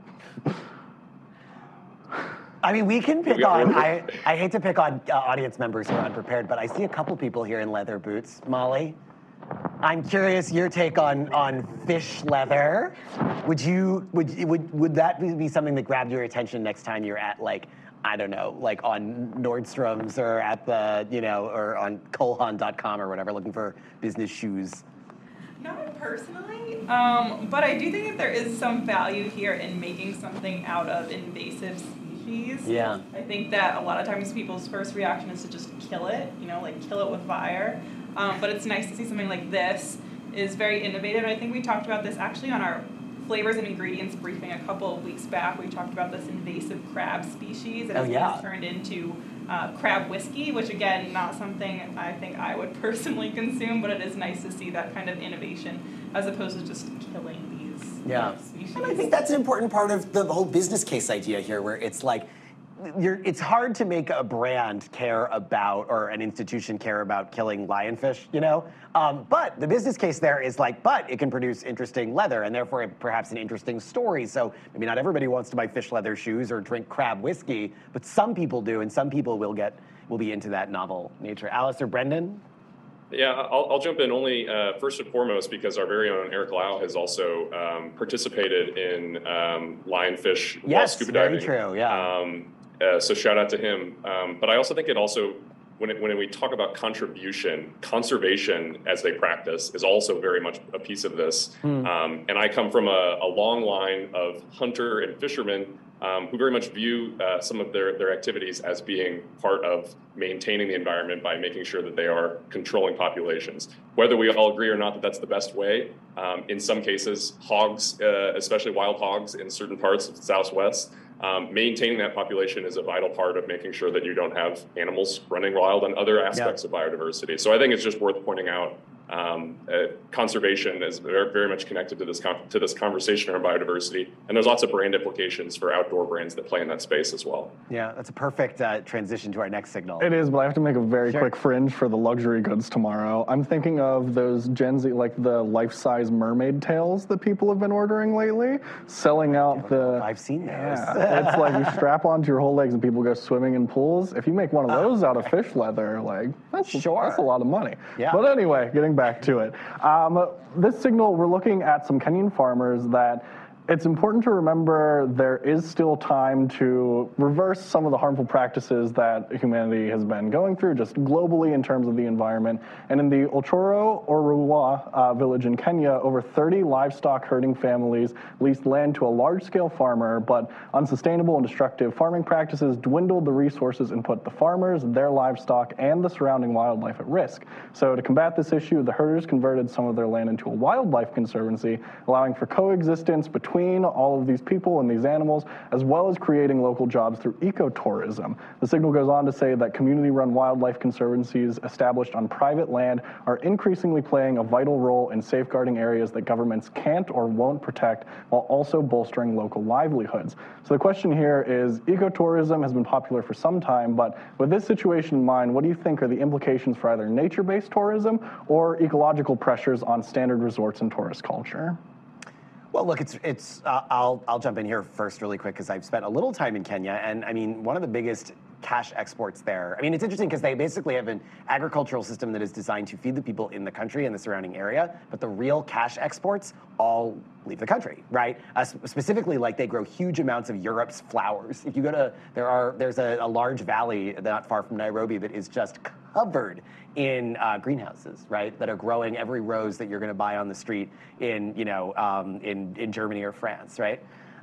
I 2.64 2.74
mean, 2.74 2.86
we 2.86 3.02
can 3.02 3.24
pick 3.24 3.44
on. 3.46 3.74
I, 3.74 4.04
I 4.26 4.36
hate 4.36 4.52
to 4.52 4.60
pick 4.60 4.78
on 4.78 5.02
uh, 5.10 5.16
audience 5.16 5.58
members 5.58 5.90
who 5.90 5.96
are 5.96 6.06
unprepared, 6.06 6.48
but 6.48 6.60
I 6.60 6.68
see 6.68 6.84
a 6.84 6.90
couple 6.90 7.16
people 7.16 7.44
here 7.44 7.60
in 7.60 7.72
leather 7.72 7.98
boots. 7.98 8.40
Molly, 8.48 8.96
I'm 9.82 10.04
curious 10.04 10.52
your 10.52 10.70
take 10.70 11.00
on 11.00 11.32
on 11.34 11.66
fish 11.88 12.24
leather. 12.26 12.96
Would 13.48 13.60
you 13.60 14.08
would 14.14 14.44
would 14.44 14.72
would 14.74 14.96
that 14.96 15.20
be 15.38 15.48
something 15.48 15.74
that 15.76 15.84
grabbed 15.84 16.12
your 16.12 16.24
attention 16.24 16.62
next 16.62 16.84
time 16.84 17.04
you're 17.04 17.18
at 17.18 17.42
like 17.42 17.68
I 18.04 18.16
don't 18.16 18.30
know, 18.30 18.58
like 18.60 18.84
on 18.84 19.34
Nordstrom's 19.38 20.18
or 20.20 20.40
at 20.40 20.66
the 20.66 21.08
you 21.10 21.22
know 21.22 21.46
or 21.46 21.78
on 21.78 21.98
ColeHaan.com 22.12 23.02
or 23.02 23.10
whatever, 23.10 23.34
looking 23.34 23.54
for 23.54 23.76
business 24.02 24.30
shoes? 24.30 24.84
Not 25.64 26.00
personally, 26.00 26.88
um, 26.88 27.48
but 27.50 27.64
I 27.64 27.78
do 27.78 27.92
think 27.92 28.08
that 28.08 28.18
there 28.18 28.32
is 28.32 28.58
some 28.58 28.86
value 28.86 29.30
here 29.30 29.54
in 29.54 29.80
making 29.80 30.20
something 30.20 30.66
out 30.66 30.90
of 30.90 31.12
invasive 31.12 31.80
species. 31.80 32.68
Yeah. 32.68 33.00
I 33.16 33.22
think 33.22 33.52
that 33.52 33.78
a 33.78 33.82
lot 33.82 34.00
of 34.00 34.08
times 34.08 34.34
people's 34.34 34.68
first 34.68 34.96
reaction 34.96 35.30
is 35.30 35.44
to 35.44 35.50
just 35.50 35.70
kill 35.90 36.08
it, 36.08 36.32
you 36.42 36.48
know, 36.48 36.62
like 36.62 36.82
kill 36.88 37.00
it 37.06 37.12
with 37.12 37.22
fire. 37.28 37.82
Um, 38.18 38.42
but 38.42 38.50
it's 38.50 38.66
nice 38.66 38.90
to 38.90 38.96
see 38.96 39.06
something 39.06 39.30
like 39.30 39.52
this 39.52 39.98
is 40.34 40.56
very 40.56 40.82
innovative. 40.84 41.26
I 41.26 41.36
think 41.36 41.54
we 41.54 41.62
talked 41.62 41.86
about 41.86 42.04
this 42.04 42.18
actually 42.18 42.52
on 42.52 42.62
our 42.62 42.84
flavors 43.28 43.56
and 43.58 43.68
ingredients 43.68 44.16
briefing 44.16 44.52
a 44.52 44.60
couple 44.60 44.98
of 44.98 45.04
weeks 45.06 45.26
back. 45.26 45.60
We 45.62 45.68
talked 45.68 45.94
about 45.94 46.12
this 46.12 46.28
invasive 46.28 46.82
crab 46.92 47.24
species 47.24 47.88
that 47.88 47.98
Oh, 47.98 48.04
has 48.04 48.10
yeah. 48.12 48.32
been 48.34 48.42
turned 48.42 48.64
into 48.64 49.16
uh, 49.52 49.70
crab 49.74 50.10
whiskey, 50.10 50.52
which 50.54 50.70
again, 50.70 51.12
not 51.12 51.36
something 51.36 51.82
I 51.98 52.14
think 52.14 52.40
I 52.40 52.56
would 52.56 52.74
personally 52.82 53.32
consume, 53.32 53.82
but 53.82 53.90
it 53.90 54.02
is 54.02 54.16
nice 54.16 54.44
to 54.44 54.52
see 54.52 54.70
that 54.70 54.94
kind 54.94 55.10
of 55.10 55.20
innovation 55.22 55.82
as 56.14 56.26
opposed 56.26 56.58
to 56.58 56.66
just 56.66 56.88
killing 57.12 57.40
these 57.60 58.10
Yeah. 58.10 58.38
species. 58.38 58.76
And 58.78 58.86
I 58.86 58.96
think 58.96 59.12
that's 59.12 59.30
an 59.30 59.36
important 59.36 59.72
part 59.72 59.92
of 59.92 60.14
the 60.14 60.24
whole 60.24 60.46
business 60.46 60.86
case 60.86 61.10
idea 61.10 61.42
here, 61.42 61.62
where 61.62 61.76
it's 61.76 62.02
like, 62.02 62.22
you're, 62.22 62.30
it's 62.98 63.40
hard 63.40 63.76
to 63.76 63.86
make 63.86 64.10
a 64.10 64.24
brand 64.24 64.92
care 64.92 65.26
about 65.28 65.88
or 65.90 66.10
an 66.10 66.22
institution 66.22 66.78
care 66.78 67.02
about 67.02 67.32
killing 67.32 67.68
lionfish, 67.68 68.26
you 68.32 68.40
know. 68.40 68.64
Um, 68.96 69.26
but 69.30 69.60
the 69.60 69.68
business 69.68 69.98
case 69.98 70.20
there 70.20 70.42
is 70.42 70.60
like, 70.60 70.82
but 70.84 71.10
it 71.10 71.20
can 71.20 71.30
produce 71.30 71.64
interesting 71.64 72.14
leather 72.14 72.44
and 72.44 72.54
therefore 72.54 72.88
perhaps 73.00 73.32
an 73.32 73.38
interesting 73.38 73.80
story. 73.80 74.26
So 74.26 74.54
maybe 74.74 74.86
not 74.86 74.98
everybody 74.98 75.28
wants 75.28 75.50
to 75.52 75.56
buy 75.56 75.68
fish 75.68 75.92
leather 75.92 76.16
shoes 76.16 76.52
or 76.52 76.62
drink 76.62 76.90
crab 76.90 77.22
whiskey, 77.22 77.74
but 77.94 78.06
some 78.06 78.34
people 78.34 78.62
do, 78.62 78.82
and 78.82 78.92
some 78.92 79.10
people 79.10 79.38
will 79.38 79.54
get 79.54 79.78
will 80.10 80.18
be 80.18 80.32
into 80.32 80.50
that 80.50 80.70
novel 80.70 81.12
nature. 81.22 81.48
Alice 81.50 81.82
or 81.82 81.88
Brendan? 81.88 82.40
Yeah, 83.12 83.32
I'll, 83.32 83.68
I'll 83.70 83.80
jump 83.80 84.00
in 84.00 84.12
only 84.12 84.48
uh, 84.48 84.74
first 84.80 85.00
and 85.00 85.10
foremost 85.10 85.52
because 85.52 85.78
our 85.78 85.86
very 85.86 86.10
own 86.10 86.34
Eric 86.34 86.52
Lau 86.52 86.80
has 86.80 86.96
also 86.96 87.52
um, 87.52 87.92
participated 87.92 88.78
in 88.78 89.18
um, 89.28 89.84
lionfish 89.86 90.62
while 90.64 90.88
scuba 90.88 91.12
diving. 91.12 91.36
Yes, 91.36 91.44
very 91.44 91.60
true, 91.60 91.78
yeah. 91.78 92.20
Um, 92.20 92.54
uh, 92.82 93.00
so 93.00 93.14
shout 93.14 93.38
out 93.38 93.50
to 93.50 93.58
him. 93.58 93.96
Um, 94.06 94.38
but 94.40 94.50
I 94.50 94.58
also 94.58 94.74
think 94.74 94.88
it 94.88 94.98
also 94.98 95.36
when 95.82 95.90
it, 95.90 96.00
when 96.00 96.16
we 96.16 96.28
talk 96.28 96.54
about 96.54 96.76
contribution, 96.76 97.74
conservation 97.82 98.78
as 98.86 99.02
they 99.02 99.14
practice 99.14 99.74
is 99.74 99.84
also 99.84 100.22
very 100.22 100.40
much 100.40 100.60
a 100.74 100.80
piece 100.80 101.04
of 101.04 101.18
this. 101.18 101.56
Hmm. 101.64 101.86
Um, 101.88 102.26
and 102.30 102.38
I 102.38 102.50
come 102.50 102.70
from 102.70 102.88
a, 102.88 103.18
a 103.20 103.26
long 103.26 103.64
line 103.64 104.10
of 104.14 104.44
hunter 104.54 105.00
and 105.00 105.20
fishermen 105.20 105.80
um, 106.02 106.28
who 106.28 106.38
very 106.38 106.52
much 106.52 106.70
view 106.70 107.18
uh, 107.20 107.40
some 107.40 107.60
of 107.60 107.74
their, 107.74 107.98
their 107.98 108.14
activities 108.14 108.60
as 108.60 108.80
being 108.80 109.22
part 109.42 109.64
of 109.64 109.96
maintaining 110.16 110.68
the 110.68 110.76
environment 110.76 111.24
by 111.24 111.36
making 111.38 111.64
sure 111.64 111.82
that 111.82 111.96
they 111.96 112.08
are 112.08 112.38
controlling 112.50 112.96
populations. 112.96 113.70
Whether 113.96 114.18
we 114.18 114.30
all 114.30 114.54
agree 114.54 114.70
or 114.70 114.78
not 114.78 114.94
that 114.94 115.02
that's 115.02 115.20
the 115.20 115.28
best 115.28 115.56
way, 115.56 115.92
um, 116.18 116.44
in 116.48 116.60
some 116.60 116.82
cases, 116.82 117.34
hogs, 117.42 118.00
uh, 118.02 118.34
especially 118.36 118.72
wild 118.72 119.00
hogs 119.00 119.34
in 119.36 119.50
certain 119.50 119.78
parts 119.78 120.08
of 120.08 120.16
the 120.16 120.22
Southwest, 120.22 120.92
um, 121.24 121.54
maintaining 121.54 121.98
that 122.00 122.16
population 122.16 122.66
is 122.66 122.78
a 122.78 122.82
vital 122.82 123.10
part 123.10 123.38
of 123.38 123.48
making 123.48 123.72
sure 123.72 123.92
that 123.92 124.04
you 124.04 124.14
don't 124.14 124.36
have 124.36 124.66
animals 124.78 125.22
running 125.30 125.54
wild 125.54 125.84
and 125.84 125.94
other 125.96 126.26
aspects 126.26 126.64
of 126.64 126.72
biodiversity. 126.72 127.40
So 127.40 127.54
I 127.54 127.58
think 127.58 127.74
it's 127.74 127.84
just 127.84 128.00
worth 128.00 128.24
pointing 128.26 128.50
out 128.50 128.78
um, 129.12 129.58
uh, 129.72 129.88
conservation 130.12 130.82
is 130.82 131.00
very, 131.00 131.32
very 131.34 131.50
much 131.50 131.66
connected 131.66 132.00
to 132.00 132.06
this 132.06 132.20
con- 132.20 132.48
to 132.50 132.60
this 132.60 132.74
conversation 132.74 133.34
around 133.34 133.44
biodiversity, 133.44 134.08
and 134.28 134.36
there's 134.38 134.46
lots 134.46 134.64
of 134.64 134.72
brand 134.72 134.96
implications 134.96 135.56
for 135.58 135.74
outdoor 135.74 136.06
brands 136.06 136.34
that 136.36 136.48
play 136.48 136.62
in 136.62 136.68
that 136.70 136.82
space 136.82 137.14
as 137.14 137.26
well. 137.26 137.52
Yeah, 137.70 137.92
that's 137.94 138.10
a 138.10 138.14
perfect 138.14 138.62
uh, 138.62 138.82
transition 138.82 139.32
to 139.34 139.42
our 139.42 139.50
next 139.50 139.72
signal. 139.72 140.00
It 140.02 140.14
is, 140.14 140.30
but 140.30 140.38
I 140.40 140.46
have 140.46 140.54
to 140.56 140.62
make 140.62 140.78
a 140.78 140.82
very 140.82 141.12
Sure. 141.12 141.20
quick 141.22 141.36
fringe 141.36 141.74
for 141.74 141.90
the 141.90 141.98
luxury 141.98 142.42
goods 142.42 142.70
tomorrow. 142.70 143.26
I'm 143.28 143.44
thinking 143.44 143.80
of 143.82 144.14
those 144.14 144.48
Gen 144.50 144.80
Z, 144.80 144.94
like 144.94 145.22
the 145.22 145.44
life-size 145.44 146.10
mermaid 146.10 146.62
tails 146.62 147.06
that 147.08 147.18
people 147.20 147.50
have 147.50 147.60
been 147.60 147.72
ordering 147.72 148.16
lately, 148.16 148.60
selling 148.88 149.36
out 149.36 149.68
the. 149.68 150.00
I've 150.04 150.20
seen 150.20 150.46
those. 150.46 150.56
Yeah, 150.56 151.28
it's 151.28 151.38
like 151.38 151.58
you 151.66 151.70
strap 151.76 152.06
onto 152.06 152.28
your 152.28 152.40
whole 152.40 152.56
legs 152.56 152.74
and 152.74 152.82
people 152.82 153.04
go 153.04 153.14
swimming 153.14 153.56
in 153.56 153.68
pools. 153.68 154.14
If 154.14 154.26
you 154.26 154.32
make 154.34 154.54
one 154.54 154.70
of 154.70 154.72
those 154.72 155.04
out 155.04 155.18
of 155.18 155.28
fish 155.28 155.54
leather, 155.56 156.00
like 156.02 156.30
that's, 156.54 156.70
Sure. 156.70 157.04
that's 157.04 157.18
a 157.18 157.22
lot 157.22 157.42
of 157.42 157.48
money. 157.48 157.76
Yeah. 157.98 158.12
But 158.14 158.24
anyway, 158.26 158.70
getting 158.74 158.96
back 158.96 159.01
to 159.24 159.40
it, 159.40 159.54
um, 159.84 160.30
this 160.56 160.80
signal 160.80 161.16
we're 161.16 161.28
looking 161.28 161.62
at 161.64 161.86
some 161.88 162.00
Kenyan 162.00 162.36
farmers 162.36 162.88
that. 162.90 163.26
It's 163.70 163.86
important 163.86 164.24
to 164.24 164.32
remember 164.32 165.08
there 165.08 165.38
is 165.38 165.70
still 165.70 165.96
time 165.96 166.48
to 166.50 167.10
reverse 167.18 167.64
some 167.64 167.86
of 167.86 167.92
the 167.92 167.98
harmful 167.98 168.26
practices 168.26 168.92
that 168.94 169.32
humanity 169.40 169.88
has 169.92 170.04
been 170.04 170.32
going 170.32 170.56
through, 170.56 170.76
just 170.76 170.96
globally 170.96 171.54
in 171.54 171.62
terms 171.62 171.88
of 171.88 171.96
the 171.96 172.06
environment. 172.06 172.60
And 172.90 173.00
in 173.00 173.08
the 173.08 173.28
Ochoro 173.28 174.06
Orua 174.08 174.92
uh, 174.92 175.14
village 175.14 175.46
in 175.46 175.56
Kenya, 175.56 175.92
over 175.92 176.24
30 176.24 176.64
livestock 176.64 177.24
herding 177.24 177.54
families 177.54 178.16
leased 178.40 178.66
land 178.66 178.96
to 178.96 179.06
a 179.06 179.10
large 179.10 179.44
scale 179.44 179.70
farmer, 179.70 180.20
but 180.20 180.52
unsustainable 180.74 181.38
and 181.38 181.46
destructive 181.46 181.94
farming 181.94 182.24
practices 182.24 182.78
dwindled 182.78 183.26
the 183.26 183.32
resources 183.32 183.92
and 183.92 184.04
put 184.04 184.24
the 184.24 184.32
farmers, 184.32 184.82
their 184.86 185.12
livestock, 185.12 185.74
and 185.78 186.04
the 186.04 186.10
surrounding 186.10 186.54
wildlife 186.54 187.00
at 187.00 187.08
risk. 187.08 187.46
So, 187.74 187.96
to 187.96 188.02
combat 188.02 188.36
this 188.36 188.54
issue, 188.54 188.82
the 188.82 188.92
herders 188.92 189.28
converted 189.28 189.70
some 189.70 189.86
of 189.86 189.96
their 189.96 190.08
land 190.08 190.30
into 190.30 190.50
a 190.50 190.54
wildlife 190.54 191.14
conservancy, 191.14 191.78
allowing 192.08 192.34
for 192.34 192.48
coexistence 192.48 193.28
between 193.28 193.51
all 193.54 194.20
of 194.20 194.26
these 194.26 194.42
people 194.42 194.80
and 194.80 194.90
these 194.90 195.06
animals, 195.06 195.44
as 195.72 195.84
well 195.84 196.10
as 196.10 196.18
creating 196.18 196.62
local 196.62 196.88
jobs 196.88 197.20
through 197.20 197.34
ecotourism. 197.42 198.38
The 198.62 198.68
signal 198.68 198.92
goes 198.92 199.10
on 199.10 199.26
to 199.26 199.32
say 199.32 199.56
that 199.56 199.74
community 199.74 200.10
run 200.10 200.34
wildlife 200.34 200.80
conservancies 200.80 201.60
established 201.64 202.16
on 202.16 202.28
private 202.28 202.70
land 202.70 203.02
are 203.28 203.38
increasingly 203.38 204.02
playing 204.02 204.38
a 204.38 204.44
vital 204.44 204.80
role 204.80 205.10
in 205.10 205.22
safeguarding 205.22 205.78
areas 205.78 206.12
that 206.12 206.22
governments 206.22 206.70
can't 206.74 207.10
or 207.12 207.28
won't 207.28 207.62
protect 207.62 208.08
while 208.30 208.42
also 208.42 208.82
bolstering 208.82 209.36
local 209.36 209.64
livelihoods. 209.64 210.36
So 210.64 210.74
the 210.74 210.80
question 210.80 211.12
here 211.12 211.46
is 211.48 211.80
ecotourism 211.82 212.64
has 212.64 212.74
been 212.74 212.86
popular 212.86 213.22
for 213.22 213.34
some 213.34 213.60
time, 213.60 213.96
but 213.96 214.18
with 214.38 214.50
this 214.50 214.66
situation 214.66 215.18
in 215.18 215.26
mind, 215.26 215.54
what 215.54 215.64
do 215.64 215.70
you 215.70 215.76
think 215.76 216.02
are 216.02 216.08
the 216.08 216.20
implications 216.20 216.78
for 216.78 216.90
either 216.92 217.10
nature 217.10 217.44
based 217.44 217.72
tourism 217.72 218.20
or 218.48 218.82
ecological 218.82 219.36
pressures 219.36 219.84
on 219.84 220.02
standard 220.02 220.42
resorts 220.42 220.82
and 220.82 220.92
tourist 220.92 221.24
culture? 221.24 221.78
Well, 222.72 222.86
look, 222.86 223.02
it's 223.02 223.20
it's. 223.24 223.62
Uh, 223.66 223.82
I'll 223.90 224.24
I'll 224.28 224.40
jump 224.40 224.58
in 224.58 224.66
here 224.66 224.82
first, 224.84 225.22
really 225.22 225.38
quick, 225.38 225.56
because 225.56 225.70
I've 225.70 225.84
spent 225.84 226.06
a 226.06 226.10
little 226.10 226.32
time 226.32 226.56
in 226.56 226.64
Kenya, 226.64 227.02
and 227.04 227.26
I 227.26 227.34
mean, 227.34 227.64
one 227.64 227.76
of 227.76 227.82
the 227.82 227.88
biggest 227.88 228.32
cash 228.62 228.94
exports 228.96 229.42
there. 229.42 229.76
I 229.78 229.82
mean, 229.82 229.94
it's 229.94 230.04
interesting 230.04 230.30
because 230.30 230.42
they 230.42 230.54
basically 230.54 230.96
have 230.96 231.08
an 231.08 231.22
agricultural 231.50 232.04
system 232.04 232.32
that 232.34 232.42
is 232.42 232.52
designed 232.52 232.88
to 232.90 232.98
feed 232.98 233.16
the 233.16 233.22
people 233.22 233.50
in 233.50 233.64
the 233.64 233.72
country 233.72 234.06
and 234.06 234.14
the 234.14 234.20
surrounding 234.20 234.56
area, 234.56 235.00
but 235.10 235.20
the 235.20 235.28
real 235.28 235.64
cash 235.64 235.98
exports 235.98 236.54
all 236.78 237.18
leave 237.46 237.60
the 237.60 237.66
country, 237.66 238.04
right? 238.12 238.40
Uh, 238.56 238.64
specifically, 238.64 239.38
like 239.38 239.58
they 239.58 239.68
grow 239.68 239.84
huge 239.84 240.20
amounts 240.20 240.50
of 240.50 240.58
Europe's 240.58 241.02
flowers. 241.02 241.64
If 241.66 241.76
you 241.76 241.84
go 241.84 241.92
to 241.92 242.14
there 242.34 242.48
are 242.48 242.76
there's 242.78 243.00
a, 243.00 243.18
a 243.20 243.28
large 243.28 243.62
valley 243.62 244.16
not 244.22 244.48
far 244.48 244.64
from 244.64 244.78
Nairobi 244.78 245.18
that 245.18 245.32
is 245.32 245.48
just 245.48 245.80
covered 246.14 246.62
in 246.96 247.38
uh, 247.38 247.58
greenhouses, 247.58 248.26
right? 248.30 248.58
That 248.60 248.70
are 248.70 248.76
growing 248.76 249.18
every 249.18 249.42
rose 249.42 249.78
that 249.78 249.90
you're 249.90 250.00
going 250.00 250.10
to 250.10 250.14
buy 250.14 250.38
on 250.38 250.50
the 250.50 250.56
street 250.56 250.90
in, 251.20 251.56
you 251.56 251.66
know, 251.66 251.94
um, 251.96 252.42
in 252.42 252.76
in 252.78 252.92
Germany 252.92 253.24
or 253.24 253.32
France, 253.32 253.80
right? 253.80 254.02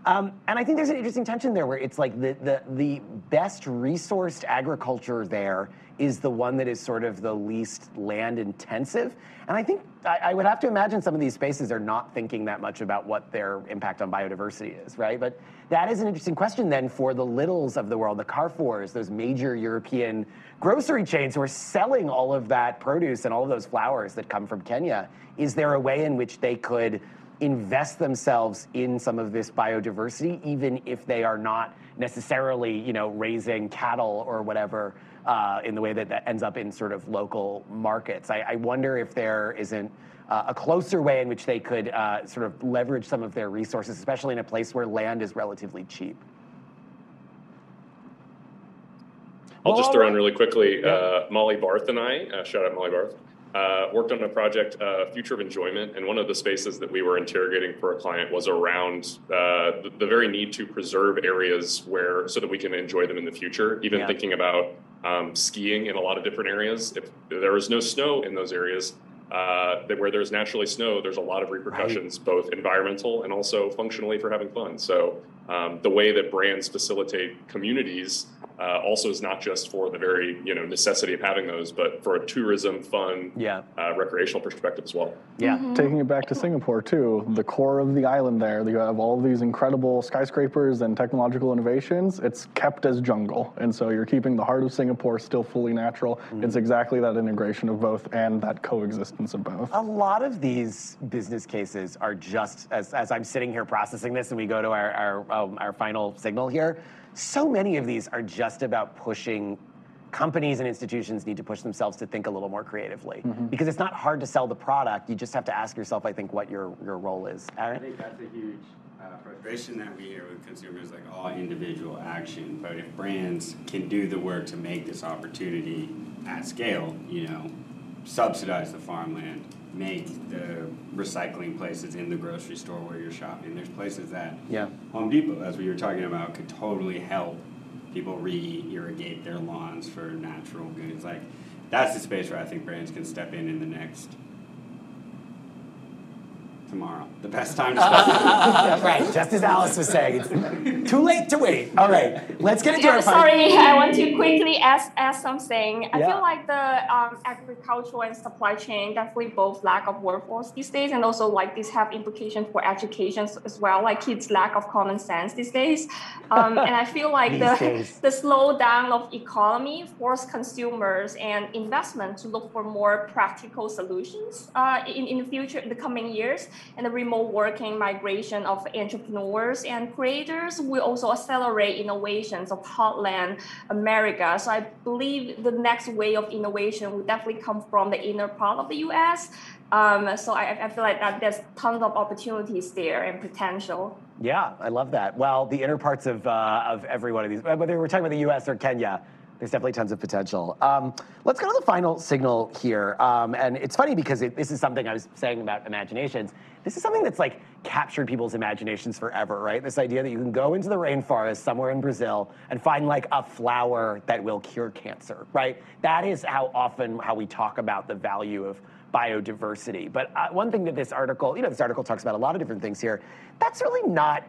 Um, 0.09 0.33
and 0.49 0.59
I 0.59 0.65
think 0.65 0.79
there's 0.79 0.89
an 0.89 0.97
interesting 0.97 1.27
tension 1.27 1.53
there 1.53 1.67
where 1.67 1.77
it's 1.77 1.99
like 1.99 2.19
the, 2.19 2.35
the, 2.43 2.63
the 2.71 3.03
best 3.29 3.65
resourced 3.65 4.43
agriculture 4.45 5.27
there 5.27 5.69
is 5.99 6.19
the 6.19 6.31
one 6.31 6.57
that 6.57 6.67
is 6.67 6.81
sort 6.81 7.05
of 7.05 7.21
the 7.21 7.35
least 7.35 7.95
land 7.95 8.39
intensive. 8.39 9.15
And 9.49 9.57
I 9.57 9.63
think 9.63 9.83
I, 10.07 10.19
I, 10.25 10.35
would 10.35 10.47
have 10.47 10.61
to 10.61 10.67
imagine 10.67 11.03
some 11.03 11.15
of 11.15 11.21
these 11.21 11.35
spaces 11.35 11.71
are 11.71 11.81
not 11.81 12.15
thinking 12.15 12.47
that 12.47 12.63
much 12.63 12.81
about 12.81 13.07
what 13.07 13.31
their 13.33 13.61
impact 13.69 14.01
on 14.01 14.11
biodiversity 14.11 14.83
is, 14.87 14.97
right? 14.97 15.21
But 15.21 15.39
that 15.69 15.93
is 15.93 16.01
an 16.01 16.07
interesting 16.07 16.35
question 16.35 16.71
then 16.71 16.89
for 16.89 17.13
the 17.13 17.27
Lidls 17.27 17.77
of 17.77 17.91
the 17.91 17.99
world, 17.99 18.19
the 18.19 18.25
Carrefours, 18.25 18.95
those 18.95 19.11
major 19.11 19.57
European 19.57 20.25
grocery 20.59 21.05
chains 21.05 21.35
who 21.35 21.43
are 21.43 21.49
selling 21.49 22.09
all 22.09 22.33
of 22.33 22.49
that 22.49 22.81
produce 22.81 23.27
and 23.27 23.35
all 23.35 23.43
of 23.43 23.51
those 23.51 23.67
flowers 23.67 24.15
that 24.15 24.31
come 24.31 24.47
from 24.47 24.63
Kenya. 24.63 25.11
Is 25.37 25.55
there 25.55 25.75
a 25.75 25.81
way 25.81 26.05
in 26.05 26.17
which 26.17 26.41
they 26.41 26.57
could 26.57 27.01
invest 27.41 27.99
themselves 27.99 28.69
in 28.75 28.99
some 28.99 29.19
of 29.19 29.33
this 29.33 29.51
biodiversity, 29.51 30.45
even 30.45 30.81
if 30.87 31.07
they 31.07 31.23
are 31.23 31.39
not 31.39 31.77
necessarily, 31.97 32.79
you 32.79 32.93
know, 32.93 33.09
raising 33.09 33.69
cattle 33.69 34.25
or 34.27 34.43
whatever 34.43 34.95
uh, 35.27 35.61
in 35.65 35.75
the 35.75 35.81
way 35.81 35.93
that 35.93 36.09
that 36.09 36.25
ends 36.27 36.43
up 36.43 36.57
in 36.57 36.73
sort 36.73 36.93
of 36.93 37.07
local 37.09 37.65
markets. 37.71 38.31
I, 38.31 38.41
I 38.41 38.55
wonder 38.57 38.97
if 38.97 39.15
there 39.15 39.55
isn't 39.59 39.91
uh, 40.29 40.45
a 40.49 40.55
closer 40.55 41.01
way 41.01 41.21
in 41.21 41.29
which 41.29 41.47
they 41.47 41.61
could 41.61 41.89
uh, 41.89 42.27
sort 42.27 42.47
of 42.47 42.63
leverage 42.63 43.05
some 43.05 43.23
of 43.23 43.35
their 43.35 43.51
resources, 43.51 43.99
especially 43.99 44.33
in 44.33 44.39
a 44.39 44.45
place 44.45 44.75
where 44.75 44.87
land 44.87 45.23
is 45.23 45.37
relatively 45.37 45.85
cheap. 45.85 46.17
I'll 49.65 49.77
just 49.77 49.93
throw 49.93 50.07
in 50.07 50.15
really 50.15 50.33
quickly. 50.33 50.83
Uh, 50.83 51.23
Molly 51.31 51.57
Barth 51.57 51.89
and 51.89 51.99
I, 51.99 52.25
uh, 52.25 52.45
shout 52.45 52.65
out 52.65 52.75
Molly 52.75 52.91
Barth, 52.91 53.15
uh, 53.55 53.87
worked 53.93 54.13
on 54.13 54.23
a 54.23 54.29
project, 54.29 54.81
uh, 54.81 55.11
Future 55.11 55.35
of 55.35 55.41
Enjoyment, 55.41 55.97
and 55.97 56.07
one 56.07 56.19
of 56.19 56.29
the 56.29 56.35
spaces 56.35 56.79
that 56.79 56.91
we 56.91 57.03
were 57.03 57.17
interrogating 57.17 57.79
for 57.81 57.97
a 57.97 58.01
client 58.01 58.31
was 58.33 58.47
around 58.47 59.19
uh, 59.27 59.83
the, 59.83 59.93
the, 59.99 60.07
very 60.07 60.29
need 60.29 60.53
to 60.53 60.67
preserve 60.67 61.19
areas 61.25 61.83
where 61.87 62.29
so 62.29 62.41
that 62.41 62.51
we 62.51 62.59
can 62.59 62.75
enjoy 62.75 63.07
them 63.07 63.17
in 63.17 63.25
the 63.25 63.33
future. 63.33 63.81
Even 63.83 64.01
yeah. 64.01 64.07
thinking 64.07 64.35
about 64.35 64.75
um, 65.05 65.35
skiing 65.35 65.87
in 65.87 65.97
a 65.97 66.01
lot 66.01 66.19
of 66.19 66.25
different 66.25 66.51
areas. 66.51 66.95
If 66.97 67.11
there 67.29 67.57
is 67.57 67.71
no 67.71 67.81
snow 67.81 68.23
in 68.23 68.35
those 68.35 68.53
areas, 68.53 68.95
uh, 69.31 69.87
that 69.87 69.99
where 69.99 70.11
there's 70.11 70.33
naturally 70.33 70.67
snow, 70.67 71.01
there's 71.01 71.19
a 71.19 71.21
lot 71.21 71.43
of 71.43 71.51
repercussions, 71.51 72.19
right. 72.19 72.27
both 72.27 72.53
environmental 72.53 73.25
and 73.25 73.33
also 73.33 73.71
functionally 73.71 74.19
for 74.19 74.31
having 74.31 74.49
fun. 74.51 74.79
So 74.79 75.19
um, 75.49 75.81
the 75.83 75.91
way 75.91 76.13
that 76.13 76.31
brands 76.31 76.69
facilitate 76.69 77.49
communities 77.49 78.27
uh, 78.59 78.81
also 78.85 79.09
is 79.09 79.23
not 79.23 79.41
just 79.41 79.71
for 79.71 79.89
the 79.89 79.99
very 79.99 80.41
you 80.45 80.55
know 80.55 80.65
necessity 80.65 81.15
of 81.15 81.21
having 81.21 81.47
those, 81.47 81.71
but 81.71 82.03
for 82.03 82.17
a 82.17 82.27
tourism, 82.27 82.83
fun, 82.83 83.31
yeah. 83.37 83.63
uh, 83.79 83.95
recreational 83.97 84.41
perspective 84.41 84.85
as 84.85 84.95
well. 84.95 85.15
Yeah, 85.39 85.57
mm-hmm. 85.57 85.75
taking 85.75 85.99
it 85.99 86.09
back 86.09 86.27
to 86.27 86.35
Singapore 86.35 86.83
too, 86.83 87.25
the 87.31 87.45
core 87.45 87.79
of 87.79 87.95
the 87.95 88.05
island 88.05 88.43
there, 88.43 88.69
you 88.69 88.77
have 88.77 88.99
all 88.99 89.21
these 89.21 89.43
incredible 89.43 90.03
skyscrapers 90.03 90.81
and 90.81 90.97
technological 90.97 91.53
innovations. 91.53 92.19
It's 92.19 92.49
kept 92.55 92.85
as 92.85 93.01
jungle, 93.01 93.55
and 93.59 93.73
so 93.73 93.91
you're 93.91 94.07
keeping 94.07 94.35
the 94.35 94.45
heart 94.45 94.65
of 94.65 94.73
Singapore 94.73 95.21
still 95.21 95.45
fully 95.45 95.73
natural. 95.73 96.17
Mm-hmm. 96.17 96.45
It's 96.45 96.57
exactly 96.57 96.99
that 96.99 97.17
integration 97.17 97.69
of 97.69 97.81
both 97.81 98.13
and 98.13 98.43
that 98.43 98.63
coexistence 98.63 99.35
of 99.35 99.45
both. 99.45 99.71
A 99.73 99.81
lot 99.81 100.23
of 100.23 100.41
these 100.41 100.97
business 101.09 101.47
cases 101.47 101.97
are 102.01 102.15
just 102.15 102.67
as 102.73 102.93
as 102.93 103.13
I'm 103.13 103.25
sitting 103.25 103.53
here 103.53 103.65
processing 103.65 104.13
this, 104.13 104.33
and 104.33 104.37
we 104.37 104.47
go 104.47 104.61
to 104.61 104.71
our 104.71 104.93
our, 104.93 105.25
um, 105.45 105.59
our 105.61 105.73
final 105.73 106.17
signal 106.17 106.49
here. 106.49 106.83
So 107.15 107.49
many 107.49 107.77
of 107.77 107.87
these 107.87 108.09
are 108.09 108.23
just 108.23 108.63
about 108.63 108.97
pushing 108.97 109.59
companies 110.11 110.59
and 110.61 110.69
institutions 110.69 111.27
need 111.27 111.37
to 111.37 111.45
push 111.45 111.61
themselves 111.61 111.97
to 111.99 112.07
think 112.07 112.27
a 112.27 112.31
little 112.31 112.49
more 112.49 112.65
creatively. 112.65 113.19
Mm-hmm. 113.19 113.47
because 113.47 113.69
it's 113.69 113.79
not 113.79 113.93
hard 113.93 114.21
to 114.21 114.27
sell 114.27 114.47
the 114.47 114.55
product. 114.55 115.09
You 115.09 115.15
just 115.15 115.35
have 115.35 115.45
to 115.47 115.57
ask 115.57 115.77
yourself 115.77 116.07
i 116.07 116.13
think 116.13 116.33
what 116.33 116.51
your, 116.51 116.75
your 116.85 116.99
role 116.99 117.27
is. 117.27 117.47
Aaron? 117.59 117.77
i 117.77 117.81
think 117.81 117.99
that's 117.99 118.21
a 118.21 118.29
huge 118.35 118.59
uh, 119.01 119.17
frustration 119.23 119.79
that 119.79 119.97
we 119.97 120.05
hear 120.05 120.27
with 120.29 120.45
consumers 120.47 120.91
like 120.91 121.03
all 121.13 121.29
individual 121.29 121.99
action. 121.99 122.59
But 122.61 122.77
if 122.77 122.97
brands 122.97 123.55
can 123.67 123.89
do 123.89 124.09
the 124.09 124.19
work 124.19 124.47
to 124.47 124.57
make 124.57 124.87
this 124.87 125.05
opportunity 125.05 125.89
at 126.27 126.47
scale 126.47 126.97
you 127.09 127.29
know 127.29 127.51
subsidize 128.09 128.73
the 128.73 128.79
farmland 128.79 129.45
make 129.75 130.07
the 130.31 130.67
recycling 130.97 131.57
places 131.59 131.95
in 131.95 132.09
the 132.09 132.17
grocery 132.17 132.57
store 132.57 132.79
where 132.79 132.99
you're 132.99 133.13
shopping. 133.13 133.55
There's 133.55 133.69
places 133.69 134.11
that 134.11 134.37
yeah. 134.49 134.69
Home 134.93 135.11
Depot, 135.11 135.43
as 135.43 135.57
we 135.57 135.69
were 135.69 135.77
talking 135.77 136.05
about, 136.05 136.35
could 136.35 136.49
totally 136.49 136.99
help 136.99 137.39
people 137.93 138.17
re-irrigate 138.17 139.25
their 139.25 139.39
lawns 139.39 139.89
for 139.89 140.11
natural 140.11 140.67
goods. 140.71 141.05
Like 141.05 141.21
that's 141.71 141.95
the 141.95 142.01
space 142.01 142.31
where 142.31 142.41
I 142.41 142.45
think 142.45 142.65
brands 142.65 142.91
can 142.91 143.05
step 143.05 143.35
in 143.35 143.49
in 143.49 143.61
the 143.61 143.67
next 143.67 144.11
tomorrow. 146.69 147.09
The 147.23 147.29
best 147.29 147.57
time 147.57 147.75
to 147.75 147.81
start. 147.81 148.83
right, 148.83 149.03
just 149.13 149.33
as 149.33 149.43
Alice 149.43 149.77
was 149.77 149.89
saying, 149.89 150.21
it's 150.21 150.91
too 150.91 151.03
late 151.03 151.29
to 151.31 151.39
wait. 151.39 151.77
All 151.77 151.91
right, 151.91 152.41
let's 152.41 152.63
get 152.63 152.75
into 152.75 152.87
yeah, 152.87 152.97
our. 152.97 153.03
Sorry, 153.03 153.57
I 153.57 153.75
want 153.75 153.95
to 153.95 154.15
quickly 154.15 154.57
ask, 154.59 154.93
ask 154.97 155.23
something. 155.23 155.91
I 155.93 155.99
yeah. 155.99 156.07
feel 156.07 156.21
like 156.21 156.47
the 156.47 156.95
um, 156.95 157.19
agricultural 157.25 158.03
and 158.03 158.17
supply 158.17 158.55
chain 158.55 158.95
definitely 158.95 159.29
both 159.29 159.65
lack 159.65 159.89
of 159.89 160.03
workforce 160.03 160.51
these 160.53 160.71
days, 160.71 160.93
and 160.93 161.05
also 161.05 161.27
like 161.29 161.55
these 161.55 161.71
have 161.71 161.93
implications 161.93 162.47
for 162.53 162.65
education 162.65 163.29
as 163.45 163.59
well. 163.59 163.83
Like 163.83 164.01
kids' 164.01 164.31
lack 164.31 164.55
of 164.55 164.69
common 164.69 164.99
sense 164.99 165.33
these 165.33 165.51
days, 165.51 165.89
um, 166.31 166.59
and 166.59 166.75
I 166.75 166.85
feel 166.85 167.11
like 167.11 167.33
the 167.33 167.57
days. 167.59 167.99
the 168.07 168.09
slowdown 168.09 168.93
of 168.93 169.13
economy 169.13 169.87
force 169.99 170.25
consumers 170.25 171.17
and 171.17 171.55
investment 171.55 172.19
to 172.19 172.29
look 172.29 172.53
for 172.53 172.63
more 172.63 173.09
practical 173.13 173.69
solutions 173.69 174.51
uh, 174.55 174.83
in 174.87 175.07
in 175.07 175.19
the 175.19 175.25
future, 175.25 175.59
in 175.59 175.69
the 175.69 175.75
coming 175.75 176.15
years 176.15 176.49
and 176.77 176.87
the 176.87 176.91
remote 176.91 177.33
working 177.33 177.79
migration 177.79 178.45
of 178.45 178.67
entrepreneurs 178.75 179.65
and 179.65 179.95
creators 179.95 180.61
will 180.61 180.83
also 180.83 181.13
accelerate 181.13 181.77
innovations 181.79 182.51
of 182.51 182.65
Heartland 182.65 183.41
America. 183.71 184.39
So 184.39 184.51
I 184.51 184.61
believe 184.85 185.43
the 185.43 185.53
next 185.53 185.89
wave 185.89 186.19
of 186.19 186.31
innovation 186.31 186.93
will 186.93 187.03
definitely 187.05 187.43
come 187.43 187.65
from 187.71 187.91
the 187.91 188.01
inner 188.01 188.29
part 188.29 188.59
of 188.59 188.69
the 188.69 188.77
US. 188.89 189.31
Um, 189.71 190.17
so 190.17 190.33
I, 190.33 190.65
I 190.65 190.69
feel 190.69 190.83
like 190.83 190.99
that 191.01 191.21
there's 191.21 191.41
tons 191.57 191.83
of 191.83 191.93
opportunities 191.97 192.73
there 192.73 193.03
and 193.03 193.21
potential. 193.21 193.99
Yeah, 194.21 194.55
I 194.61 194.69
love 194.69 194.91
that. 194.93 195.17
Well, 195.17 195.47
the 195.47 195.63
inner 195.63 195.79
parts 195.79 196.07
of, 196.07 196.27
uh, 196.27 196.65
of 196.67 196.85
every 196.87 197.13
one 197.13 197.25
of 197.25 197.31
these, 197.31 197.43
whether 197.43 197.79
we're 197.79 197.89
talking 197.89 198.07
about 198.07 198.15
the 198.15 198.31
US 198.31 198.49
or 198.49 198.57
Kenya, 198.57 199.03
there's 199.39 199.51
definitely 199.51 199.73
tons 199.73 199.93
of 199.93 200.01
potential. 200.01 200.57
Um, 200.61 200.95
let's 201.25 201.41
go 201.41 201.47
to 201.47 201.57
the 201.59 201.65
final 201.65 201.99
signal 201.99 202.53
here. 202.61 202.97
Um, 202.99 203.35
and 203.35 203.57
it's 203.57 203.77
funny 203.77 203.95
because 203.95 204.23
it, 204.23 204.35
this 204.35 204.51
is 204.51 204.61
something 204.61 204.89
I 204.89 204.93
was 204.93 205.09
saying 205.15 205.41
about 205.41 205.67
imaginations. 205.67 206.33
This 206.65 206.77
is 206.77 206.83
something 206.83 207.03
that's 207.03 207.19
like 207.19 207.41
captured 207.63 208.09
people's 208.09 208.35
imaginations 208.35 208.99
forever, 208.99 209.41
right? 209.41 209.63
This 209.63 209.79
idea 209.79 210.03
that 210.03 210.11
you 210.11 210.19
can 210.19 210.33
go 210.33 210.55
into 210.55 210.69
the 210.69 210.77
rainforest 210.77 211.39
somewhere 211.39 211.71
in 211.71 211.81
Brazil 211.81 212.31
and 212.51 212.61
find 212.61 212.87
like 212.87 213.07
a 213.13 213.23
flower 213.23 214.03
that 214.07 214.23
will 214.23 214.41
cure 214.41 214.71
cancer, 214.71 215.27
right? 215.33 215.63
That 215.83 216.05
is 216.05 216.25
how 216.25 216.51
often 216.55 216.99
how 216.99 217.15
we 217.15 217.27
talk 217.27 217.59
about 217.59 217.87
the 217.87 217.95
value 217.95 218.45
of 218.45 218.61
biodiversity. 218.93 219.93
But 219.93 220.11
uh, 220.17 220.29
one 220.31 220.51
thing 220.51 220.65
that 220.65 220.75
this 220.75 220.93
article, 220.93 221.37
you 221.37 221.43
know, 221.43 221.49
this 221.49 221.61
article 221.61 221.85
talks 221.85 222.03
about 222.03 222.15
a 222.15 222.19
lot 222.19 222.35
of 222.35 222.41
different 222.41 222.63
things 222.63 222.81
here. 222.81 223.01
That's 223.39 223.61
really 223.61 223.89
not 223.89 224.25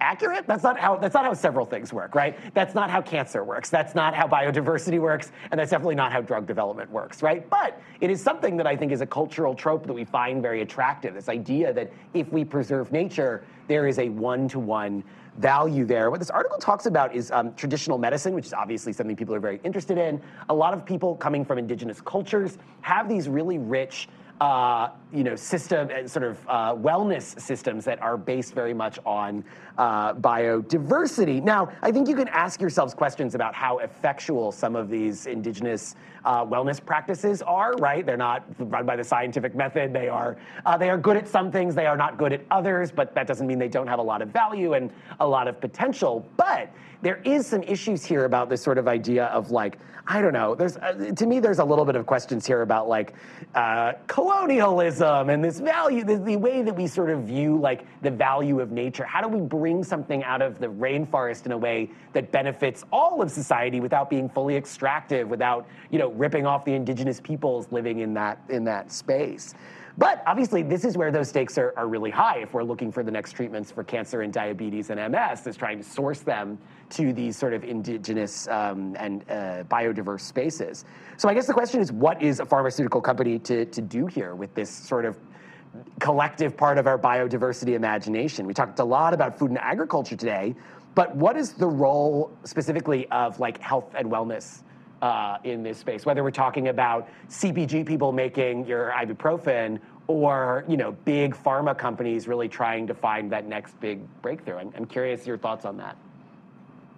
accurate. 0.00 0.46
That's 0.46 0.62
not 0.62 0.78
how 0.78 0.96
that's 0.96 1.14
not 1.14 1.24
how 1.24 1.34
several 1.34 1.66
things 1.66 1.92
work, 1.92 2.14
right? 2.14 2.36
That's 2.54 2.74
not 2.74 2.90
how 2.90 3.00
cancer 3.00 3.44
works. 3.44 3.70
That's 3.70 3.94
not 3.94 4.14
how 4.14 4.26
biodiversity 4.26 4.98
works, 4.98 5.32
and 5.50 5.58
that's 5.58 5.70
definitely 5.70 5.94
not 5.94 6.12
how 6.12 6.20
drug 6.20 6.46
development 6.46 6.90
works, 6.90 7.22
right? 7.22 7.48
But 7.50 7.80
it 8.00 8.10
is 8.10 8.22
something 8.22 8.56
that 8.56 8.66
I 8.66 8.76
think 8.76 8.92
is 8.92 9.00
a 9.00 9.06
cultural 9.06 9.54
trope 9.54 9.86
that 9.86 9.92
we 9.92 10.04
find 10.04 10.42
very 10.42 10.62
attractive. 10.62 11.14
This 11.14 11.28
idea 11.28 11.72
that 11.72 11.92
if 12.14 12.32
we 12.32 12.44
preserve 12.44 12.92
nature, 12.92 13.44
there 13.68 13.86
is 13.86 13.98
a 13.98 14.08
one-to-one 14.08 15.04
value 15.38 15.84
there. 15.84 16.10
What 16.10 16.18
this 16.18 16.30
article 16.30 16.58
talks 16.58 16.86
about 16.86 17.14
is 17.14 17.30
um, 17.30 17.54
traditional 17.54 17.98
medicine, 17.98 18.34
which 18.34 18.46
is 18.46 18.52
obviously 18.52 18.92
something 18.92 19.16
people 19.16 19.34
are 19.34 19.40
very 19.40 19.60
interested 19.64 19.96
in. 19.96 20.20
A 20.48 20.54
lot 20.54 20.74
of 20.74 20.84
people 20.84 21.14
coming 21.16 21.44
from 21.44 21.58
indigenous 21.58 22.00
cultures 22.00 22.58
have 22.82 23.08
these 23.08 23.28
really 23.28 23.58
rich 23.58 24.08
uh, 24.40 24.88
you 25.12 25.22
know, 25.22 25.36
system 25.36 25.90
and 25.90 26.10
sort 26.10 26.24
of 26.24 26.38
uh, 26.48 26.74
wellness 26.74 27.38
systems 27.38 27.84
that 27.84 28.00
are 28.00 28.16
based 28.16 28.54
very 28.54 28.72
much 28.72 28.98
on 29.04 29.44
uh, 29.76 30.14
biodiversity. 30.14 31.42
Now, 31.42 31.70
I 31.82 31.92
think 31.92 32.08
you 32.08 32.16
can 32.16 32.28
ask 32.28 32.60
yourselves 32.60 32.94
questions 32.94 33.34
about 33.34 33.54
how 33.54 33.78
effectual 33.78 34.50
some 34.50 34.76
of 34.76 34.88
these 34.88 35.26
indigenous 35.26 35.94
uh, 36.24 36.44
wellness 36.44 36.84
practices 36.84 37.42
are. 37.42 37.74
Right? 37.74 38.04
They're 38.04 38.16
not 38.16 38.44
run 38.58 38.86
by 38.86 38.96
the 38.96 39.04
scientific 39.04 39.54
method. 39.54 39.92
They 39.92 40.08
are 40.08 40.38
uh, 40.64 40.76
they 40.78 40.88
are 40.88 40.98
good 40.98 41.16
at 41.18 41.28
some 41.28 41.52
things. 41.52 41.74
They 41.74 41.86
are 41.86 41.96
not 41.96 42.16
good 42.16 42.32
at 42.32 42.42
others. 42.50 42.90
But 42.90 43.14
that 43.14 43.26
doesn't 43.26 43.46
mean 43.46 43.58
they 43.58 43.68
don't 43.68 43.88
have 43.88 43.98
a 43.98 44.02
lot 44.02 44.22
of 44.22 44.28
value 44.28 44.72
and 44.72 44.90
a 45.18 45.26
lot 45.26 45.48
of 45.48 45.60
potential. 45.60 46.26
But 46.36 46.70
there 47.02 47.20
is 47.24 47.46
some 47.46 47.62
issues 47.62 48.04
here 48.04 48.24
about 48.24 48.48
this 48.48 48.62
sort 48.62 48.78
of 48.78 48.88
idea 48.88 49.26
of 49.26 49.50
like 49.50 49.78
I 50.06 50.20
don't 50.20 50.32
know. 50.32 50.54
There's 50.56 50.76
uh, 50.76 51.12
to 51.14 51.26
me 51.26 51.38
there's 51.38 51.60
a 51.60 51.64
little 51.64 51.84
bit 51.84 51.94
of 51.94 52.04
questions 52.04 52.44
here 52.44 52.62
about 52.62 52.88
like 52.88 53.14
uh, 53.54 53.92
colonialism 54.08 55.30
and 55.30 55.44
this 55.44 55.60
value, 55.60 56.04
the, 56.04 56.16
the, 56.16 56.36
way 56.36 56.62
that 56.62 56.74
we 56.74 56.86
sort 56.86 57.10
of 57.10 57.22
view 57.22 57.58
like 57.58 57.86
the 58.02 58.10
value 58.10 58.60
of 58.60 58.72
nature. 58.72 59.04
How 59.04 59.20
do 59.20 59.28
we 59.28 59.40
bring 59.40 59.84
something 59.84 60.24
out 60.24 60.42
of 60.42 60.58
the 60.58 60.66
rainforest 60.66 61.46
in 61.46 61.52
a 61.52 61.58
way 61.58 61.90
that 62.12 62.32
benefits 62.32 62.82
all 62.92 63.22
of 63.22 63.30
society 63.30 63.78
without 63.78 64.10
being 64.10 64.28
fully 64.28 64.56
extractive, 64.56 65.28
without 65.28 65.68
you 65.90 65.98
know 65.98 66.10
ripping 66.12 66.44
off 66.44 66.64
the 66.64 66.74
indigenous 66.74 67.20
peoples 67.20 67.70
living 67.70 68.00
in 68.00 68.14
that 68.14 68.40
in 68.48 68.64
that 68.64 68.90
space? 68.90 69.54
But 69.98 70.22
obviously, 70.26 70.62
this 70.62 70.84
is 70.84 70.96
where 70.96 71.10
those 71.10 71.28
stakes 71.28 71.58
are, 71.58 71.74
are 71.76 71.88
really 71.88 72.10
high 72.10 72.38
if 72.38 72.54
we're 72.54 72.62
looking 72.62 72.92
for 72.92 73.02
the 73.02 73.10
next 73.10 73.32
treatments 73.32 73.70
for 73.70 73.82
cancer 73.82 74.22
and 74.22 74.32
diabetes 74.32 74.90
and 74.90 75.12
MS, 75.12 75.46
is 75.46 75.56
trying 75.56 75.78
to 75.78 75.84
source 75.84 76.20
them 76.20 76.58
to 76.90 77.12
these 77.12 77.36
sort 77.36 77.54
of 77.54 77.64
indigenous 77.64 78.48
um, 78.48 78.96
and 78.98 79.22
uh, 79.28 79.64
biodiverse 79.64 80.20
spaces. 80.20 80.84
So 81.16 81.28
I 81.28 81.34
guess 81.34 81.46
the 81.46 81.52
question 81.52 81.80
is, 81.80 81.92
what 81.92 82.22
is 82.22 82.40
a 82.40 82.46
pharmaceutical 82.46 83.00
company 83.00 83.38
to, 83.40 83.64
to 83.66 83.80
do 83.80 84.06
here 84.06 84.34
with 84.34 84.54
this 84.54 84.70
sort 84.70 85.04
of 85.04 85.18
collective 86.00 86.56
part 86.56 86.78
of 86.78 86.86
our 86.86 86.98
biodiversity 86.98 87.74
imagination? 87.74 88.46
We 88.46 88.54
talked 88.54 88.78
a 88.78 88.84
lot 88.84 89.12
about 89.12 89.38
food 89.38 89.50
and 89.50 89.58
agriculture 89.58 90.16
today, 90.16 90.54
but 90.94 91.14
what 91.14 91.36
is 91.36 91.52
the 91.52 91.68
role 91.68 92.36
specifically 92.44 93.08
of 93.08 93.38
like 93.40 93.60
health 93.60 93.92
and 93.94 94.10
wellness 94.10 94.62
Uh, 95.02 95.38
in 95.44 95.62
this 95.62 95.78
space? 95.78 96.04
Whether 96.04 96.22
we're 96.22 96.30
talking 96.30 96.68
about 96.68 97.08
CPG 97.30 97.86
people 97.86 98.12
making 98.12 98.66
your 98.66 98.92
ibuprofen 98.94 99.78
or 100.08 100.64
you 100.68 100.76
know 100.76 100.92
big 100.92 101.34
pharma 101.34 101.76
companies 101.76 102.28
really 102.28 102.48
trying 102.48 102.86
to 102.86 102.92
find 102.92 103.32
that 103.32 103.46
next 103.46 103.80
big 103.80 104.00
breakthrough. 104.20 104.56
I'm, 104.56 104.72
I'm 104.76 104.84
curious 104.84 105.26
your 105.26 105.38
thoughts 105.38 105.64
on 105.64 105.78
that. 105.78 105.96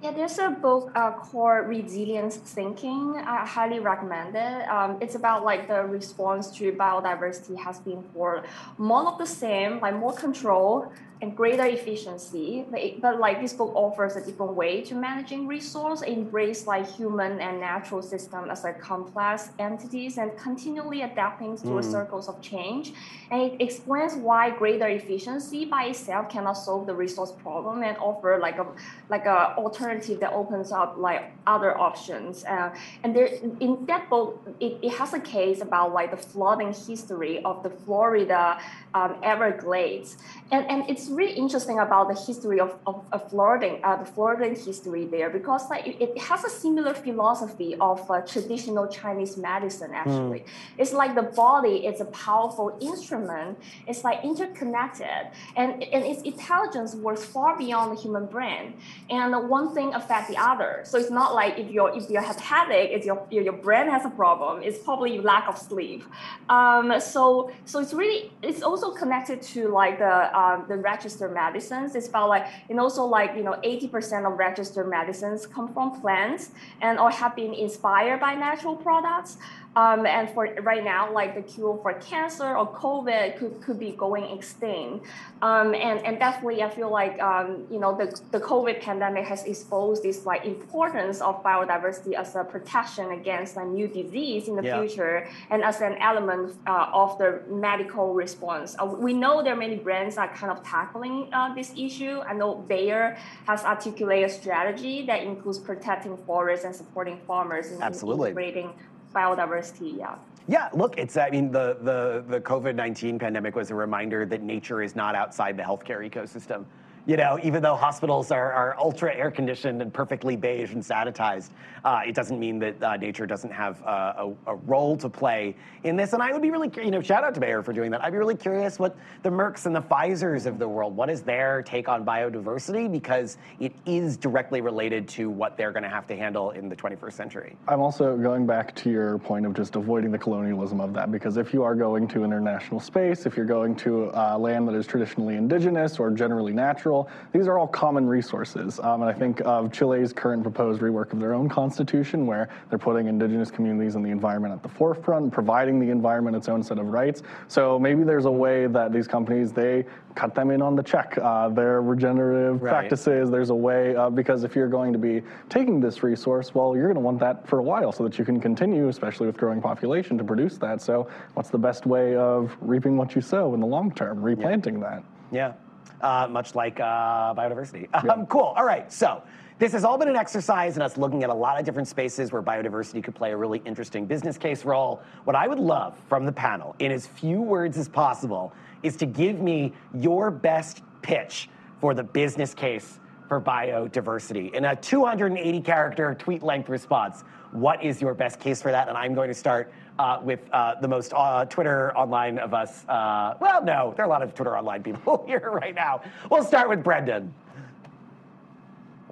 Yeah, 0.02 0.10
there's 0.10 0.36
a 0.38 0.50
book 0.50 0.90
uh, 0.96 1.12
called 1.12 1.68
Resilience 1.68 2.34
Thinking. 2.34 3.22
I 3.24 3.46
highly 3.46 3.78
recommend 3.78 4.34
it. 4.34 4.68
Um, 4.68 4.98
it's 5.00 5.14
about 5.14 5.44
like 5.44 5.68
the 5.68 5.84
response 5.84 6.50
to 6.56 6.72
biodiversity 6.72 7.56
has 7.56 7.78
been 7.78 8.02
for 8.12 8.42
more 8.78 9.06
of 9.06 9.18
the 9.18 9.26
same, 9.26 9.78
like 9.78 9.94
more 9.94 10.12
control, 10.12 10.90
and 11.22 11.36
greater 11.36 11.64
efficiency. 11.64 12.64
But, 12.68 13.00
but 13.00 13.20
like 13.20 13.40
this 13.40 13.52
book 13.52 13.72
offers 13.76 14.16
a 14.16 14.20
different 14.20 14.54
way 14.54 14.80
to 14.82 14.96
managing 14.96 15.46
resource, 15.46 16.02
embrace 16.02 16.66
like 16.66 16.90
human 16.90 17.40
and 17.40 17.60
natural 17.60 18.02
system 18.02 18.50
as 18.50 18.64
like 18.64 18.80
complex 18.80 19.50
entities 19.60 20.18
and 20.18 20.36
continually 20.36 21.02
adapting 21.02 21.56
to 21.58 21.64
mm. 21.64 21.84
circles 21.84 22.28
of 22.28 22.42
change. 22.42 22.92
And 23.30 23.40
it 23.40 23.62
explains 23.62 24.16
why 24.16 24.50
greater 24.50 24.88
efficiency 24.88 25.64
by 25.64 25.84
itself 25.84 26.28
cannot 26.28 26.54
solve 26.54 26.88
the 26.88 26.94
resource 26.94 27.30
problem 27.30 27.84
and 27.84 27.96
offer 27.98 28.38
like 28.40 28.58
a 28.58 28.66
like 29.08 29.26
a 29.26 29.54
alternative 29.56 29.91
that 30.00 30.32
opens 30.32 30.72
up 30.72 30.96
like 30.96 31.32
other 31.46 31.76
options. 31.76 32.44
Uh, 32.44 32.74
and 33.02 33.14
there 33.14 33.28
in 33.60 33.84
that 33.86 34.08
book, 34.08 34.40
it, 34.60 34.78
it 34.82 34.92
has 34.94 35.12
a 35.14 35.20
case 35.20 35.60
about 35.60 35.92
like 35.92 36.10
the 36.10 36.16
flooding 36.16 36.72
history 36.72 37.42
of 37.44 37.62
the 37.62 37.70
Florida 37.70 38.58
um, 38.94 39.16
Everglades. 39.22 40.16
And, 40.50 40.62
and 40.70 40.78
it's 40.88 41.08
really 41.08 41.32
interesting 41.32 41.78
about 41.78 42.08
the 42.08 42.14
history 42.14 42.60
of, 42.60 42.76
of, 42.86 43.04
of 43.12 43.30
flooding, 43.30 43.80
uh, 43.82 43.96
the 43.96 44.04
flooding 44.04 44.54
history 44.54 45.04
there, 45.06 45.30
because 45.30 45.68
like 45.70 45.86
it, 45.86 45.96
it 46.00 46.18
has 46.18 46.44
a 46.44 46.50
similar 46.50 46.94
philosophy 46.94 47.74
of 47.80 47.98
uh, 48.10 48.20
traditional 48.20 48.86
Chinese 48.86 49.36
medicine, 49.36 49.92
actually. 49.94 50.40
Mm. 50.40 50.46
It's 50.78 50.92
like 50.92 51.14
the 51.14 51.22
body 51.22 51.86
is 51.86 52.00
a 52.00 52.06
powerful 52.06 52.76
instrument, 52.80 53.58
it's 53.86 54.04
like 54.04 54.22
interconnected, 54.24 55.28
and, 55.56 55.82
and 55.82 56.04
its 56.04 56.22
intelligence 56.22 56.94
works 56.94 57.24
far 57.24 57.56
beyond 57.56 57.96
the 57.96 58.00
human 58.00 58.26
brain. 58.26 58.74
And 59.10 59.48
one 59.48 59.74
thing 59.74 59.81
affects 59.94 60.28
the 60.28 60.36
other. 60.36 60.82
So 60.84 60.98
it's 60.98 61.10
not 61.10 61.34
like 61.34 61.58
if, 61.58 61.70
you're, 61.70 61.96
if 61.96 62.08
you 62.10 62.20
have 62.20 62.38
headache, 62.38 62.90
it's 62.92 63.06
your, 63.06 63.26
your 63.30 63.52
brain 63.52 63.88
has 63.88 64.04
a 64.04 64.10
problem, 64.10 64.62
it's 64.62 64.78
probably 64.78 65.18
lack 65.18 65.48
of 65.48 65.58
sleep. 65.58 66.04
Um, 66.48 66.94
so, 67.00 67.50
so 67.64 67.80
it's 67.80 67.92
really, 67.92 68.32
it's 68.42 68.62
also 68.62 68.92
connected 68.92 69.42
to 69.42 69.68
like 69.68 69.98
the 69.98 70.38
um, 70.38 70.64
the 70.68 70.76
registered 70.76 71.32
medicines. 71.32 71.94
It's 71.94 72.08
about 72.08 72.28
like 72.28 72.46
and 72.68 72.78
also 72.80 73.04
like 73.04 73.36
you 73.36 73.42
know 73.42 73.56
80% 73.64 74.26
of 74.30 74.38
registered 74.38 74.88
medicines 74.88 75.46
come 75.46 75.72
from 75.72 76.00
plants 76.00 76.50
and 76.80 76.98
or 76.98 77.10
have 77.10 77.34
been 77.36 77.54
inspired 77.54 78.20
by 78.20 78.34
natural 78.34 78.76
products. 78.76 79.36
Um, 79.74 80.04
and 80.04 80.28
for 80.30 80.48
right 80.62 80.84
now, 80.84 81.12
like 81.12 81.34
the 81.34 81.42
cure 81.42 81.78
for 81.82 81.94
cancer 81.94 82.56
or 82.56 82.70
COVID 82.74 83.38
could, 83.38 83.62
could 83.62 83.78
be 83.78 83.92
going 83.92 84.24
extinct. 84.36 85.06
Um, 85.40 85.74
and, 85.74 86.04
and 86.04 86.18
definitely, 86.18 86.62
I 86.62 86.68
feel 86.68 86.90
like, 86.90 87.20
um, 87.22 87.66
you 87.70 87.80
know, 87.80 87.96
the, 87.96 88.20
the 88.32 88.40
COVID 88.40 88.82
pandemic 88.82 89.24
has 89.24 89.44
exposed 89.44 90.02
this 90.02 90.26
like 90.26 90.44
importance 90.44 91.20
of 91.20 91.42
biodiversity 91.42 92.12
as 92.12 92.36
a 92.36 92.44
protection 92.44 93.12
against 93.12 93.56
a 93.56 93.64
new 93.64 93.88
disease 93.88 94.48
in 94.48 94.56
the 94.56 94.62
yeah. 94.62 94.78
future 94.78 95.28
and 95.50 95.62
as 95.64 95.80
an 95.80 95.96
element 95.98 96.54
uh, 96.66 96.90
of 96.92 97.16
the 97.18 97.40
medical 97.48 98.12
response. 98.12 98.76
Uh, 98.78 98.84
we 98.84 99.14
know 99.14 99.42
there 99.42 99.54
are 99.54 99.56
many 99.56 99.76
brands 99.76 100.16
that 100.16 100.28
are 100.28 100.36
kind 100.36 100.52
of 100.52 100.62
tackling 100.62 101.32
uh, 101.32 101.54
this 101.54 101.72
issue. 101.76 102.20
I 102.20 102.34
know 102.34 102.56
Bayer 102.56 103.16
has 103.46 103.64
articulated 103.64 104.30
a 104.30 104.32
strategy 104.32 105.06
that 105.06 105.22
includes 105.22 105.58
protecting 105.58 106.16
forests 106.18 106.64
and 106.64 106.76
supporting 106.76 107.18
farmers 107.26 107.68
and 107.68 107.82
Absolutely. 107.82 108.28
integrating 108.28 108.72
biodiversity. 109.12 109.98
Yeah. 109.98 110.16
Yeah, 110.48 110.70
look, 110.74 110.98
it's 110.98 111.16
I 111.16 111.30
mean 111.30 111.52
the 111.52 111.78
the 111.82 112.24
the 112.26 112.40
COVID-19 112.40 113.20
pandemic 113.20 113.54
was 113.54 113.70
a 113.70 113.74
reminder 113.74 114.26
that 114.26 114.42
nature 114.42 114.82
is 114.82 114.96
not 114.96 115.14
outside 115.14 115.56
the 115.56 115.62
healthcare 115.62 116.08
ecosystem. 116.08 116.64
You 117.04 117.16
know, 117.16 117.36
even 117.42 117.64
though 117.64 117.74
hospitals 117.74 118.30
are, 118.30 118.52
are 118.52 118.78
ultra 118.78 119.12
air 119.12 119.32
conditioned 119.32 119.82
and 119.82 119.92
perfectly 119.92 120.36
beige 120.36 120.72
and 120.72 120.80
sanitized, 120.80 121.50
uh, 121.84 122.02
it 122.06 122.14
doesn't 122.14 122.38
mean 122.38 122.60
that 122.60 122.80
uh, 122.80 122.96
nature 122.96 123.26
doesn't 123.26 123.50
have 123.50 123.82
uh, 123.82 124.28
a, 124.46 124.52
a, 124.52 124.54
role 124.54 124.96
to 124.98 125.08
play 125.08 125.56
in 125.82 125.96
this. 125.96 126.12
And 126.12 126.22
I 126.22 126.30
would 126.32 126.42
be 126.42 126.52
really, 126.52 126.70
you 126.76 126.92
know, 126.92 127.02
shout 127.02 127.24
out 127.24 127.34
to 127.34 127.40
Bayer 127.40 127.60
for 127.60 127.72
doing 127.72 127.90
that. 127.90 128.04
I'd 128.04 128.12
be 128.12 128.18
really 128.18 128.36
curious 128.36 128.78
what 128.78 128.96
the 129.24 129.30
Mercks 129.30 129.66
and 129.66 129.74
the 129.74 129.82
Pfizer's 129.82 130.46
of 130.46 130.60
the 130.60 130.68
world, 130.68 130.94
what 130.94 131.10
is 131.10 131.22
their 131.22 131.60
take 131.62 131.88
on 131.88 132.04
biodiversity? 132.04 132.90
Because 132.90 133.36
it 133.58 133.72
is 133.84 134.16
directly 134.16 134.60
related 134.60 135.08
to 135.08 135.28
what 135.28 135.56
they're 135.56 135.72
going 135.72 135.82
to 135.82 135.88
have 135.88 136.06
to 136.06 136.16
handle 136.16 136.52
in 136.52 136.68
the 136.68 136.76
21st 136.76 137.12
century. 137.14 137.56
I'm 137.66 137.80
also 137.80 138.16
going 138.16 138.46
back 138.46 138.76
to 138.76 138.90
your 138.90 139.18
point 139.18 139.44
of 139.44 139.54
just 139.54 139.74
avoiding 139.74 140.12
the 140.12 140.18
colonialism 140.18 140.80
of 140.80 140.94
that, 140.94 141.10
because 141.10 141.36
if 141.36 141.52
you 141.52 141.64
are 141.64 141.74
going 141.74 142.06
to 142.08 142.22
international 142.22 142.78
space, 142.78 143.26
if 143.26 143.36
you're 143.36 143.44
going 143.44 143.74
to 143.76 144.12
uh, 144.14 144.38
land 144.38 144.68
that 144.68 144.76
is 144.76 144.86
traditionally 144.86 145.34
indigenous 145.34 145.98
or 145.98 146.12
generally 146.12 146.52
natural, 146.52 146.91
These 147.32 147.48
are 147.48 147.58
all 147.58 147.66
common 147.66 148.06
resources. 148.06 148.78
Um, 148.80 149.02
and 149.02 149.10
I 149.10 149.12
think 149.12 149.40
of 149.44 149.72
Chile's 149.72 150.12
current 150.12 150.42
proposed 150.42 150.80
rework 150.80 151.12
of 151.12 151.20
their 151.20 151.34
own 151.34 151.48
constitution, 151.48 152.26
where 152.26 152.48
they're 152.68 152.78
putting 152.78 153.06
indigenous 153.06 153.50
communities 153.50 153.94
and 153.94 154.04
the 154.04 154.10
environment 154.10 154.52
at 154.54 154.62
the 154.62 154.68
forefront, 154.68 155.32
providing 155.32 155.78
the 155.78 155.90
environment 155.90 156.36
its 156.36 156.48
own 156.48 156.62
set 156.62 156.78
of 156.78 156.86
rights. 156.86 157.22
So 157.48 157.78
maybe 157.78 158.04
there's 158.04 158.26
a 158.26 158.30
way 158.30 158.66
that 158.66 158.92
these 158.92 159.08
companies, 159.08 159.52
they 159.52 159.84
cut 160.14 160.34
them 160.34 160.50
in 160.50 160.60
on 160.60 160.76
the 160.76 160.82
check, 160.82 161.18
uh, 161.18 161.48
their 161.48 161.80
regenerative 161.80 162.62
right. 162.62 162.70
practices. 162.70 163.30
There's 163.30 163.50
a 163.50 163.54
way, 163.54 163.96
uh, 163.96 164.10
because 164.10 164.44
if 164.44 164.54
you're 164.54 164.68
going 164.68 164.92
to 164.92 164.98
be 164.98 165.22
taking 165.48 165.80
this 165.80 166.02
resource, 166.02 166.54
well, 166.54 166.76
you're 166.76 166.86
going 166.86 166.94
to 166.94 167.00
want 167.00 167.18
that 167.20 167.46
for 167.46 167.58
a 167.58 167.62
while 167.62 167.92
so 167.92 168.04
that 168.04 168.18
you 168.18 168.24
can 168.24 168.40
continue, 168.40 168.88
especially 168.88 169.26
with 169.26 169.36
growing 169.36 169.62
population, 169.62 170.18
to 170.18 170.24
produce 170.24 170.58
that. 170.58 170.80
So 170.82 171.08
what's 171.34 171.50
the 171.50 171.58
best 171.58 171.86
way 171.86 172.16
of 172.16 172.56
reaping 172.60 172.96
what 172.96 173.14
you 173.14 173.22
sow 173.22 173.54
in 173.54 173.60
the 173.60 173.66
long 173.66 173.90
term, 173.92 174.22
replanting 174.22 174.80
yeah. 174.80 174.88
that? 174.88 175.04
Yeah 175.30 175.52
uh, 176.00 176.26
much 176.30 176.54
like 176.54 176.80
uh, 176.80 177.34
biodiversity. 177.34 177.88
Um, 178.08 178.26
cool. 178.26 178.52
All 178.56 178.64
right. 178.64 178.92
So 178.92 179.22
this 179.58 179.72
has 179.72 179.84
all 179.84 179.96
been 179.96 180.08
an 180.08 180.16
exercise 180.16 180.76
in 180.76 180.82
us 180.82 180.96
looking 180.96 181.22
at 181.22 181.30
a 181.30 181.34
lot 181.34 181.58
of 181.58 181.64
different 181.64 181.86
spaces 181.86 182.32
where 182.32 182.42
biodiversity 182.42 183.02
could 183.02 183.14
play 183.14 183.32
a 183.32 183.36
really 183.36 183.62
interesting 183.64 184.06
business 184.06 184.36
case 184.36 184.64
role. 184.64 185.00
What 185.24 185.36
I 185.36 185.46
would 185.46 185.60
love 185.60 185.96
from 186.08 186.26
the 186.26 186.32
panel, 186.32 186.74
in 186.80 186.90
as 186.90 187.06
few 187.06 187.40
words 187.40 187.78
as 187.78 187.88
possible, 187.88 188.52
is 188.82 188.96
to 188.96 189.06
give 189.06 189.40
me 189.40 189.72
your 189.94 190.30
best 190.30 190.82
pitch 191.02 191.48
for 191.80 191.94
the 191.94 192.02
business 192.02 192.54
case 192.54 192.98
for 193.28 193.40
biodiversity. 193.40 194.52
In 194.52 194.64
a 194.64 194.76
280 194.76 195.60
character 195.60 196.14
tweet 196.14 196.42
length 196.42 196.68
response, 196.68 197.22
what 197.52 197.82
is 197.84 198.00
your 198.00 198.14
best 198.14 198.40
case 198.40 198.60
for 198.60 198.72
that? 198.72 198.88
And 198.88 198.96
I'm 198.96 199.14
going 199.14 199.28
to 199.28 199.34
start 199.34 199.72
uh, 199.98 200.20
with 200.22 200.40
uh, 200.52 200.74
the 200.80 200.88
most 200.88 201.12
uh, 201.14 201.44
Twitter 201.46 201.96
online 201.96 202.38
of 202.38 202.54
us. 202.54 202.84
Uh, 202.88 203.34
well, 203.40 203.64
no, 203.64 203.92
there 203.96 204.04
are 204.04 204.08
a 204.08 204.10
lot 204.10 204.22
of 204.22 204.34
Twitter 204.34 204.56
online 204.56 204.82
people 204.82 205.24
here 205.26 205.50
right 205.50 205.74
now. 205.74 206.02
We'll 206.30 206.44
start 206.44 206.68
with 206.68 206.82
Brendan. 206.82 207.32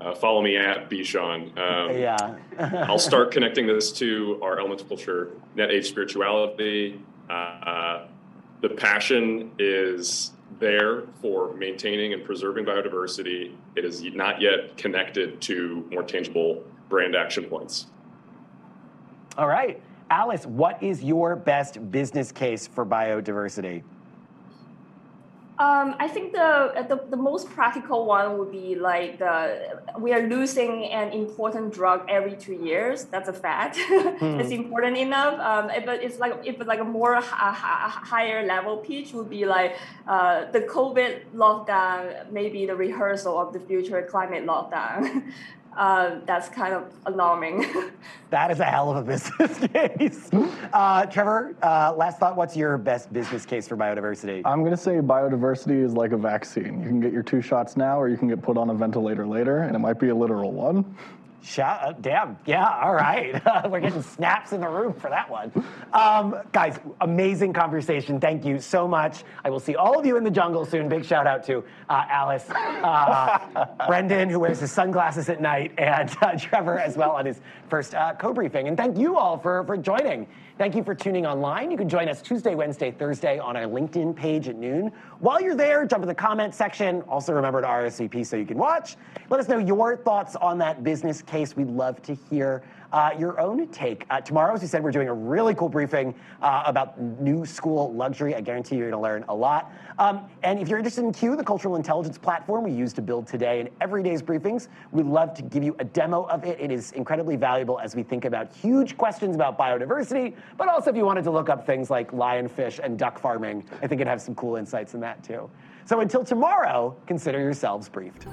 Uh, 0.01 0.15
follow 0.15 0.41
me 0.41 0.57
at 0.57 0.89
Bishon. 0.89 1.57
Um, 1.59 1.99
yeah. 1.99 2.37
I'll 2.89 2.99
start 2.99 3.31
connecting 3.31 3.67
this 3.67 3.93
to 3.93 4.41
our 4.43 4.59
elemental 4.59 4.87
culture, 4.87 5.33
net 5.55 5.71
age 5.71 5.89
spirituality. 5.89 7.01
Uh, 7.29 8.07
the 8.63 8.71
passion 8.71 9.51
is 9.59 10.33
there 10.59 11.03
for 11.21 11.55
maintaining 11.55 12.15
and 12.15 12.25
preserving 12.25 12.65
biodiversity. 12.65 13.55
It 13.77 13.85
is 13.85 14.03
not 14.03 14.41
yet 14.41 14.77
connected 14.77 15.41
to 15.43 15.87
more 15.91 16.03
tangible 16.03 16.65
brand 16.89 17.15
action 17.15 17.45
points. 17.45 17.87
All 19.39 19.47
right. 19.47 19.81
Alice, 20.11 20.45
what 20.45 20.83
is 20.83 21.05
your 21.05 21.37
best 21.37 21.91
business 21.93 22.33
case 22.33 22.67
for 22.67 22.85
biodiversity? 22.85 23.85
Um, 25.61 25.95
I 25.99 26.09
think 26.09 26.33
the, 26.33 26.87
the, 26.89 27.05
the 27.11 27.19
most 27.19 27.51
practical 27.51 28.07
one 28.07 28.39
would 28.39 28.51
be 28.51 28.77
like 28.77 29.19
the 29.19 29.83
we 29.99 30.15
are 30.15 30.23
losing 30.23 30.87
an 30.87 31.13
important 31.13 31.75
drug 31.75 32.07
every 32.09 32.35
two 32.35 32.55
years. 32.55 33.05
That's 33.05 33.29
a 33.29 33.33
fact. 33.33 33.79
Hmm. 34.21 34.41
it's 34.41 34.51
important 34.51 34.97
enough. 34.97 35.39
Um, 35.41 35.71
but 35.87 36.03
it's 36.03 36.19
like 36.19 36.35
if 36.45 36.59
like 36.67 36.81
a 36.81 36.85
more 36.85 37.15
a 37.15 37.21
higher 37.23 38.45
level 38.47 38.79
pitch 38.79 39.13
would 39.13 39.31
be 39.31 39.45
like 39.47 39.77
uh, 40.09 40.51
the 40.51 40.61
COVID 40.63 41.25
lockdown, 41.35 42.31
maybe 42.31 42.67
the 42.67 42.75
rehearsal 42.75 43.39
of 43.39 43.53
the 43.53 43.61
future 43.61 44.03
climate 44.03 44.45
lockdown. 44.47 45.33
uh, 45.77 46.17
that's 46.27 46.49
kind 46.49 46.75
of 46.75 46.93
alarming. 47.07 47.67
that 48.31 48.51
is 48.51 48.61
a 48.61 48.65
hell 48.65 48.91
of 48.91 48.97
a 48.97 49.03
business 49.03 49.59
case. 49.73 50.31
Uh, 50.73 51.07
Trevor, 51.07 51.55
uh, 51.63 51.95
last 51.97 52.19
thought. 52.19 52.37
What's 52.37 52.57
your 52.57 52.77
best 52.79 53.13
business 53.13 53.47
case 53.47 53.69
for 53.69 53.77
biodiversity? 53.77 54.43
I'm 54.45 54.61
going 54.61 54.73
to 54.73 54.77
say 54.77 54.97
biodiversity 54.97 55.83
is 55.83 55.93
like 55.93 56.13
a 56.13 56.17
vaccine. 56.17 56.83
You 56.83 56.89
can 56.89 57.01
get 57.01 57.13
your 57.13 57.23
two 57.23 57.41
shots 57.41 57.77
now, 57.77 58.01
or 58.01 58.09
you 58.09 58.17
can 58.17 58.29
get 58.29 58.43
put 58.43 58.57
on 58.57 58.71
a 58.71 58.75
ventilator 58.75 59.27
later, 59.27 59.63
and 59.63 59.75
it 59.77 59.79
might 59.79 59.99
be 59.99 60.09
a 60.09 60.15
literal 60.15 60.53
one. 60.53 60.85
Shout, 61.43 61.83
uh, 61.83 61.93
damn, 62.01 62.37
yeah, 62.45 62.81
all 62.83 62.93
right. 62.93 63.41
We're 63.71 63.81
getting 63.81 64.03
snaps 64.03 64.53
in 64.53 64.61
the 64.61 64.69
room 64.69 64.93
for 64.93 65.09
that 65.09 65.31
one. 65.31 65.51
Um, 65.93 66.37
guys, 66.53 66.79
amazing 67.01 67.55
conversation. 67.55 68.21
Thank 68.21 68.45
you 68.45 68.61
so 68.61 68.87
much. 68.87 69.25
I 69.43 69.49
will 69.49 69.61
see 69.61 69.75
all 69.75 69.99
of 69.99 70.05
you 70.05 70.19
in 70.19 70.25
the 70.25 70.31
jungle 70.31 70.67
soon. 70.67 70.89
Big 70.89 71.05
shout 71.05 71.27
out 71.27 71.43
to 71.45 71.65
uh, 71.89 72.05
Alice, 72.11 72.45
uh, 72.51 73.67
Brendan, 73.87 74.29
who 74.29 74.39
wears 74.39 74.61
his 74.61 74.71
sunglasses 74.71 75.31
at 75.31 75.41
night, 75.41 75.73
and 75.79 76.15
uh, 76.21 76.37
Trevor 76.37 76.79
as 76.79 76.97
well 76.97 77.13
on 77.13 77.25
his 77.25 77.41
first 77.69 77.95
uh, 77.95 78.13
co 78.15 78.35
briefing. 78.35 78.69
And 78.69 78.77
thank 78.77 78.99
you 78.99 79.17
all 79.17 79.39
for, 79.39 79.65
for 79.65 79.79
joining. 79.79 80.27
Thank 80.61 80.75
you 80.75 80.85
for 80.85 80.95
tuning 80.95 81.25
online. 81.25 81.71
You 81.71 81.79
can 81.79 81.89
join 81.89 82.07
us 82.07 82.21
Tuesday, 82.21 82.55
Wednesday, 82.55 82.91
Thursday 82.91 83.39
on 83.39 83.57
our 83.57 83.63
LinkedIn 83.63 84.15
page 84.15 84.47
at 84.47 84.57
noon. 84.57 84.93
While 85.21 85.41
you're 85.41 85.55
there, 85.55 85.87
jump 85.87 86.03
in 86.03 86.09
the 86.09 86.15
comment 86.15 86.55
section. 86.55 87.01
Also, 87.09 87.33
remember 87.33 87.63
to 87.63 87.67
RSVP 87.67 88.27
so 88.27 88.37
you 88.37 88.45
can 88.45 88.59
watch. 88.59 88.99
Let 89.31 89.41
us 89.41 89.49
know 89.49 89.57
your 89.57 89.97
thoughts 89.97 90.37
on 90.37 90.59
that 90.59 90.85
business 90.85 91.23
case. 91.23 91.57
We'd 91.57 91.69
love 91.69 92.03
to 92.03 92.15
hear 92.15 92.63
uh, 92.93 93.11
your 93.19 93.39
own 93.41 93.69
take. 93.69 94.07
Uh, 94.11 94.21
tomorrow, 94.21 94.55
as 94.55 94.63
we 94.63 94.67
said, 94.67 94.83
we're 94.83 94.91
doing 94.91 95.09
a 95.09 95.15
really 95.15 95.55
cool 95.55 95.69
briefing 95.69 96.15
uh, 96.43 96.63
about 96.67 97.01
new 97.01 97.45
school 97.47 97.93
luxury. 97.95 98.35
I 98.35 98.41
guarantee 98.41 98.77
you're 98.77 98.91
going 98.91 99.01
to 99.01 99.03
learn 99.03 99.25
a 99.29 99.35
lot. 99.35 99.73
Um, 99.99 100.29
and 100.43 100.59
if 100.59 100.69
you're 100.69 100.79
interested 100.79 101.05
in 101.05 101.13
Q, 101.13 101.37
the 101.37 101.45
cultural 101.45 101.77
intelligence 101.77 102.19
platform 102.19 102.65
we 102.65 102.73
use 102.73 102.93
to 102.95 103.03
build 103.03 103.27
today 103.27 103.61
and 103.61 103.69
every 103.81 104.03
day's 104.03 104.23
briefings, 104.23 104.69
we'd 104.93 105.07
love 105.07 105.35
to 105.35 105.43
give 105.43 105.63
you 105.63 105.77
a 105.79 105.85
demo 105.85 106.25
of 106.25 106.45
it. 106.45 106.61
It 106.61 106.71
is 106.71 106.93
incredibly 106.93 107.37
valuable 107.37 107.79
as 107.79 107.95
we 107.95 108.03
think 108.03 108.25
about 108.25 108.53
huge 108.53 108.97
questions 108.97 109.35
about 109.35 109.59
biodiversity, 109.59 110.35
but 110.57 110.69
also 110.69 110.91
if 110.91 110.97
you 110.97 111.05
wanted 111.05 111.25
to 111.25 111.31
look 111.31 111.49
up 111.49 111.67
things 111.67 111.91
like 111.91 112.13
lionfish 112.13 112.79
and 112.79 112.99
duck 112.99 113.19
farming, 113.19 113.65
I 113.83 113.87
think 113.87 114.01
it'd 114.01 114.09
have 114.09 114.21
some 114.21 114.35
cool 114.35 114.57
insights 114.57 114.95
in 114.95 115.01
that 115.01 115.23
too. 115.23 115.51
So 115.85 116.01
until 116.01 116.25
tomorrow, 116.25 116.97
consider 117.07 117.41
yourselves 117.41 117.89
briefed. 117.89 118.27